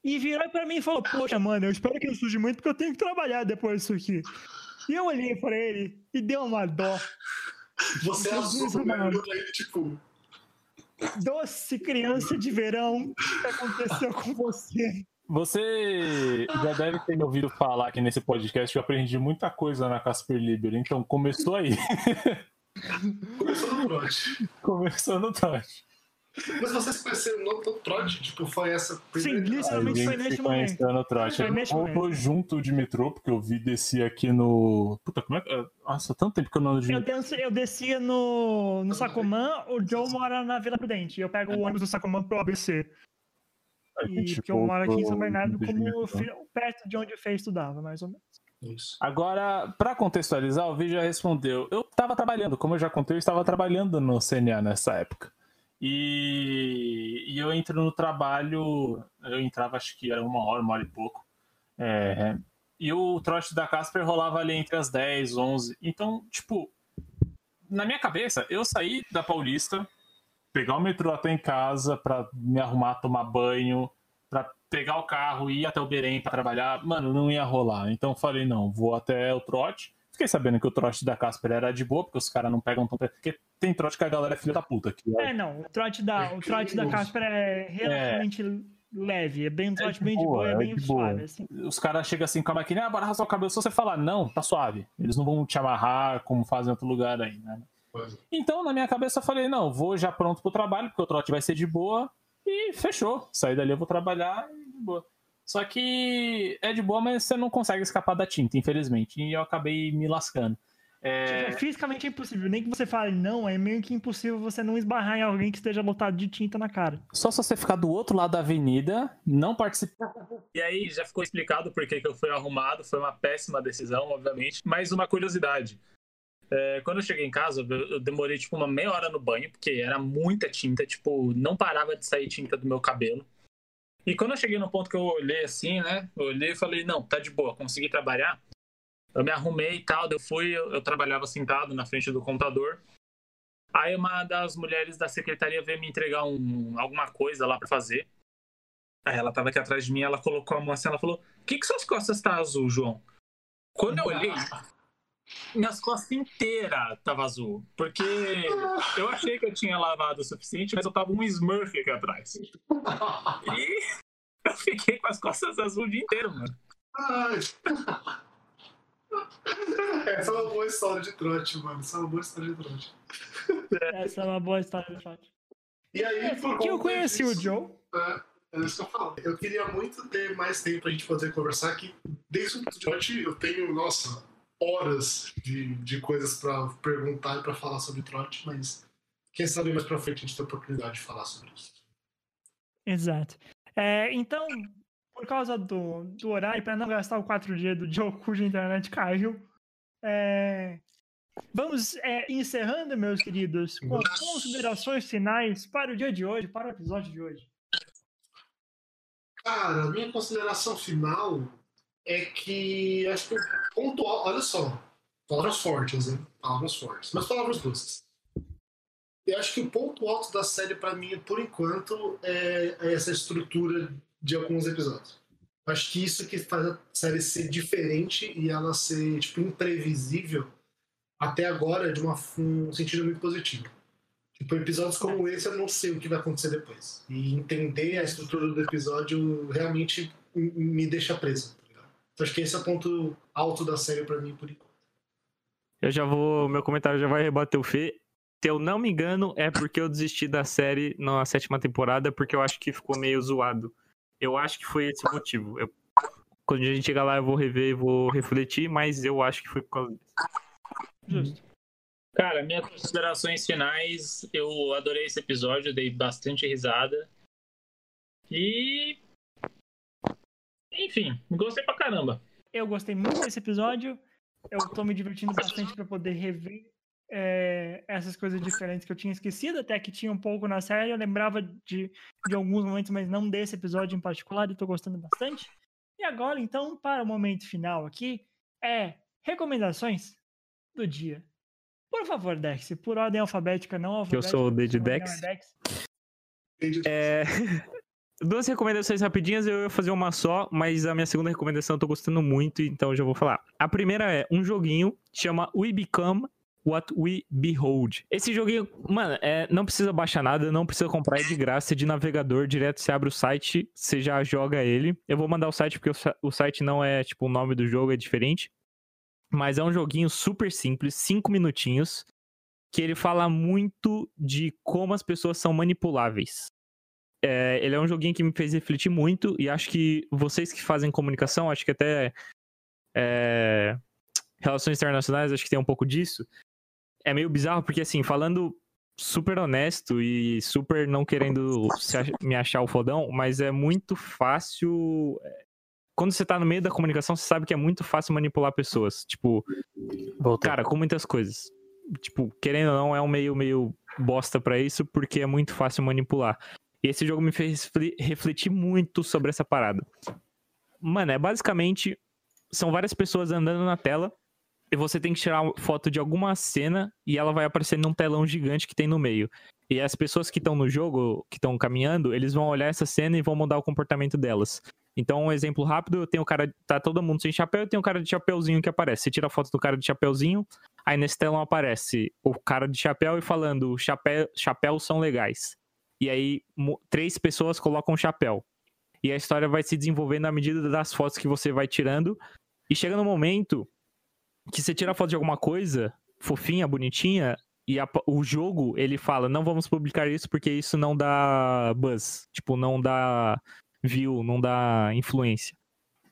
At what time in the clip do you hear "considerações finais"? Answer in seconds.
204.18-205.66, 262.68-264.28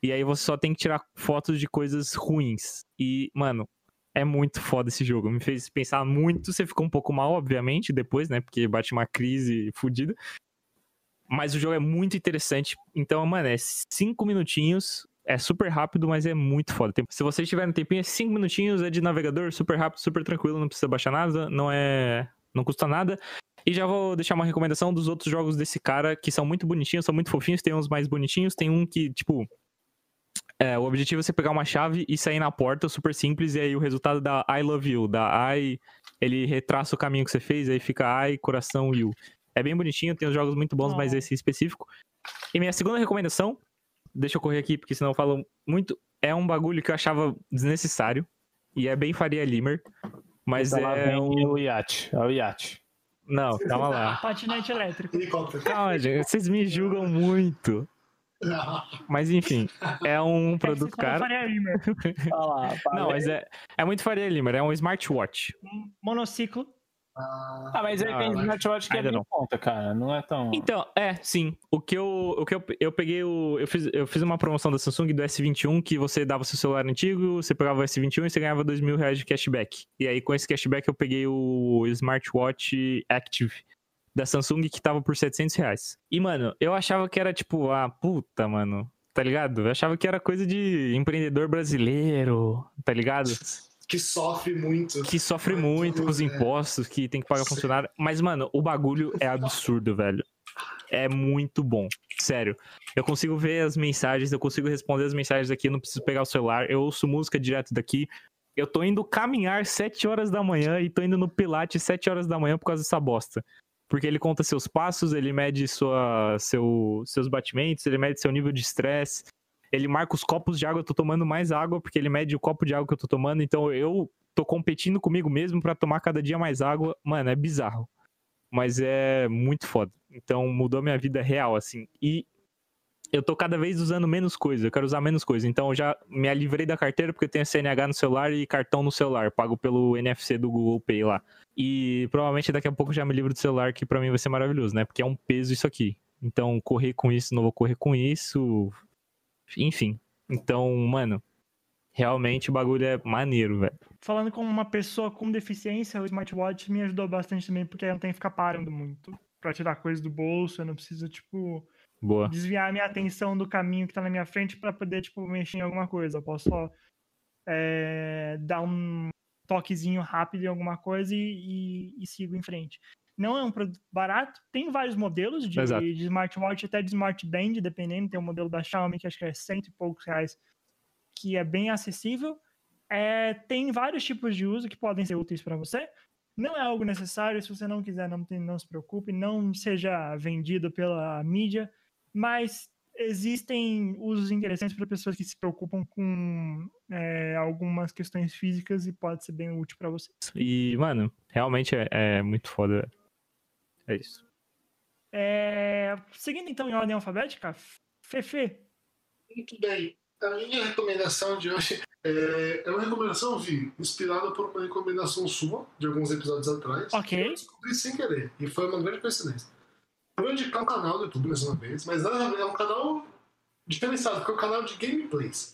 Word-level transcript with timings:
E 0.03 0.11
aí 0.11 0.23
você 0.23 0.43
só 0.43 0.55
tem 0.55 0.73
que 0.73 0.79
tirar 0.79 1.03
fotos 1.15 1.59
de 1.59 1.67
coisas 1.67 2.13
ruins. 2.13 2.85
E, 2.99 3.31
mano, 3.33 3.67
é 4.17 4.25
muito 4.25 4.59
foda 4.59 4.89
esse 4.89 5.05
jogo. 5.05 5.29
Me 5.29 5.39
fez 5.39 5.69
pensar 5.69 6.03
muito. 6.03 6.51
Você 6.51 6.65
ficou 6.65 6.83
um 6.83 6.89
pouco 6.89 7.13
mal, 7.13 7.33
obviamente, 7.33 7.93
depois, 7.93 8.29
né? 8.29 8.41
Porque 8.41 8.67
bate 8.67 8.91
uma 8.91 9.05
crise 9.05 9.71
fodida. 9.75 10.15
Mas 11.29 11.53
o 11.53 11.59
jogo 11.59 11.75
é 11.75 11.79
muito 11.79 12.17
interessante. 12.17 12.75
Então, 12.95 13.23
mano, 13.27 13.47
é 13.47 13.55
cinco 13.57 14.25
minutinhos. 14.25 15.05
É 15.23 15.37
super 15.37 15.69
rápido, 15.69 16.07
mas 16.07 16.25
é 16.25 16.33
muito 16.33 16.73
foda. 16.73 16.93
Se 17.11 17.21
vocês 17.21 17.47
tiverem 17.47 17.69
um 17.69 17.73
tempinho, 17.73 17.99
é 17.99 18.03
cinco 18.03 18.33
minutinhos, 18.33 18.81
é 18.81 18.89
de 18.89 19.01
navegador, 19.01 19.51
super 19.51 19.77
rápido, 19.77 19.99
super 19.99 20.23
tranquilo, 20.23 20.57
não 20.57 20.69
precisa 20.69 20.87
baixar 20.87 21.11
nada, 21.11 21.49
não 21.49 21.69
é. 21.71 22.27
não 22.55 22.63
custa 22.63 22.87
nada. 22.87 23.19
E 23.65 23.73
já 23.73 23.85
vou 23.85 24.15
deixar 24.15 24.35
uma 24.35 24.45
recomendação 24.45 24.93
dos 24.93 25.09
outros 25.09 25.29
jogos 25.29 25.57
desse 25.57 25.79
cara, 25.79 26.15
que 26.15 26.31
são 26.31 26.45
muito 26.45 26.65
bonitinhos, 26.65 27.05
são 27.05 27.13
muito 27.13 27.29
fofinhos, 27.29 27.61
tem 27.61 27.73
uns 27.73 27.89
mais 27.89 28.07
bonitinhos, 28.07 28.55
tem 28.55 28.69
um 28.69 28.85
que, 28.85 29.11
tipo. 29.13 29.45
É, 30.59 30.77
o 30.77 30.83
objetivo 30.83 31.19
é 31.19 31.23
você 31.23 31.31
pegar 31.33 31.51
uma 31.51 31.65
chave 31.65 32.05
e 32.07 32.17
sair 32.17 32.39
na 32.39 32.51
porta, 32.51 32.89
super 32.89 33.13
simples, 33.13 33.55
e 33.55 33.59
aí 33.59 33.75
o 33.75 33.79
resultado 33.79 34.19
da 34.19 34.45
I 34.49 34.61
love 34.61 34.89
you, 34.89 35.07
da 35.07 35.55
I, 35.55 35.79
ele 36.19 36.45
retraça 36.45 36.95
o 36.95 36.97
caminho 36.97 37.23
que 37.25 37.31
você 37.31 37.39
fez, 37.39 37.69
aí 37.69 37.79
fica 37.79 38.29
I, 38.29 38.37
coração, 38.37 38.93
you. 38.93 39.11
É 39.53 39.61
bem 39.61 39.75
bonitinho, 39.75 40.15
tem 40.15 40.27
uns 40.27 40.33
jogos 40.33 40.55
muito 40.55 40.75
bons, 40.75 40.95
mas 40.95 41.13
Oh. 41.13 41.17
esse 41.17 41.33
específico. 41.33 41.87
E 42.53 42.59
minha 42.59 42.73
segunda 42.73 42.97
recomendação, 42.97 43.57
deixa 44.13 44.37
eu 44.37 44.41
correr 44.41 44.57
aqui, 44.57 44.77
porque 44.77 44.95
senão 44.95 45.11
eu 45.11 45.15
falo 45.15 45.45
muito, 45.67 45.97
é 46.21 46.33
um 46.33 46.45
bagulho 46.45 46.81
que 46.81 46.89
eu 46.91 46.95
achava 46.95 47.35
desnecessário, 47.51 48.25
e 48.75 48.87
é 48.87 48.95
bem 48.95 49.13
Faria 49.13 49.45
Limer, 49.45 49.81
mas 50.45 50.71
Então 50.71 50.83
lá 50.83 50.97
é 50.97 51.07
vem 51.07 51.19
um... 51.19 51.51
o 51.51 51.57
iate. 51.57 52.09
É 52.15 52.19
o 52.19 52.29
iate. 52.31 52.81
Não, 53.27 53.57
calma 53.57 53.89
lá. 53.89 54.15
Patinete 54.17 54.71
elétrico. 54.71 55.15
Helicóptero. 55.17 55.63
Calma, 55.63 55.99
gente, 55.99 56.27
vocês 56.27 56.47
me 56.47 56.65
julgam 56.65 57.05
muito. 57.05 57.87
Mas 59.09 59.29
enfim, 59.31 59.67
é 60.05 60.21
um 60.21 60.57
produto 60.57 60.87
É 60.87 60.89
você 60.89 60.95
falou 60.95 61.19
caro. 61.19 61.19
Faria 61.19 61.45
Limer. 61.47 61.81
Olha 62.31 62.45
lá, 62.45 62.75
Não, 62.93 63.07
mas 63.09 63.27
é, 63.27 63.45
é 63.77 63.83
muito 63.85 64.03
Faria 64.03 64.29
Limer, 64.29 64.55
é 64.55 64.61
um 64.61 64.71
smartwatch. 64.71 65.53
Monociclo. 66.03 66.67
Ah, 67.19 67.71
Ah, 67.73 67.81
mas 67.81 68.03
aí 68.03 68.13
Ah, 68.13 68.17
tem 68.19 68.31
smartwatch 68.31 68.89
que 68.89 68.97
é 68.97 69.11
não. 69.11 69.25
conta, 69.27 69.57
cara. 69.57 69.91
Não 69.95 70.13
é 70.15 70.21
tão. 70.21 70.51
Então, 70.53 70.85
é, 70.95 71.15
sim. 71.15 71.57
O 71.71 71.81
que 71.81 71.97
eu, 71.97 72.35
o 72.37 72.45
que 72.45 72.53
eu, 72.53 72.63
eu 72.79 72.91
peguei 72.91 73.23
o. 73.23 73.57
Eu 73.59 73.67
fiz, 73.67 73.89
eu 73.91 74.05
fiz 74.05 74.21
uma 74.21 74.37
promoção 74.37 74.71
da 74.71 74.77
Samsung 74.77 75.07
do 75.15 75.23
S21 75.23 75.81
que 75.81 75.97
você 75.97 76.23
dava 76.23 76.43
seu 76.43 76.59
celular 76.59 76.85
antigo, 76.85 77.37
você 77.41 77.55
pegava 77.55 77.81
o 77.81 77.83
S21 77.83 78.25
e 78.25 78.29
você 78.29 78.39
ganhava 78.39 78.63
dois 78.63 78.79
mil 78.79 78.97
reais 78.97 79.17
de 79.17 79.25
cashback. 79.25 79.85
E 79.99 80.07
aí, 80.07 80.21
com 80.21 80.35
esse 80.35 80.47
cashback, 80.47 80.87
eu 80.87 80.93
peguei 80.93 81.25
o 81.25 81.85
Smartwatch 81.87 83.03
Active 83.09 83.53
da 84.17 84.25
Samsung 84.25 84.67
que 84.67 84.81
tava 84.81 84.99
por 84.99 85.15
700 85.15 85.55
reais. 85.55 85.97
E, 86.11 86.19
mano, 86.19 86.55
eu 86.59 86.73
achava 86.73 87.07
que 87.07 87.19
era 87.19 87.31
tipo, 87.31 87.69
ah, 87.71 87.87
puta, 87.87 88.47
mano. 88.47 88.91
Tá 89.13 89.21
ligado? 89.21 89.61
Eu 89.61 89.71
achava 89.71 89.95
que 89.95 90.07
era 90.07 90.19
coisa 90.19 90.45
de 90.45 90.93
empreendedor 90.95 91.47
brasileiro, 91.47 92.65
tá 92.83 92.93
ligado? 92.93 93.29
que 93.87 93.99
sofre 93.99 94.55
muito. 94.55 95.03
que 95.03 95.19
sofre 95.19 95.53
Mas 95.53 95.63
muito 95.63 96.03
com 96.03 96.09
os 96.09 96.19
é. 96.19 96.23
impostos, 96.23 96.87
que 96.87 97.07
tem 97.07 97.21
que 97.21 97.27
pagar 97.27 97.45
funcionário. 97.45 97.87
Mas, 97.97 98.19
mano, 98.19 98.49
o 98.51 98.61
bagulho 98.61 99.13
é 99.19 99.27
absurdo, 99.29 99.95
velho. 99.95 100.23
É 100.89 101.07
muito 101.07 101.63
bom. 101.63 101.87
Sério. 102.19 102.55
Eu 102.95 103.03
consigo 103.03 103.37
ver 103.37 103.61
as 103.61 103.77
mensagens, 103.77 104.31
eu 104.31 104.39
consigo 104.39 104.67
responder 104.67 105.05
as 105.05 105.13
mensagens 105.13 105.51
aqui, 105.51 105.67
eu 105.67 105.71
não 105.71 105.79
preciso 105.79 106.03
pegar 106.03 106.23
o 106.23 106.25
celular. 106.25 106.69
Eu 106.71 106.81
ouço 106.81 107.07
música 107.07 107.39
direto 107.39 107.71
daqui. 107.71 108.07
Eu 108.55 108.65
tô 108.65 108.83
indo 108.83 109.03
caminhar 109.03 109.63
7 109.67 110.07
horas 110.07 110.31
da 110.31 110.41
manhã 110.41 110.79
e 110.81 110.89
tô 110.89 111.03
indo 111.03 111.17
no 111.17 111.29
Pilates 111.29 111.83
7 111.83 112.09
horas 112.09 112.25
da 112.25 112.39
manhã 112.39 112.57
por 112.57 112.65
causa 112.65 112.81
dessa 112.81 112.99
bosta. 112.99 113.45
Porque 113.87 114.05
ele 114.05 114.19
conta 114.19 114.43
seus 114.43 114.67
passos, 114.67 115.13
ele 115.13 115.31
mede 115.31 115.67
sua, 115.67 116.37
seu, 116.39 117.03
seus 117.05 117.27
batimentos, 117.27 117.85
ele 117.85 117.97
mede 117.97 118.19
seu 118.19 118.31
nível 118.31 118.51
de 118.51 118.61
estresse. 118.61 119.23
Ele 119.71 119.87
marca 119.87 120.15
os 120.15 120.23
copos 120.23 120.59
de 120.59 120.65
água, 120.65 120.79
eu 120.79 120.83
tô 120.83 120.93
tomando 120.93 121.25
mais 121.25 121.51
água, 121.51 121.81
porque 121.81 121.97
ele 121.99 122.09
mede 122.09 122.35
o 122.35 122.39
copo 122.39 122.65
de 122.65 122.73
água 122.73 122.87
que 122.87 122.93
eu 122.93 122.97
tô 122.97 123.07
tomando. 123.07 123.41
Então 123.41 123.71
eu 123.71 124.09
tô 124.35 124.45
competindo 124.45 124.99
comigo 124.99 125.29
mesmo 125.29 125.61
pra 125.61 125.75
tomar 125.75 125.99
cada 125.99 126.21
dia 126.21 126.37
mais 126.37 126.61
água. 126.61 126.95
Mano, 127.03 127.29
é 127.29 127.35
bizarro. 127.35 127.87
Mas 128.51 128.79
é 128.79 129.27
muito 129.27 129.67
foda. 129.67 129.91
Então 130.11 130.47
mudou 130.47 130.81
minha 130.81 130.97
vida 130.97 131.21
real, 131.21 131.55
assim. 131.55 131.87
E 132.01 132.25
eu 133.11 133.23
tô 133.23 133.35
cada 133.35 133.57
vez 133.57 133.79
usando 133.79 134.07
menos 134.07 134.35
coisa, 134.35 134.67
eu 134.67 134.71
quero 134.71 134.85
usar 134.85 135.01
menos 135.01 135.23
coisa. 135.23 135.47
Então 135.47 135.69
eu 135.69 135.75
já 135.75 135.97
me 136.09 136.33
livrei 136.33 136.65
da 136.65 136.77
carteira 136.77 137.13
porque 137.13 137.25
eu 137.25 137.29
tenho 137.29 137.45
CNH 137.45 137.87
no 137.87 137.93
celular 137.93 138.31
e 138.31 138.45
cartão 138.45 138.83
no 138.83 138.91
celular. 138.91 139.31
Pago 139.31 139.57
pelo 139.57 139.95
NFC 139.97 140.37
do 140.37 140.51
Google 140.51 140.79
Pay 140.79 141.03
lá. 141.03 141.21
E 141.55 142.07
provavelmente 142.11 142.51
daqui 142.51 142.67
a 142.67 142.71
pouco 142.71 142.93
já 142.93 143.05
me 143.05 143.13
livro 143.13 143.33
do 143.33 143.39
celular, 143.39 143.73
que 143.73 143.85
pra 143.85 143.99
mim 143.99 144.09
vai 144.09 144.19
ser 144.19 144.29
maravilhoso, 144.29 144.75
né? 144.75 144.85
Porque 144.85 145.01
é 145.01 145.05
um 145.05 145.15
peso 145.15 145.53
isso 145.53 145.65
aqui. 145.65 145.97
Então 146.21 146.59
correr 146.61 146.93
com 146.93 147.11
isso, 147.11 147.33
não 147.33 147.43
vou 147.43 147.51
correr 147.51 147.75
com 147.75 147.95
isso. 147.95 148.71
Enfim. 149.57 149.99
Então, 150.29 150.75
mano, 150.75 151.23
realmente 151.91 152.49
o 152.49 152.53
bagulho 152.53 152.85
é 152.85 153.01
maneiro, 153.03 153.59
velho. 153.59 153.79
Falando 154.01 154.31
com 154.31 154.41
uma 154.41 154.65
pessoa 154.65 155.09
com 155.09 155.31
deficiência, 155.31 156.01
o 156.01 156.05
smartwatch 156.05 156.71
me 156.71 156.81
ajudou 156.81 157.07
bastante 157.07 157.47
também, 157.47 157.65
porque 157.65 157.85
eu 157.85 157.89
não 157.89 157.99
tenho 157.99 158.13
que 158.13 158.17
ficar 158.17 158.31
parando 158.31 158.69
muito 158.69 159.17
pra 159.39 159.53
tirar 159.53 159.77
coisa 159.77 160.01
do 160.01 160.09
bolso, 160.09 160.61
eu 160.61 160.65
não 160.65 160.75
preciso, 160.75 161.07
tipo, 161.07 161.65
Boa. 162.01 162.29
desviar 162.29 162.69
a 162.69 162.71
minha 162.71 162.85
atenção 162.85 163.37
do 163.37 163.47
caminho 163.47 163.87
que 163.87 163.93
tá 163.93 164.01
na 164.01 164.09
minha 164.09 164.25
frente 164.25 164.55
pra 164.57 164.71
poder, 164.71 165.01
tipo, 165.01 165.25
mexer 165.27 165.57
em 165.57 165.61
alguma 165.61 165.87
coisa. 165.87 166.17
Eu 166.19 166.21
posso 166.23 166.49
só 166.49 166.71
é, 167.47 168.37
dar 168.41 168.61
um 168.61 169.09
toquezinho 169.47 170.01
rápido 170.01 170.43
em 170.43 170.47
alguma 170.47 170.77
coisa 170.77 171.15
e, 171.15 171.17
e- 171.97 172.03
e 172.03 172.07
sigo 172.07 172.35
em 172.35 172.41
frente. 172.41 172.79
Não 173.17 173.37
é 173.37 173.43
um 173.43 173.51
produto 173.51 173.79
barato, 173.91 174.39
tem 174.51 174.69
vários 174.69 174.95
modelos 174.95 175.49
de, 175.49 175.59
Exato. 175.59 175.81
de 175.83 176.03
smartwatch, 176.03 176.65
até 176.65 176.81
de 176.81 176.89
smartband, 176.89 177.53
dependendo. 177.61 178.09
Tem 178.09 178.19
um 178.19 178.23
modelo 178.23 178.49
da 178.49 178.61
Xiaomi 178.61 178.99
que 178.99 179.07
acho 179.07 179.17
que 179.17 179.25
é 179.25 179.33
cento 179.33 179.67
e 179.67 179.71
poucos 179.71 180.05
reais, 180.05 180.37
que 181.17 181.35
é 181.35 181.43
bem 181.43 181.69
acessível. 181.71 182.37
É, 182.89 183.33
tem 183.33 183.71
vários 183.71 184.03
tipos 184.03 184.35
de 184.35 184.45
uso 184.45 184.69
que 184.69 184.77
podem 184.77 185.03
ser 185.05 185.15
úteis 185.15 185.41
para 185.41 185.55
você. 185.55 185.89
Não 186.37 186.55
é 186.55 186.61
algo 186.61 186.83
necessário, 186.83 187.41
se 187.41 187.49
você 187.49 187.67
não 187.67 187.81
quiser, 187.81 188.07
não, 188.07 188.23
tem- 188.23 188.39
não 188.39 188.59
se 188.59 188.67
preocupe, 188.67 189.11
não 189.11 189.51
seja 189.53 190.15
vendido 190.17 190.69
pela 190.69 191.23
mídia, 191.23 191.71
mas 192.17 192.67
existem 192.95 193.95
usos 193.99 194.31
interessantes 194.31 194.75
para 194.75 194.87
pessoas 194.87 195.15
que 195.15 195.23
se 195.23 195.37
preocupam 195.37 195.85
com 195.85 196.67
é, 196.89 197.35
algumas 197.35 197.91
questões 197.91 198.33
físicas 198.33 198.87
e 198.87 198.91
pode 198.91 199.23
ser 199.23 199.33
bem 199.33 199.51
útil 199.51 199.77
para 199.77 199.91
você. 199.91 200.11
E, 200.35 200.75
mano, 200.77 201.13
realmente 201.29 201.75
é, 201.75 201.87
é 201.91 202.21
muito 202.23 202.49
foda. 202.49 202.77
velho. 202.77 202.91
É 203.87 203.95
isso. 203.95 204.25
É, 205.13 205.95
seguindo 206.11 206.49
então 206.49 206.67
em 206.67 206.73
ordem 206.73 206.95
alfabética, 206.95 207.55
Fefe, 208.01 208.57
Muito 209.35 209.59
bem. 209.59 209.95
A 210.21 210.31
minha 210.31 210.65
recomendação 210.65 211.37
de 211.37 211.51
hoje 211.51 211.79
é, 212.03 212.63
é 212.65 212.71
uma 212.71 212.81
recomendação, 212.81 213.37
Vi, 213.37 213.71
inspirada 213.77 214.31
por 214.31 214.49
uma 214.49 214.61
recomendação 214.63 215.27
sua, 215.27 215.67
de 215.77 215.85
alguns 215.85 216.09
episódios 216.09 216.47
atrás. 216.47 216.91
Ok. 216.93 217.09
que 217.09 217.27
Eu 217.27 217.33
descobri 217.33 217.75
sem 217.75 217.95
querer. 217.95 218.31
E 218.39 218.47
foi 218.47 218.67
uma 218.67 218.81
grande 218.81 219.01
coincidência. 219.01 219.47
Eu 220.17 220.23
vou 220.23 220.33
indicar 220.33 220.63
um 220.63 220.65
canal 220.65 220.97
do 220.97 221.05
YouTube 221.05 221.27
mais 221.27 221.43
uma 221.43 221.55
vez, 221.55 221.85
mas 221.85 222.03
é 222.03 222.07
é 222.09 222.45
um 222.45 222.53
canal 222.53 223.05
diferenciado, 223.67 224.17
porque 224.17 224.31
é 224.31 224.33
um 224.33 224.37
canal 224.37 224.63
de 224.63 224.75
gameplays. 224.75 225.53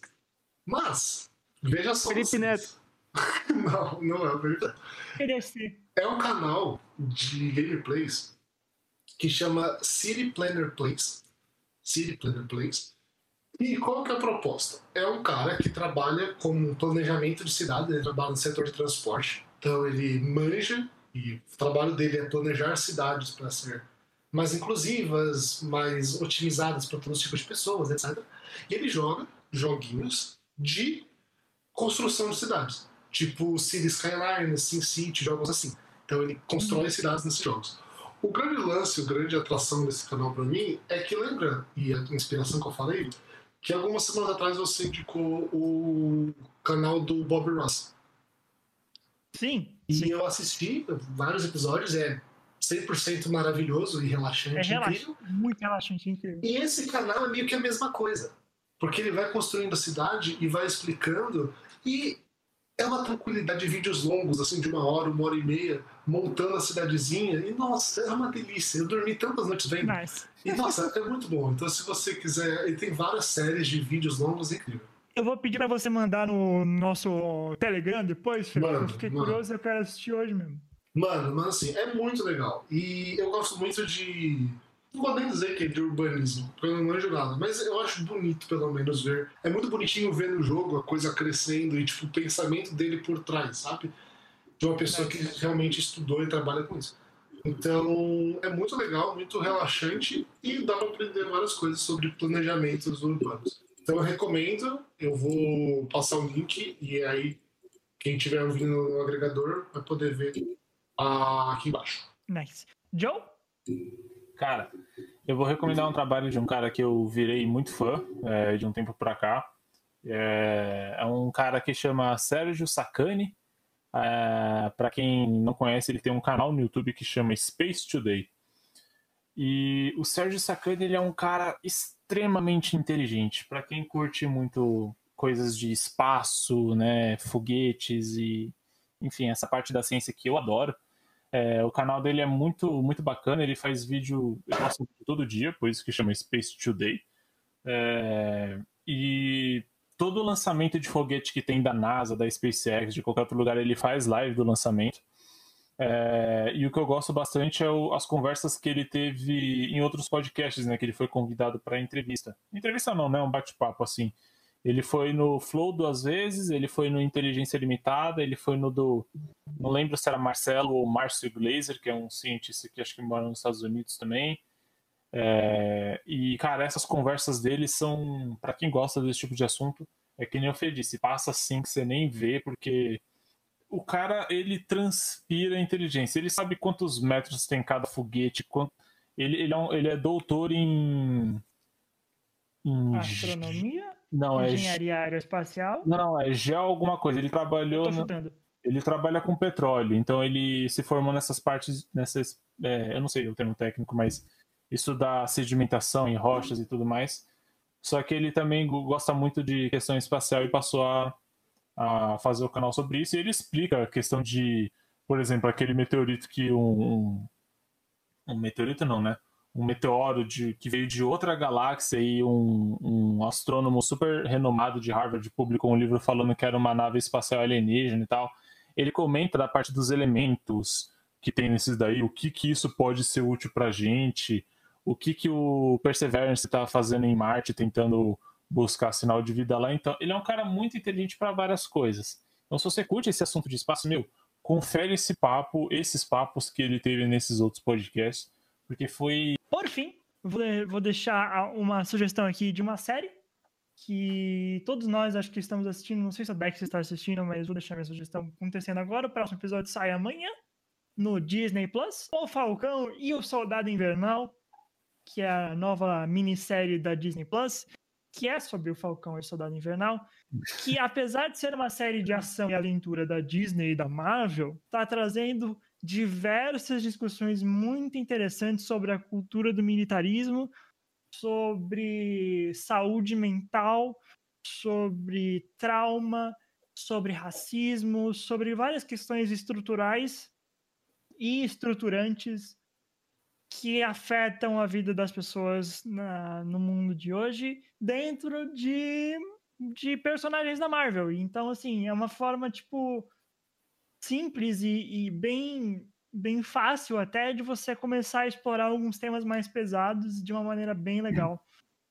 Mas, 0.65 1.29
veja 1.61 1.93
só. 1.93 2.09
Felipe. 2.09 2.37
Neto. 2.37 2.81
não, 3.53 4.01
não 4.01 4.25
é 4.25 4.33
o 4.33 4.39
Felipe 4.39 4.65
Neto. 4.65 5.77
É 5.97 6.07
um 6.07 6.17
canal 6.17 6.79
de 6.97 7.51
gameplays 7.51 8.37
que 9.19 9.29
chama 9.29 9.77
City 9.81 10.31
Planner 10.31 10.71
Plays. 10.71 11.25
City 11.83 12.15
Planner 12.15 12.47
Plays. 12.47 12.95
E 13.59 13.77
qual 13.77 14.03
que 14.03 14.11
é 14.11 14.15
a 14.15 14.19
proposta? 14.19 14.81
É 14.95 15.05
um 15.05 15.21
cara 15.21 15.57
que 15.57 15.69
trabalha 15.69 16.33
com 16.35 16.73
planejamento 16.73 17.43
de 17.43 17.51
cidade, 17.51 17.91
ele 17.91 18.01
trabalha 18.01 18.31
no 18.31 18.37
setor 18.37 18.65
de 18.65 18.71
transporte. 18.71 19.45
Então 19.59 19.85
ele 19.85 20.19
manja 20.19 20.89
e 21.13 21.33
o 21.33 21.57
trabalho 21.57 21.95
dele 21.95 22.17
é 22.17 22.25
planejar 22.25 22.75
cidades 22.75 23.31
para 23.31 23.51
ser 23.51 23.83
mais 24.33 24.51
inclusivas, 24.55 25.61
mais 25.61 26.19
otimizadas 26.19 26.87
para 26.87 26.99
todos 26.99 27.19
os 27.19 27.23
tipos 27.23 27.41
de 27.41 27.45
pessoas, 27.45 27.91
etc. 27.91 28.17
E 28.67 28.73
ele 28.73 28.89
joga 28.89 29.27
joguinhos 29.51 30.39
de 30.57 31.05
construção 31.71 32.31
de 32.31 32.37
cidades, 32.37 32.89
tipo 33.11 33.57
City 33.59 33.87
Skyline, 33.87 34.57
Sim 34.57 34.81
City, 34.81 35.23
jogos 35.23 35.51
assim. 35.51 35.75
Então 36.03 36.23
ele 36.23 36.41
constrói 36.47 36.89
cidades 36.89 37.23
nesses 37.23 37.41
jogos. 37.41 37.77
O 38.23 38.29
grande 38.29 38.61
lance, 38.61 39.01
a 39.01 39.05
grande 39.05 39.35
atração 39.35 39.85
desse 39.85 40.09
canal 40.09 40.33
para 40.33 40.43
mim 40.43 40.79
é 40.89 40.99
que 41.03 41.15
lembra, 41.15 41.67
e 41.75 41.93
a 41.93 41.99
inspiração 42.11 42.59
que 42.59 42.67
eu 42.67 42.71
falei, 42.71 43.09
que 43.61 43.71
algumas 43.71 44.03
semanas 44.03 44.31
atrás 44.31 44.57
você 44.57 44.87
indicou 44.87 45.43
o 45.53 46.33
canal 46.63 46.99
do 46.99 47.23
Bob 47.23 47.51
Ross. 47.51 47.93
Sim, 49.35 49.67
E 49.87 49.93
sim. 49.93 50.09
eu 50.09 50.25
assisti 50.25 50.85
vários 50.87 51.45
episódios, 51.45 51.93
é 51.95 52.21
100% 52.63 53.29
maravilhoso 53.29 54.01
e 54.03 54.07
relaxante, 54.07 54.55
É 54.57 54.61
incrível. 54.61 54.81
relaxante, 54.81 55.33
muito 55.33 55.59
relaxante, 55.59 56.09
incrível. 56.09 56.39
E 56.41 56.55
esse 56.57 56.87
canal 56.87 57.25
é 57.25 57.29
meio 57.29 57.45
que 57.45 57.55
a 57.55 57.59
mesma 57.59 57.91
coisa. 57.91 58.31
Porque 58.79 59.01
ele 59.01 59.11
vai 59.11 59.31
construindo 59.31 59.73
a 59.73 59.77
cidade 59.77 60.37
e 60.39 60.47
vai 60.47 60.65
explicando. 60.65 61.53
E 61.85 62.17
é 62.79 62.85
uma 62.85 63.03
tranquilidade 63.03 63.59
de 63.61 63.67
vídeos 63.67 64.03
longos, 64.03 64.39
assim, 64.39 64.59
de 64.61 64.67
uma 64.69 64.83
hora, 64.85 65.09
uma 65.09 65.25
hora 65.25 65.35
e 65.35 65.43
meia, 65.43 65.81
montando 66.07 66.55
a 66.55 66.59
cidadezinha. 66.59 67.39
E 67.39 67.53
nossa, 67.53 68.01
é 68.01 68.11
uma 68.11 68.31
delícia. 68.31 68.79
Eu 68.79 68.87
dormi 68.87 69.15
tantas 69.15 69.47
noites 69.47 69.69
vendo. 69.69 69.91
Nice. 69.93 70.25
E 70.43 70.51
nossa, 70.53 70.91
é 70.95 70.99
muito 71.01 71.27
bom. 71.29 71.51
Então, 71.51 71.67
se 71.69 71.83
você 71.83 72.15
quiser, 72.15 72.65
ele 72.67 72.75
tem 72.77 72.91
várias 72.91 73.25
séries 73.25 73.67
de 73.67 73.79
vídeos 73.81 74.19
longos 74.19 74.51
incrível. 74.51 74.81
Eu 75.15 75.23
vou 75.23 75.37
pedir 75.37 75.59
pra 75.59 75.67
você 75.67 75.89
mandar 75.89 76.27
no 76.27 76.65
nosso 76.65 77.55
Telegram 77.59 78.03
depois, 78.03 78.49
Felipe. 78.49 78.73
Eu 78.73 78.89
fiquei 78.89 79.09
manda. 79.09 79.25
curioso 79.25 79.53
e 79.53 79.55
eu 79.55 79.59
quero 79.59 79.79
assistir 79.81 80.11
hoje 80.13 80.33
mesmo. 80.33 80.59
Mano, 80.93 81.35
mas 81.35 81.47
assim, 81.47 81.75
é 81.75 81.93
muito 81.93 82.23
legal. 82.23 82.65
E 82.69 83.15
eu 83.17 83.31
gosto 83.31 83.57
muito 83.57 83.85
de. 83.85 84.47
Não 84.93 85.01
vou 85.01 85.15
nem 85.15 85.27
dizer 85.27 85.57
que 85.57 85.63
é 85.63 85.67
de 85.67 85.81
urbanismo, 85.81 86.47
porque 86.53 86.67
eu 86.67 86.77
não 86.77 86.83
manjo 86.83 87.09
nada, 87.09 87.35
mas 87.35 87.59
eu 87.65 87.79
acho 87.81 88.05
bonito, 88.05 88.47
pelo 88.47 88.71
menos, 88.71 89.03
ver. 89.03 89.31
É 89.43 89.49
muito 89.49 89.67
bonitinho 89.67 90.13
ver 90.13 90.29
no 90.29 90.43
jogo 90.43 90.77
a 90.77 90.83
coisa 90.83 91.11
crescendo 91.11 91.79
e, 91.79 91.83
tipo, 91.83 92.05
o 92.05 92.09
pensamento 92.09 92.75
dele 92.75 92.97
por 92.97 93.17
trás, 93.23 93.57
sabe? 93.57 93.89
De 94.59 94.67
uma 94.67 94.77
pessoa 94.77 95.07
que 95.07 95.17
realmente 95.39 95.79
estudou 95.79 96.21
e 96.21 96.29
trabalha 96.29 96.61
com 96.61 96.77
isso. 96.77 96.95
Então, 97.43 98.39
é 98.43 98.49
muito 98.49 98.77
legal, 98.77 99.15
muito 99.15 99.39
relaxante 99.39 100.27
e 100.43 100.63
dá 100.63 100.77
pra 100.77 100.87
aprender 100.87 101.25
várias 101.25 101.53
coisas 101.55 101.79
sobre 101.81 102.09
planejamentos 102.11 103.01
urbanos. 103.01 103.63
Então, 103.81 103.97
eu 103.97 104.01
recomendo, 104.01 104.79
eu 104.99 105.15
vou 105.15 105.87
passar 105.87 106.19
o 106.19 106.27
link 106.27 106.77
e 106.79 107.03
aí 107.03 107.37
quem 107.99 108.15
estiver 108.15 108.43
ouvindo 108.43 108.71
no 108.71 109.01
agregador 109.01 109.65
vai 109.73 109.81
poder 109.81 110.15
ver 110.15 110.31
aqui 110.97 111.69
embaixo. 111.69 112.07
Nice. 112.27 112.65
Joe? 112.91 113.21
Cara, 114.37 114.71
eu 115.27 115.35
vou 115.35 115.45
recomendar 115.45 115.87
um 115.87 115.93
trabalho 115.93 116.29
de 116.29 116.39
um 116.39 116.45
cara 116.45 116.69
que 116.69 116.83
eu 116.83 117.07
virei 117.07 117.45
muito 117.45 117.73
fã 117.73 118.03
é, 118.25 118.57
de 118.57 118.65
um 118.65 118.73
tempo 118.73 118.93
pra 118.93 119.15
cá. 119.15 119.45
É, 120.05 120.97
é 120.99 121.05
um 121.05 121.31
cara 121.31 121.61
que 121.61 121.73
chama 121.73 122.17
Sérgio 122.17 122.67
Sacani. 122.67 123.35
É, 123.95 124.71
para 124.75 124.89
quem 124.89 125.29
não 125.29 125.53
conhece, 125.53 125.91
ele 125.91 125.99
tem 125.99 126.11
um 126.11 126.21
canal 126.21 126.51
no 126.51 126.61
YouTube 126.61 126.93
que 126.93 127.05
chama 127.05 127.35
Space 127.35 127.87
Today. 127.87 128.27
E 129.35 129.93
o 129.97 130.03
Sérgio 130.03 130.39
Sacani 130.39 130.85
ele 130.85 130.95
é 130.95 130.99
um 130.99 131.13
cara 131.13 131.57
extremamente 131.63 132.75
inteligente. 132.75 133.47
Para 133.47 133.63
quem 133.63 133.83
curte 133.87 134.27
muito 134.27 134.95
coisas 135.15 135.57
de 135.57 135.71
espaço, 135.71 136.75
né, 136.75 137.17
foguetes 137.17 138.17
e 138.17 138.53
enfim, 139.01 139.29
essa 139.29 139.47
parte 139.47 139.73
da 139.73 139.83
ciência 139.83 140.13
que 140.13 140.29
eu 140.29 140.37
adoro. 140.37 140.73
É, 141.33 141.63
o 141.63 141.71
canal 141.71 141.99
dele 141.99 142.21
é 142.21 142.27
muito 142.27 142.71
muito 142.83 143.01
bacana, 143.01 143.41
ele 143.41 143.55
faz 143.55 143.83
vídeo, 143.83 144.39
faço 144.51 144.87
todo 145.03 145.25
dia, 145.25 145.51
por 145.51 145.67
isso 145.67 145.83
que 145.83 145.91
chama 145.91 146.13
Space 146.13 146.55
Today. 146.55 147.01
É, 147.65 148.59
e 148.85 149.65
todo 149.97 150.21
lançamento 150.21 150.79
de 150.79 150.87
foguete 150.87 151.33
que 151.33 151.41
tem 151.41 151.59
da 151.59 151.73
NASA, 151.73 152.15
da 152.15 152.29
SpaceX, 152.29 152.93
de 152.93 153.01
qualquer 153.01 153.21
outro 153.21 153.37
lugar, 153.37 153.57
ele 153.57 153.75
faz 153.75 154.05
live 154.05 154.35
do 154.35 154.43
lançamento. 154.43 154.99
É, 155.79 156.51
e 156.53 156.67
o 156.67 156.71
que 156.71 156.77
eu 156.77 156.85
gosto 156.85 157.11
bastante 157.11 157.63
é 157.63 157.69
o, 157.69 157.93
as 157.93 158.05
conversas 158.05 158.55
que 158.55 158.69
ele 158.69 158.85
teve 158.85 159.65
em 159.73 159.81
outros 159.81 160.07
podcasts, 160.07 160.67
né? 160.67 160.77
Que 160.77 160.85
ele 160.85 160.93
foi 160.93 161.07
convidado 161.07 161.59
para 161.59 161.79
entrevista. 161.79 162.37
Entrevista 162.53 162.93
não, 162.93 163.09
né? 163.09 163.19
Um 163.21 163.31
bate-papo 163.31 163.83
assim. 163.83 164.13
Ele 164.63 164.81
foi 164.81 165.11
no 165.11 165.39
Flow 165.39 165.73
duas 165.73 166.03
vezes, 166.03 166.49
ele 166.49 166.69
foi 166.69 166.89
no 166.89 167.01
Inteligência 167.01 167.57
Limitada, 167.57 168.23
ele 168.23 168.35
foi 168.35 168.55
no 168.55 168.71
do. 168.71 169.05
Não 169.59 169.69
lembro 169.69 169.97
se 169.97 170.07
era 170.07 170.17
Marcelo 170.17 170.73
ou 170.73 170.85
Márcio 170.85 171.31
Glazer, 171.31 171.81
que 171.81 171.89
é 171.89 171.95
um 171.95 172.09
cientista 172.09 172.69
que 172.73 172.79
acho 172.79 172.95
que 172.95 173.01
mora 173.01 173.27
nos 173.27 173.39
Estados 173.39 173.61
Unidos 173.61 173.97
também. 173.97 174.39
É, 175.11 176.01
e, 176.07 176.37
cara, 176.37 176.63
essas 176.63 176.85
conversas 176.85 177.41
dele 177.41 177.67
são, 177.67 178.37
para 178.41 178.53
quem 178.53 178.69
gosta 178.71 179.01
desse 179.01 179.19
tipo 179.19 179.35
de 179.35 179.43
assunto, 179.43 179.83
é 180.17 180.25
que 180.25 180.39
nem 180.39 180.49
eu 180.49 180.71
disse, 180.71 180.97
passa 180.97 181.31
assim 181.31 181.61
que 181.61 181.69
você 181.69 181.83
nem 181.83 182.09
vê, 182.09 182.39
porque 182.39 182.99
o 183.69 183.83
cara, 183.83 184.27
ele 184.29 184.59
transpira 184.59 185.59
inteligência. 185.59 186.19
Ele 186.19 186.29
sabe 186.29 186.55
quantos 186.55 187.01
metros 187.01 187.45
tem 187.47 187.61
cada 187.61 187.87
foguete, 187.87 188.43
quanto... 188.43 188.71
ele, 189.17 189.41
ele, 189.41 189.53
é 189.53 189.57
um, 189.57 189.73
ele 189.73 189.89
é 189.89 189.97
doutor 189.97 190.51
em. 190.51 191.41
em... 192.65 192.95
Astronomia? 192.95 193.91
Não, 194.13 194.39
é 194.39 194.53
Engenharia 194.53 194.99
aeroespacial? 194.99 195.81
Não, 195.87 196.21
é 196.21 196.31
geo 196.31 196.59
alguma 196.59 196.99
coisa. 196.99 197.17
Ele 197.17 197.31
trabalhou. 197.31 197.89
No... 197.91 198.05
Ele 198.63 198.79
trabalha 198.79 199.19
com 199.19 199.35
petróleo, 199.35 199.95
então 199.95 200.23
ele 200.23 200.69
se 200.69 200.83
formou 200.83 201.11
nessas 201.11 201.39
partes, 201.39 201.89
nessas. 201.91 202.39
É, 202.63 202.95
eu 202.95 203.01
não 203.01 203.07
sei 203.07 203.27
o 203.27 203.35
termo 203.35 203.55
técnico, 203.55 203.95
mas 203.95 204.23
estudar 204.69 205.27
sedimentação 205.27 206.07
em 206.07 206.15
rochas 206.15 206.59
e 206.59 206.65
tudo 206.65 206.85
mais. 206.85 207.25
Só 207.81 208.01
que 208.03 208.13
ele 208.13 208.31
também 208.31 208.67
gosta 208.67 209.13
muito 209.13 209.43
de 209.43 209.69
questão 209.71 209.97
espacial 209.97 210.43
e 210.45 210.49
passou 210.49 210.85
a, 210.85 211.13
a 211.75 212.17
fazer 212.19 212.45
o 212.45 212.49
canal 212.49 212.71
sobre 212.71 213.01
isso. 213.01 213.15
E 213.15 213.19
ele 213.19 213.31
explica 213.31 213.81
a 213.81 213.87
questão 213.87 214.21
de, 214.21 214.71
por 215.07 215.19
exemplo, 215.19 215.49
aquele 215.49 215.73
meteorito 215.73 216.29
que 216.29 216.51
um, 216.51 216.59
um, 216.59 217.27
um 218.29 218.39
meteorito 218.39 218.85
não, 218.85 219.01
né? 219.01 219.17
Um 219.55 219.63
meteoro 219.63 220.25
de, 220.25 220.55
que 220.55 220.69
veio 220.69 220.87
de 220.87 221.03
outra 221.03 221.35
galáxia 221.35 221.99
e 221.99 222.23
um, 222.23 222.77
um 222.81 223.23
astrônomo 223.23 223.81
super 223.81 224.25
renomado 224.25 224.79
de 224.79 224.91
Harvard 224.91 225.29
publicou 225.31 225.71
um 225.71 225.77
livro 225.77 225.99
falando 225.99 226.35
que 226.35 226.45
era 226.45 226.57
uma 226.57 226.73
nave 226.73 226.97
espacial 226.97 227.41
alienígena 227.41 228.03
e 228.03 228.07
tal. 228.07 228.31
Ele 228.75 228.91
comenta 228.91 229.37
da 229.37 229.47
parte 229.47 229.71
dos 229.71 229.91
elementos 229.91 230.91
que 231.21 231.31
tem 231.31 231.49
nesses 231.49 231.77
daí, 231.77 232.01
o 232.03 232.09
que 232.09 232.29
que 232.29 232.51
isso 232.51 232.75
pode 232.75 233.03
ser 233.03 233.21
útil 233.21 233.49
pra 233.53 233.71
gente, 233.71 234.45
o 234.83 234.95
que 234.95 235.13
que 235.13 235.29
o 235.29 235.79
Perseverance 235.81 236.45
está 236.45 236.67
fazendo 236.67 237.05
em 237.05 237.15
Marte, 237.15 237.53
tentando 237.53 238.19
buscar 238.49 238.91
sinal 238.91 239.21
de 239.21 239.31
vida 239.33 239.57
lá. 239.57 239.73
Então, 239.73 239.95
ele 239.99 240.11
é 240.11 240.15
um 240.15 240.23
cara 240.23 240.43
muito 240.43 240.77
inteligente 240.77 241.17
para 241.17 241.31
várias 241.31 241.65
coisas. 241.65 242.19
Então, 242.45 242.59
se 242.59 242.65
você 242.65 242.83
curte 242.83 243.09
esse 243.09 243.23
assunto 243.23 243.47
de 243.47 243.55
espaço, 243.55 243.87
meu, 243.87 244.05
confere 244.41 244.93
esse 244.93 245.15
papo, 245.15 245.69
esses 245.71 246.03
papos 246.03 246.49
que 246.49 246.61
ele 246.61 246.79
teve 246.79 247.07
nesses 247.07 247.39
outros 247.39 247.63
podcasts, 247.63 248.29
porque 248.73 248.87
foi. 248.87 249.35
Por 249.49 249.67
fim, 249.67 249.95
vou 250.23 250.81
deixar 250.81 251.53
uma 251.53 251.83
sugestão 251.83 252.25
aqui 252.25 252.51
de 252.51 252.61
uma 252.61 252.77
série 252.77 253.09
que 253.75 254.61
todos 254.65 254.87
nós 254.87 255.15
acho 255.15 255.31
que 255.31 255.39
estamos 255.39 255.65
assistindo. 255.65 256.01
Não 256.01 256.11
sei 256.11 256.25
se 256.25 256.31
a 256.31 256.35
Bex 256.35 256.61
está 256.61 256.79
assistindo, 256.79 257.23
mas 257.25 257.47
vou 257.47 257.53
deixar 257.53 257.75
minha 257.75 257.85
sugestão 257.85 258.31
acontecendo 258.35 258.79
agora. 258.79 259.07
O 259.07 259.09
próximo 259.09 259.39
episódio 259.39 259.71
sai 259.71 259.91
amanhã 259.91 260.29
no 260.95 261.19
Disney 261.19 261.67
Plus. 261.67 262.07
O 262.13 262.27
Falcão 262.27 262.91
e 262.99 263.13
o 263.13 263.21
Soldado 263.21 263.69
Invernal 263.69 264.33
que 265.05 265.21
é 265.21 265.29
a 265.29 265.55
nova 265.55 266.05
minissérie 266.07 266.79
da 266.79 266.95
Disney 266.95 267.25
Plus, 267.25 267.65
que 268.11 268.27
é 268.27 268.39
sobre 268.39 268.69
o 268.69 268.75
Falcão 268.75 269.17
e 269.17 269.21
o 269.21 269.23
Soldado 269.23 269.55
Invernal, 269.55 269.99
que 270.63 270.77
apesar 270.77 271.29
de 271.29 271.37
ser 271.37 271.53
uma 271.53 271.69
série 271.69 272.03
de 272.03 272.13
ação 272.13 272.49
e 272.49 272.53
aventura 272.53 273.05
da 273.05 273.19
Disney 273.19 273.71
e 273.71 273.75
da 273.75 273.89
Marvel, 273.89 274.59
está 274.65 274.85
trazendo 274.85 275.59
diversas 275.83 276.81
discussões 276.81 277.43
muito 277.43 277.97
interessantes 277.97 278.65
sobre 278.65 278.93
a 278.93 278.99
cultura 278.99 279.51
do 279.51 279.61
militarismo, 279.61 280.49
sobre 281.13 282.53
saúde 282.53 283.17
mental, 283.17 283.99
sobre 284.45 285.45
trauma, 285.57 286.33
sobre 286.73 287.11
racismo, 287.11 288.13
sobre 288.13 288.55
várias 288.55 288.85
questões 288.85 289.29
estruturais 289.29 290.31
e 291.19 291.43
estruturantes 291.43 292.57
que 293.51 293.83
afetam 293.83 294.59
a 294.59 294.65
vida 294.65 294.93
das 294.93 295.11
pessoas 295.11 295.83
na, 295.83 296.43
no 296.45 296.59
mundo 296.59 296.95
de 296.95 297.13
hoje 297.13 297.61
dentro 297.79 298.51
de, 298.53 299.15
de 299.59 299.97
personagens 299.97 300.59
da 300.59 300.69
Marvel. 300.69 301.11
Então, 301.11 301.49
assim, 301.49 301.87
é 301.87 301.93
uma 301.93 302.07
forma, 302.07 302.49
tipo, 302.49 303.07
simples 304.03 304.61
e, 304.61 305.05
e 305.07 305.11
bem, 305.11 305.87
bem 306.11 306.43
fácil 306.43 306.97
até 306.97 307.31
de 307.31 307.41
você 307.41 307.75
começar 307.75 308.21
a 308.21 308.27
explorar 308.27 308.65
alguns 308.65 308.97
temas 308.97 309.23
mais 309.23 309.47
pesados 309.47 310.21
de 310.21 310.33
uma 310.33 310.43
maneira 310.43 310.73
bem 310.73 311.01
legal. 311.01 311.41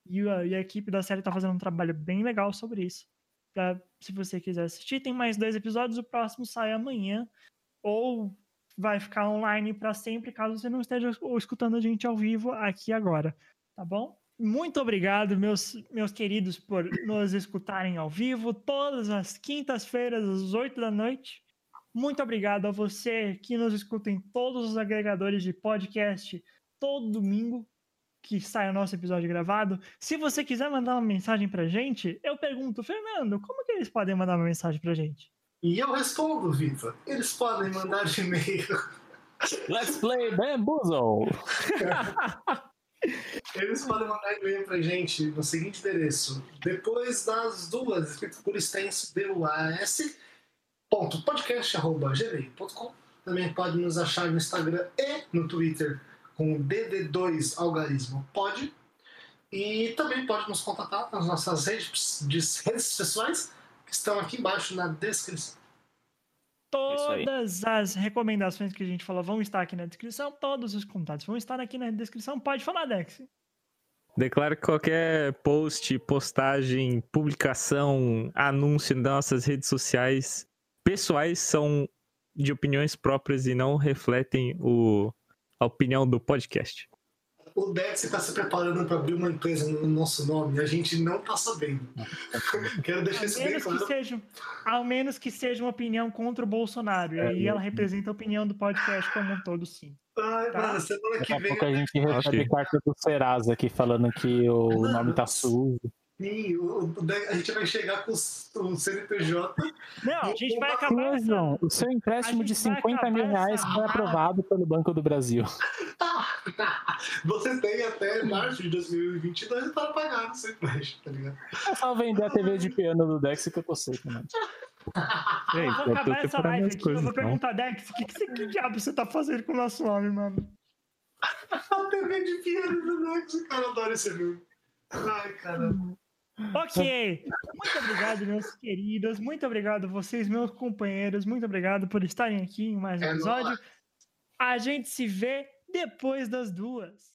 E 0.05 0.21
a, 0.21 0.45
e 0.45 0.53
a 0.53 0.59
equipe 0.59 0.91
da 0.91 1.01
série 1.01 1.21
está 1.21 1.31
fazendo 1.31 1.53
um 1.53 1.57
trabalho 1.57 1.93
bem 1.93 2.23
legal 2.23 2.53
sobre 2.53 2.83
isso. 2.85 3.07
Pra, 3.53 3.81
se 4.01 4.11
você 4.11 4.39
quiser 4.39 4.65
assistir, 4.65 4.99
tem 4.99 5.13
mais 5.13 5.37
dois 5.37 5.55
episódios, 5.55 5.97
o 5.97 6.03
próximo 6.03 6.45
sai 6.45 6.71
amanhã. 6.71 7.27
Ou 7.81 8.35
vai 8.77 8.99
ficar 8.99 9.29
online 9.29 9.73
para 9.73 9.93
sempre, 9.93 10.31
caso 10.31 10.57
você 10.57 10.69
não 10.69 10.81
esteja 10.81 11.11
escutando 11.37 11.75
a 11.75 11.81
gente 11.81 12.05
ao 12.05 12.15
vivo 12.15 12.51
aqui 12.51 12.91
agora, 12.91 13.35
tá 13.75 13.85
bom? 13.85 14.17
Muito 14.39 14.79
obrigado, 14.81 15.37
meus, 15.37 15.75
meus 15.91 16.11
queridos, 16.11 16.59
por 16.59 16.83
nos 17.05 17.33
escutarem 17.33 17.97
ao 17.97 18.09
vivo 18.09 18.51
todas 18.53 19.09
as 19.09 19.37
quintas-feiras, 19.37 20.27
às 20.27 20.53
8 20.53 20.81
da 20.81 20.89
noite. 20.89 21.43
Muito 21.93 22.23
obrigado 22.23 22.65
a 22.65 22.71
você 22.71 23.35
que 23.35 23.57
nos 23.57 23.73
escuta 23.73 24.09
em 24.09 24.19
todos 24.19 24.69
os 24.69 24.77
agregadores 24.77 25.43
de 25.43 25.53
podcast 25.53 26.43
todo 26.79 27.11
domingo 27.11 27.67
que 28.23 28.39
sai 28.39 28.69
o 28.69 28.73
nosso 28.73 28.95
episódio 28.95 29.27
gravado. 29.27 29.79
Se 29.99 30.17
você 30.17 30.43
quiser 30.43 30.69
mandar 30.71 30.93
uma 30.93 31.01
mensagem 31.01 31.47
pra 31.47 31.67
gente, 31.67 32.19
eu 32.23 32.37
pergunto, 32.37 32.81
Fernando, 32.81 33.39
como 33.39 33.65
que 33.65 33.73
eles 33.73 33.89
podem 33.89 34.15
mandar 34.15 34.37
uma 34.37 34.45
mensagem 34.45 34.79
pra 34.79 34.93
gente? 34.93 35.31
E 35.61 35.77
eu 35.77 35.91
respondo, 35.91 36.51
Vitor. 36.51 36.95
Eles 37.05 37.33
podem 37.33 37.71
mandar 37.71 38.05
de 38.05 38.21
e-mail. 38.21 38.67
Let's 39.69 39.97
play 39.97 40.35
Bamboozle! 40.35 41.29
Eles 43.55 43.85
podem 43.85 44.07
mandar 44.07 44.33
e-mail 44.39 44.63
pra 44.63 44.81
gente 44.81 45.25
no 45.25 45.43
seguinte 45.43 45.81
endereço: 45.81 46.41
depois 46.63 47.25
das 47.25 47.69
duas, 47.69 48.11
escrito 48.11 48.41
por 48.41 48.55
extenso 48.55 49.13
D-U-A-S, 49.13 50.17
podcast.gmail.com. 50.93 52.93
Também 53.25 53.51
pode 53.53 53.77
nos 53.77 53.97
achar 53.97 54.29
no 54.29 54.37
Instagram 54.37 54.85
e 54.97 55.23
no 55.33 55.47
Twitter 55.47 55.99
com 56.35 56.61
DD2 56.61 57.59
Algarismo 57.59 58.27
Pode. 58.31 58.71
E 59.51 59.93
também 59.97 60.25
pode 60.25 60.47
nos 60.49 60.61
contatar 60.61 61.09
nas 61.11 61.25
nossas 61.25 61.65
redes, 61.65 62.21
redes 62.65 62.97
pessoais 62.97 63.51
estão 63.89 64.19
aqui 64.19 64.39
embaixo 64.39 64.75
na 64.75 64.87
descrição. 64.87 65.61
Todas 66.71 67.63
as 67.63 67.93
recomendações 67.93 68.73
que 68.73 68.81
a 68.81 68.85
gente 68.85 69.05
falou 69.05 69.23
vão 69.23 69.41
estar 69.41 69.61
aqui 69.61 69.75
na 69.75 69.85
descrição, 69.85 70.31
todos 70.31 70.73
os 70.73 70.83
contatos 70.83 71.25
vão 71.25 71.37
estar 71.37 71.59
aqui 71.59 71.77
na 71.77 71.91
descrição. 71.91 72.39
Pode 72.39 72.63
falar, 72.63 72.85
Dex. 72.85 73.21
Declaro 74.17 74.55
que 74.55 74.63
qualquer 74.63 75.33
post, 75.43 75.97
postagem, 75.99 77.01
publicação, 77.11 78.31
anúncio 78.33 78.95
nas 78.95 79.03
nossas 79.03 79.45
redes 79.45 79.69
sociais 79.69 80.47
pessoais 80.83 81.39
são 81.39 81.87
de 82.35 82.51
opiniões 82.51 82.95
próprias 82.95 83.45
e 83.45 83.53
não 83.53 83.75
refletem 83.75 84.55
o, 84.59 85.11
a 85.59 85.65
opinião 85.65 86.07
do 86.07 86.19
podcast 86.19 86.87
o 87.55 87.71
Dex 87.71 88.03
está 88.03 88.19
se 88.19 88.33
preparando 88.33 88.85
para 88.85 88.97
abrir 88.97 89.13
uma 89.13 89.29
empresa 89.29 89.71
no 89.71 89.87
nosso 89.87 90.25
nome 90.25 90.57
e 90.57 90.61
a 90.61 90.65
gente 90.65 90.97
não 91.01 91.17
está 91.17 91.37
sabendo. 91.37 91.87
Quero 92.83 93.03
deixar 93.03 93.25
isso 93.25 93.43
bem 93.43 93.59
claro. 93.59 93.85
Seja, 93.85 94.21
ao 94.65 94.83
menos 94.83 95.19
que 95.19 95.29
seja 95.29 95.63
uma 95.63 95.69
opinião 95.69 96.09
contra 96.09 96.43
o 96.43 96.47
Bolsonaro. 96.47 97.13
É, 97.13 97.17
e 97.17 97.21
aí 97.27 97.47
ela 97.47 97.59
representa 97.59 98.09
a 98.09 98.13
opinião 98.13 98.47
do 98.47 98.55
podcast 98.55 99.11
como 99.13 99.33
um 99.33 99.41
todo, 99.41 99.65
sim. 99.65 99.95
Ai, 100.17 100.51
tá? 100.51 100.61
mano, 100.61 100.81
semana 100.81 101.19
que 101.19 101.33
vem. 101.33 101.41
Daqui 101.41 101.45
a 101.45 101.47
pouco 101.49 101.65
a 101.65 101.73
gente 101.73 101.99
recebe 101.99 102.49
carta 102.49 102.79
do 102.85 102.93
Serasa 102.97 103.53
aqui 103.53 103.69
falando 103.69 104.09
que 104.11 104.49
o 104.49 104.69
não, 104.69 104.91
nome 104.91 105.13
tá 105.13 105.27
sujo. 105.27 105.79
Sim, 106.23 106.55
o, 106.55 106.85
o, 106.85 106.95
a 107.29 107.33
gente 107.35 107.51
vai 107.51 107.65
chegar 107.65 108.05
com 108.05 108.13
o 108.13 108.77
CNPJ. 108.77 109.55
Não, 110.05 110.21
a 110.21 110.33
gente 110.33 110.57
vai 110.57 110.71
acabar. 110.71 111.19
João, 111.19 111.59
o 111.61 111.69
seu 111.69 111.91
empréstimo 111.91 112.45
de 112.45 112.55
50 112.55 113.11
mil 113.11 113.27
reais 113.27 113.61
foi 113.61 113.83
aprovado 113.83 114.41
pelo 114.41 114.65
Banco 114.65 114.93
do 114.93 115.03
Brasil. 115.03 115.43
Você 117.25 117.59
tem 117.59 117.83
até 117.83 118.23
março 118.23 118.63
de 118.63 118.69
2022 118.69 119.73
para 119.73 119.91
pagar 119.91 120.29
no 120.29 120.35
seu 120.35 120.51
empréstimo, 120.51 121.03
tá 121.03 121.11
ligado? 121.11 121.37
É 121.67 121.75
só 121.75 121.93
vender 121.93 122.23
a 122.23 122.29
TV 122.29 122.57
de 122.57 122.69
piano 122.69 123.05
do 123.05 123.19
Dex 123.19 123.43
que 123.43 123.59
eu 123.59 123.63
tô 123.63 123.75
seco, 123.75 124.09
mano. 124.09 124.25
Ei, 125.55 125.67
Eu 125.67 125.73
vou 125.73 125.85
eu 125.87 125.91
acabar 125.93 126.23
essa 126.23 126.41
live 126.41 126.67
aqui. 126.67 126.77
Eu 126.77 126.81
coisas, 126.81 127.03
vou 127.03 127.11
então. 127.11 127.23
perguntar, 127.23 127.51
Dex, 127.51 127.89
o 127.89 127.93
que, 127.95 128.05
que, 128.05 128.27
que 128.27 128.47
diabo 128.47 128.79
você 128.79 128.93
tá 128.93 129.05
fazendo 129.05 129.43
com 129.43 129.51
o 129.51 129.57
nosso 129.57 129.83
nome, 129.83 130.09
mano? 130.09 130.37
A 131.51 131.89
TV 131.89 132.23
de 132.23 132.35
piano 132.43 132.81
do 132.81 133.37
o 133.37 133.47
cara 133.49 133.69
adora 133.69 133.93
esse 133.93 134.09
filme. 134.09 134.41
Ai, 134.89 135.33
caramba. 135.33 135.97
Ok. 136.55 137.25
Muito 137.25 137.77
obrigado, 137.79 138.25
meus 138.25 138.55
queridos. 138.55 139.19
Muito 139.19 139.45
obrigado 139.45 139.87
vocês, 139.87 140.27
meus 140.27 140.51
companheiros. 140.51 141.25
Muito 141.25 141.45
obrigado 141.45 141.87
por 141.87 142.03
estarem 142.03 142.41
aqui 142.41 142.69
em 142.69 142.77
mais 142.77 143.01
um 143.01 143.05
É 143.05 143.11
episódio. 143.11 143.57
A 144.39 144.57
gente 144.57 144.89
se 144.89 145.07
vê 145.07 145.47
depois 145.71 146.27
das 146.27 146.51
duas. 146.51 147.13